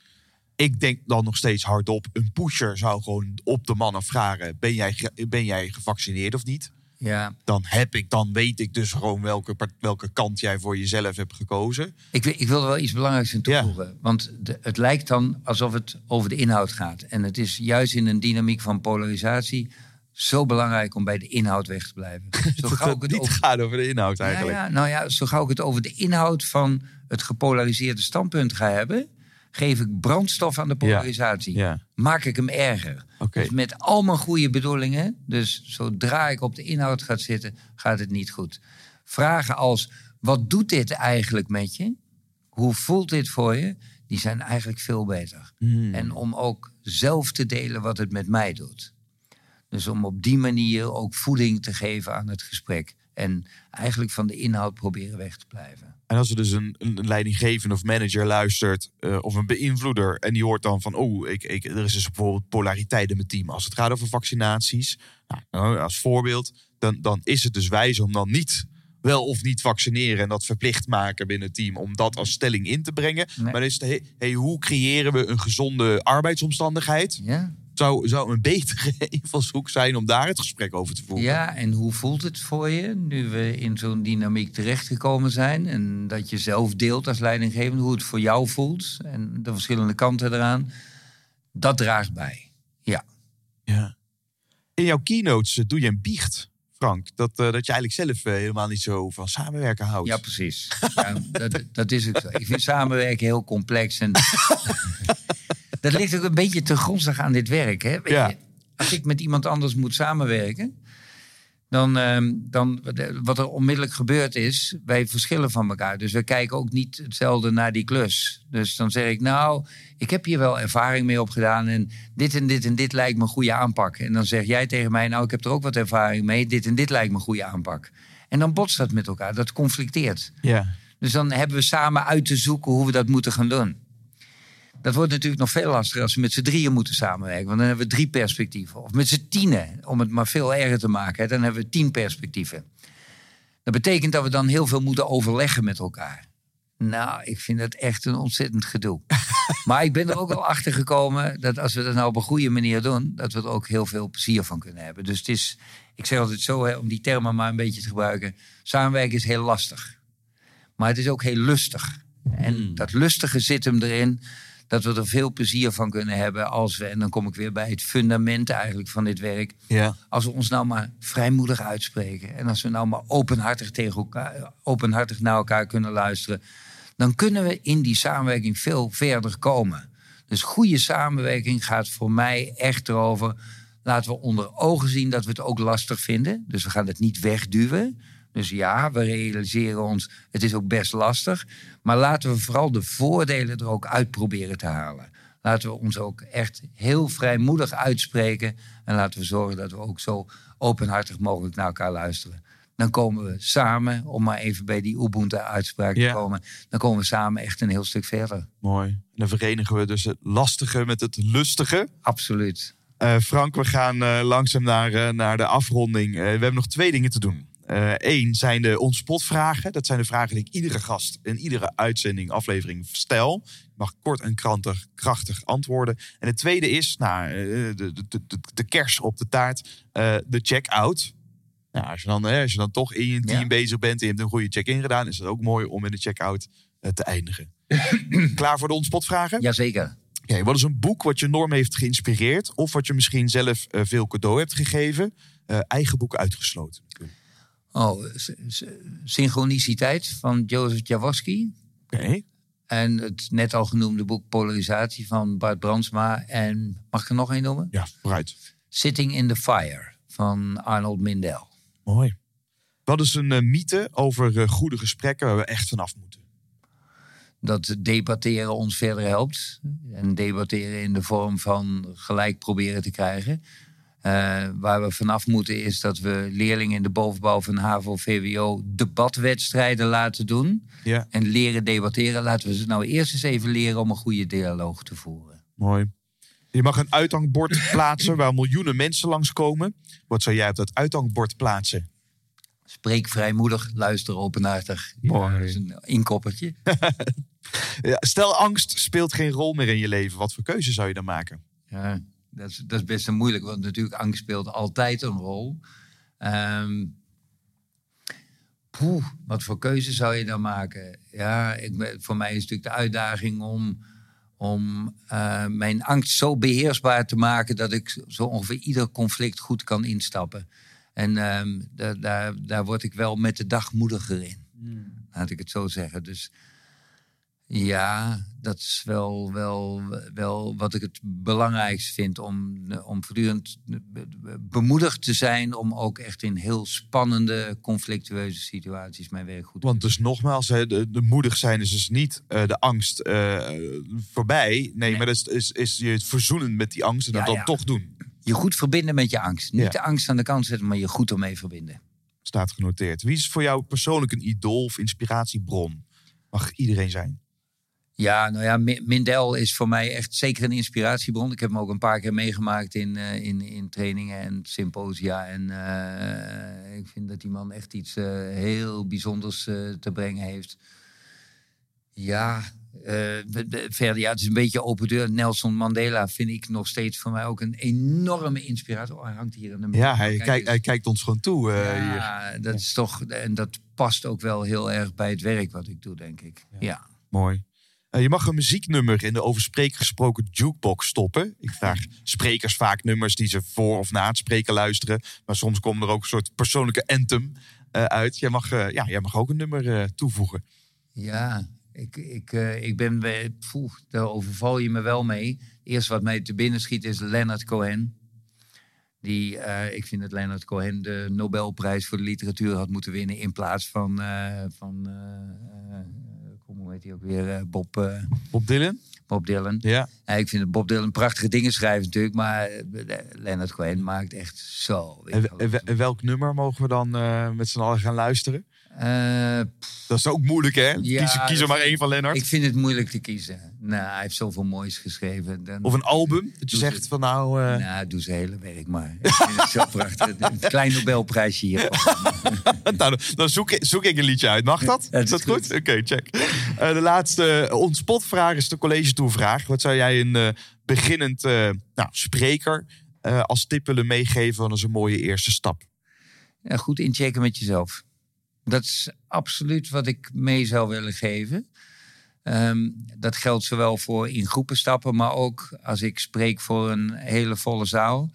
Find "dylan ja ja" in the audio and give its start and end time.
419.26-420.14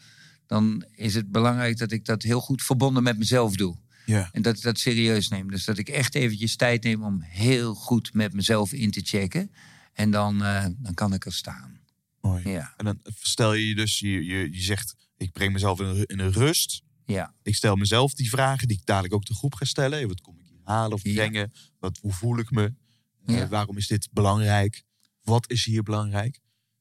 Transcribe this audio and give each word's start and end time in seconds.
Dan 0.46 0.86
is 0.96 1.14
het 1.14 1.32
belangrijk 1.32 1.78
dat 1.78 1.92
ik 1.92 2.06
dat 2.06 2.22
heel 2.22 2.42
goed 2.42 2.64
verbonden 2.64 3.04
met 3.04 3.18
mezelf 3.18 3.56
doe. 3.56 3.78
Ja. 4.06 4.30
En 4.32 4.42
dat 4.42 4.58
ik 4.58 4.62
dat 4.62 4.80
serieus 4.80 5.28
neem. 5.28 5.52
Dus 5.52 5.66
dat 5.66 5.78
ik 5.78 5.90
echt 5.90 6.16
eventjes 6.16 6.56
tijd 6.56 6.84
neem 6.84 7.04
om 7.04 7.22
heel 7.22 7.74
goed 7.74 8.14
met 8.14 8.34
mezelf 8.34 8.74
in 8.74 8.92
te 8.92 9.02
checken. 9.04 9.52
En 9.94 10.12
dan, 10.12 10.44
eh, 10.44 10.66
dan 10.78 10.94
kan 10.94 11.14
ik 11.14 11.26
er 11.26 11.34
staan. 11.34 11.80
Mooi. 12.22 12.50
Ja, 12.50 12.74
En 12.78 12.86
dan 12.86 13.00
stel 13.22 13.54
je 13.54 13.76
dus, 13.76 14.00
je, 14.00 14.26
je, 14.26 14.52
je 14.52 14.62
zegt, 14.62 14.96
ik 15.18 15.32
breng 15.32 15.54
mezelf 15.54 15.80
in 15.80 16.06
in 16.06 16.20
een 16.20 16.32
rust. 16.32 16.82
Ja, 17.08 17.34
Ik 17.44 17.56
stel 17.56 17.76
mezelf 17.76 18.14
die 18.14 18.30
vragen 18.30 18.68
die 18.68 18.78
ik 18.78 18.86
dadelijk 18.86 19.14
ook 19.14 19.26
de 19.26 19.34
groep 19.36 19.56
ga 19.56 19.66
stellen. 19.66 19.98
Hey, 19.98 20.08
Wat 20.08 20.22
kom 20.22 20.40
ik 20.40 20.46
hier 20.50 20.60
halen 20.64 20.94
of 20.94 21.04
Ja. 21.04 21.14
brengen? 21.14 21.54
Wat, 21.80 21.98
hoe 22.02 22.14
voel 22.14 22.38
ik 22.38 22.52
me? 22.52 22.74
Eh, 23.26 23.44
waarom 23.50 23.78
is 23.78 23.88
dit 23.88 24.08
belangrijk? 24.12 24.84
Wat 25.22 25.50
is 25.52 25.66
hier 25.66 25.84
belangrijk? 25.84 26.34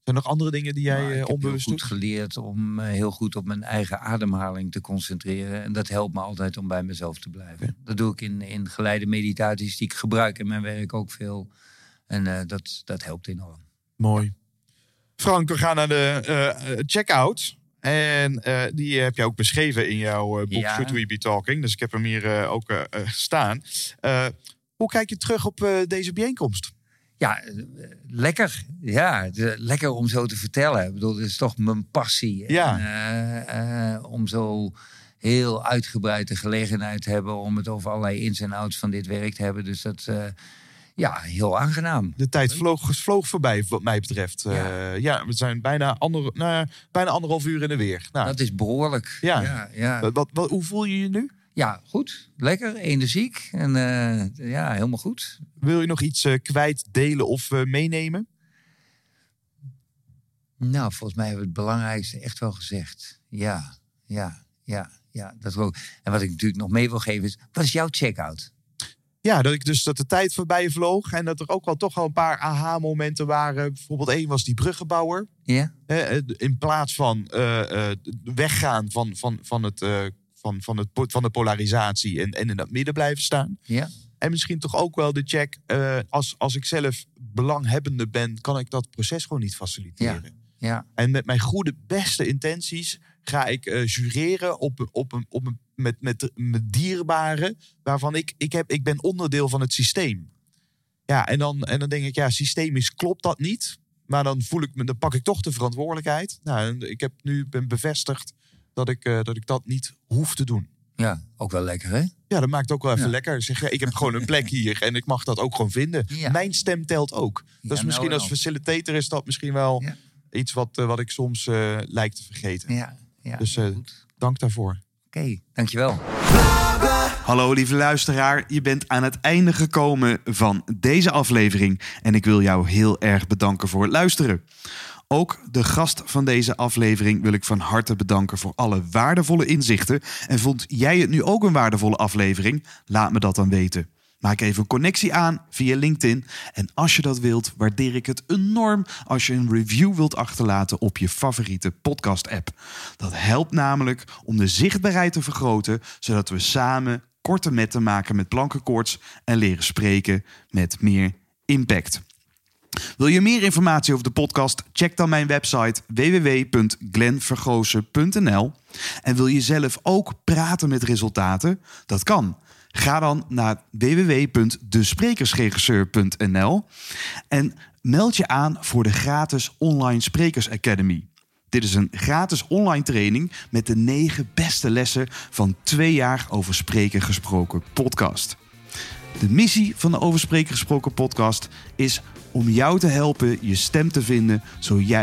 Zijn 0.02 0.16
er 0.16 0.22
nog 0.22 0.32
andere 0.32 0.50
dingen 0.50 0.74
die 0.74 0.82
jij 0.82 0.94
Maar 1.02 1.04
eh, 1.04 1.10
ik 1.12 1.16
heb 1.18 1.26
heel 1.26 1.34
onbewust 1.34 1.64
goed 1.64 1.78
doet? 1.78 1.86
geleerd 1.88 2.36
om 2.36 2.78
eh, 2.78 2.86
heel 2.86 3.10
goed 3.10 3.36
op 3.36 3.44
mijn 3.46 3.62
eigen 3.62 4.00
ademhaling 4.00 4.72
te 4.72 4.80
concentreren. 4.80 5.62
En 5.62 5.72
dat 5.72 5.88
helpt 5.88 6.14
me 6.14 6.20
altijd 6.20 6.56
om 6.56 6.68
bij 6.68 6.82
mezelf 6.82 7.18
te 7.18 7.28
blijven. 7.28 7.76
Dat 7.84 7.96
doe 7.96 8.12
ik 8.12 8.20
in, 8.20 8.42
in 8.42 8.68
geleide 8.68 9.06
meditaties 9.06 9.76
die 9.76 9.86
ik 9.90 9.94
gebruik 9.94 10.38
in 10.38 10.46
mijn 10.46 10.62
werk 10.62 10.94
ook 10.94 11.10
veel. 11.10 11.50
En 12.06 12.46
dat, 12.46 12.82
dat 12.84 13.04
helpt 13.04 13.28
enorm. 13.28 13.60
Mooi. 13.96 14.32
Frank, 15.16 15.48
we 15.48 15.58
gaan 15.58 15.76
naar 15.76 15.88
de 15.88 16.22
eh, 16.26 16.78
checkout. 16.86 17.55
En 17.86 18.42
eh, 18.42 18.62
die 18.74 19.00
heb 19.00 19.16
je 19.16 19.22
ook 19.24 19.36
beschreven 19.36 19.88
in 19.88 19.96
jouw 19.96 20.40
eh, 20.40 20.46
boek 20.46 20.60
Ja. 20.62 20.74
Should 20.74 20.90
We 20.90 21.06
Be 21.06 21.18
Talking. 21.18 21.62
Dus 21.62 21.72
ik 21.72 21.80
heb 21.80 21.92
hem 21.92 22.04
hier 22.04 22.24
eh, 22.38 22.52
ook 22.52 22.68
eh, 22.70 22.80
eh, 22.90 23.08
staan. 23.08 23.62
Eh, 24.00 24.26
hoe 24.76 24.88
kijk 24.88 25.08
je 25.08 25.16
terug 25.16 25.44
op 25.46 25.62
eh, 25.62 25.70
deze 25.86 26.12
bijeenkomst? 26.12 26.72
Ja, 27.16 27.42
eh, 27.42 27.54
lekker. 28.08 28.62
Ja, 28.80 29.30
de- 29.30 29.54
lekker 29.58 29.90
om 29.90 30.08
zo 30.08 30.26
te 30.26 30.36
vertellen. 30.36 30.86
Ik 30.86 30.94
bedoel, 30.94 31.16
het 31.16 31.26
is 31.26 31.36
toch 31.36 31.56
mijn 31.58 31.90
passie. 31.90 32.52
Ja. 32.52 32.78
Eh, 32.78 33.94
eh, 33.94 34.04
om 34.04 34.26
zo 34.26 34.70
heel 35.18 35.64
uitgebreid 35.66 36.28
de 36.28 36.36
gelegenheid 36.36 37.02
te 37.02 37.10
hebben 37.10 37.36
om 37.36 37.56
het 37.56 37.68
over 37.68 37.90
allerlei 37.90 38.20
ins 38.24 38.40
en 38.40 38.52
outs 38.52 38.78
van 38.78 38.90
dit 38.90 39.06
werk 39.06 39.34
te 39.34 39.42
hebben. 39.42 39.64
Dus 39.64 39.82
dat, 39.82 40.04
eh, 40.08 40.24
ja, 40.96 41.20
heel 41.20 41.58
aangenaam. 41.58 42.12
De 42.16 42.28
tijd 42.28 42.54
vloog, 42.54 42.96
vloog 42.96 43.28
voorbij, 43.28 43.64
wat 43.68 43.82
mij 43.82 44.00
betreft. 44.00 44.44
Eh, 44.44 44.52
Ja. 44.54 44.92
ja. 44.92 45.26
we 45.26 45.32
zijn 45.32 45.60
bijna, 45.60 45.96
ander, 45.98 46.30
nou, 46.34 46.66
bijna 46.90 47.10
anderhalf 47.10 47.46
uur 47.46 47.62
in 47.62 47.68
de 47.68 47.76
weer. 47.76 48.08
Nou, 48.12 48.26
Dat 48.26 48.40
is 48.40 48.54
behoorlijk. 48.54 49.18
Ja. 49.20 49.40
ja, 49.40 49.68
ja. 49.72 50.00
wat, 50.00 50.12
wat, 50.12 50.28
wat- 50.32 50.50
hoe 50.50 50.62
voel 50.64 50.84
je 50.84 50.98
je 50.98 51.08
nu? 51.08 51.30
Ja, 51.52 51.80
goed. 51.86 52.30
Lekker. 52.36 52.74
Energiek. 52.76 53.48
En 53.52 53.76
eh, 53.76 54.50
ja, 54.50 54.72
helemaal 54.72 54.98
goed. 54.98 55.40
Wil 55.60 55.80
je 55.80 55.86
nog 55.86 56.00
iets 56.00 56.24
eh, 56.24 56.34
kwijt, 56.42 56.84
delen 56.90 57.26
of 57.28 57.50
meenemen? 57.50 58.28
Nou, 60.58 60.92
volgens 60.92 61.14
mij 61.18 61.26
hebben 61.26 61.44
we 61.44 61.50
het 61.50 61.58
belangrijkste 61.66 62.20
echt 62.20 62.38
wel 62.38 62.52
gezegd. 62.52 63.20
Ja, 63.28 63.78
ja, 64.04 64.44
ja, 64.62 64.90
ja. 65.10 65.34
Dat 65.40 65.56
ook. 65.56 65.76
En 66.02 66.12
wat 66.12 66.22
ik 66.22 66.30
natuurlijk 66.30 66.60
nog 66.60 66.70
mee 66.70 66.88
wil 66.88 66.98
geven 66.98 67.24
is, 67.24 67.38
wat 67.52 67.64
is 67.64 67.72
jouw 67.72 67.86
checkout? 67.90 68.52
Ja, 69.26 69.42
dat 69.42 69.52
ik 69.52 69.64
dus 69.64 69.82
dat 69.82 69.96
de 69.96 70.06
tijd 70.06 70.34
voorbij 70.34 70.70
vloog. 70.70 71.12
En 71.12 71.24
dat 71.24 71.40
er 71.40 71.48
ook 71.48 71.64
wel 71.64 71.76
toch 71.76 71.94
wel 71.94 72.04
een 72.04 72.12
paar 72.12 72.38
aha-momenten 72.38 73.26
waren. 73.26 73.72
Bijvoorbeeld 73.72 74.08
één 74.08 74.28
was 74.28 74.44
die 74.44 74.54
bruggenbouwer. 74.54 75.26
Ja? 75.42 75.72
Eh, 75.86 76.16
in 76.26 76.58
plaats 76.58 76.94
van 76.94 77.26
eh, 77.26 77.90
eh, 77.90 77.96
weggaan 78.34 78.90
van, 78.90 79.16
van, 79.16 79.38
van, 79.42 79.62
het, 79.62 79.80
van, 80.34 80.62
van, 80.62 80.76
het, 80.76 80.88
van 80.92 81.22
de 81.22 81.30
polarisatie 81.30 82.22
en, 82.22 82.30
en 82.30 82.50
in 82.50 82.56
dat 82.56 82.70
midden 82.70 82.94
blijven 82.94 83.22
staan. 83.22 83.58
Ja? 83.62 83.88
En 84.18 84.30
misschien 84.30 84.58
toch 84.58 84.76
ook 84.76 84.96
wel 84.96 85.12
de 85.12 85.22
check. 85.24 85.58
als, 86.08 86.34
als 86.38 86.54
ik 86.54 86.64
zelf 86.64 87.04
belanghebbende 87.14 88.08
ben, 88.08 88.40
kan 88.40 88.58
ik 88.58 88.70
dat 88.70 88.90
proces 88.90 89.22
gewoon 89.22 89.42
niet 89.42 89.56
faciliteren. 89.56 90.44
Ja. 90.58 90.86
En 90.94 91.10
met 91.10 91.26
mijn 91.26 91.40
goede, 91.40 91.74
beste 91.86 92.26
intenties 92.26 93.00
ga 93.30 93.46
ik 93.46 93.66
eh, 93.66 93.86
jureren 93.86 94.60
op, 94.60 94.88
op, 94.92 95.12
een, 95.12 95.26
op 95.28 95.46
een, 95.46 95.58
met, 95.74 95.96
met, 96.00 96.30
met 96.34 96.72
dierbaren 96.72 97.58
waarvan 97.82 98.14
ik, 98.14 98.34
ik, 98.36 98.52
heb, 98.52 98.70
ik 98.70 98.82
ben 98.82 99.02
onderdeel 99.02 99.48
van 99.48 99.60
het 99.60 99.72
systeem. 99.72 100.30
Ja, 101.06 101.26
en 101.26 101.38
dan, 101.38 101.62
en 101.62 101.78
dan 101.78 101.88
denk 101.88 102.04
ik, 102.04 102.14
ja, 102.14 102.30
systemisch 102.30 102.94
klopt 102.94 103.22
dat 103.22 103.38
niet. 103.38 103.78
Maar 104.06 104.24
dan 104.24 104.42
voel 104.42 104.62
ik 104.62 104.74
me, 104.74 104.84
dan 104.84 104.98
pak 104.98 105.14
ik 105.14 105.22
toch 105.22 105.40
de 105.40 105.52
verantwoordelijkheid. 105.52 106.38
Nou, 106.42 106.78
ik 106.78 107.00
heb 107.00 107.12
nu 107.22 107.46
ben 107.46 107.68
bevestigd 107.68 108.32
dat 108.72 108.88
ik, 108.88 109.04
eh, 109.04 109.22
dat 109.22 109.36
ik 109.36 109.46
dat 109.46 109.66
niet 109.66 109.92
hoef 110.06 110.34
te 110.34 110.44
doen. 110.44 110.68
Ja, 110.96 111.22
ook 111.36 111.50
wel 111.50 111.62
lekker, 111.62 111.88
hè? 111.88 111.98
Ja, 112.28 112.40
dat 112.40 112.48
maakt 112.48 112.70
ook 112.70 112.82
wel 112.82 112.92
even 112.92 113.04
Ja. 113.04 113.10
lekker. 113.10 113.42
Zeg, 113.42 113.62
ik 113.62 113.80
heb 113.80 113.94
gewoon 113.94 114.14
een 114.14 114.24
plek 114.24 114.48
hier 114.58 114.82
en 114.82 114.94
ik 114.94 115.06
mag 115.06 115.24
dat 115.24 115.38
ook 115.38 115.54
gewoon 115.54 115.70
vinden. 115.70 116.04
Ja. 116.08 116.30
Mijn 116.30 116.54
stem 116.54 116.86
telt 116.86 117.12
ook. 117.12 117.34
Dat 117.34 117.46
Ja, 117.46 117.58
is 117.60 117.68
nou 117.74 117.84
misschien 117.86 118.12
als 118.12 118.26
facilitator 118.26 118.94
is 118.94 119.08
dat 119.08 119.26
misschien 119.26 119.52
wel 119.52 119.84
iets 120.30 120.52
wat, 120.52 120.78
eh, 120.78 120.86
wat 120.86 121.00
ik 121.00 121.10
soms 121.10 121.44
lijkt 121.86 122.16
te 122.16 122.22
vergeten. 122.24 122.74
Ja. 122.74 122.96
Ja. 123.26 123.36
Dus 123.36 123.56
eh, 123.56 123.64
goed. 123.64 124.06
dank 124.18 124.38
daarvoor. 124.38 124.78
Oké, 125.06 125.38
dankjewel. 125.52 125.98
Hallo 127.24 127.52
lieve 127.52 127.74
luisteraar, 127.74 128.44
je 128.48 128.60
bent 128.60 128.88
aan 128.88 129.02
het 129.02 129.20
einde 129.20 129.52
gekomen 129.52 130.20
van 130.24 130.62
deze 130.76 131.10
aflevering 131.10 131.80
en 132.02 132.14
ik 132.14 132.24
wil 132.24 132.42
jou 132.42 132.68
heel 132.68 133.00
erg 133.00 133.26
bedanken 133.26 133.68
voor 133.68 133.82
het 133.82 133.92
luisteren. 133.92 134.44
Ook 135.08 135.40
de 135.50 135.64
gast 135.64 136.02
van 136.04 136.24
deze 136.24 136.56
aflevering 136.56 137.22
wil 137.22 137.32
ik 137.32 137.44
van 137.44 137.58
harte 137.58 137.96
bedanken 137.96 138.38
voor 138.38 138.52
alle 138.54 138.82
waardevolle 138.90 139.46
inzichten. 139.46 140.00
En 140.26 140.38
vond 140.38 140.64
jij 140.68 140.98
het 140.98 141.10
nu 141.10 141.22
ook 141.22 141.44
een 141.44 141.52
waardevolle 141.52 141.96
aflevering? 141.96 142.64
Laat 142.84 143.12
me 143.12 143.18
dat 143.18 143.34
dan 143.34 143.48
weten. 143.48 143.88
Maak 144.18 144.40
even 144.40 144.60
een 144.60 144.66
connectie 144.66 145.14
aan 145.14 145.42
via 145.50 145.76
LinkedIn. 145.76 146.24
En 146.52 146.68
als 146.74 146.96
je 146.96 147.02
dat 147.02 147.18
wilt, 147.18 147.52
waardeer 147.56 147.94
ik 147.94 148.06
het 148.06 148.22
enorm 148.26 148.84
als 149.04 149.26
je 149.26 149.32
een 149.32 149.50
review 149.50 149.94
wilt 149.94 150.16
achterlaten 150.16 150.80
op 150.80 150.98
je 150.98 151.08
favoriete 151.08 151.70
podcast-app. 151.70 152.50
Dat 152.96 153.12
helpt 153.14 153.52
namelijk 153.52 154.04
om 154.24 154.36
de 154.36 154.46
zichtbaarheid 154.46 155.12
te 155.12 155.22
vergroten, 155.22 155.82
zodat 156.00 156.28
we 156.28 156.38
samen 156.38 157.02
korte 157.20 157.52
metten 157.52 157.82
maken 157.82 158.16
met 158.16 158.28
plankenkoorts 158.28 159.00
en 159.24 159.36
leren 159.36 159.64
spreken 159.64 160.24
met 160.50 160.80
meer 160.80 161.12
impact. 161.44 162.02
Wil 162.96 163.06
je 163.06 163.20
meer 163.20 163.42
informatie 163.42 163.92
over 163.92 164.04
de 164.04 164.10
podcast? 164.10 164.62
Check 164.72 164.96
dan 164.96 165.08
mijn 165.08 165.26
website 165.26 165.80
www.glenvergozen.nl. 165.86 168.52
En 169.02 169.16
wil 169.16 169.26
je 169.26 169.40
zelf 169.40 169.78
ook 169.82 170.12
praten 170.24 170.68
met 170.68 170.82
resultaten? 170.82 171.60
Dat 171.86 172.02
kan. 172.02 172.36
Ga 172.76 173.00
dan 173.00 173.24
naar 173.28 173.62
www.desprekersregisseur.nl 173.70 176.64
en 177.28 177.54
meld 177.80 178.16
je 178.16 178.28
aan 178.28 178.56
voor 178.60 178.82
de 178.82 178.92
gratis 178.92 179.54
Online 179.58 180.00
Sprekers 180.00 180.50
Academy. 180.50 181.06
Dit 181.48 181.64
is 181.64 181.74
een 181.74 181.88
gratis 181.90 182.46
online 182.46 182.82
training 182.82 183.32
met 183.50 183.66
de 183.66 183.76
negen 183.76 184.30
beste 184.34 184.70
lessen 184.70 185.08
van 185.30 185.56
twee 185.62 185.92
jaar 185.92 186.26
over 186.30 186.54
spreken 186.54 187.00
gesproken 187.00 187.62
podcast. 187.72 188.36
De 189.18 189.30
missie 189.30 189.72
van 189.76 189.90
de 189.90 190.00
Over 190.00 190.20
Spreken 190.20 190.52
Gesproken 190.52 190.94
podcast 190.94 191.48
is 191.76 192.02
om 192.30 192.48
jou 192.48 192.78
te 192.78 192.86
helpen 192.86 193.38
je 193.40 193.54
stem 193.54 193.92
te 193.92 194.02
vinden, 194.02 194.42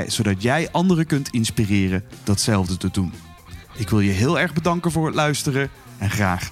zodat 0.08 0.42
jij 0.42 0.72
anderen 0.72 1.06
kunt 1.06 1.30
inspireren 1.30 2.04
datzelfde 2.24 2.78
te 2.78 2.90
doen. 2.92 3.14
Ik 3.76 3.90
wil 3.90 4.00
je 4.00 4.12
heel 4.12 4.40
erg 4.40 4.54
bedanken 4.54 4.92
voor 4.92 5.06
het 5.06 5.16
luisteren 5.16 5.70
en 5.98 6.10
graag 6.10 6.52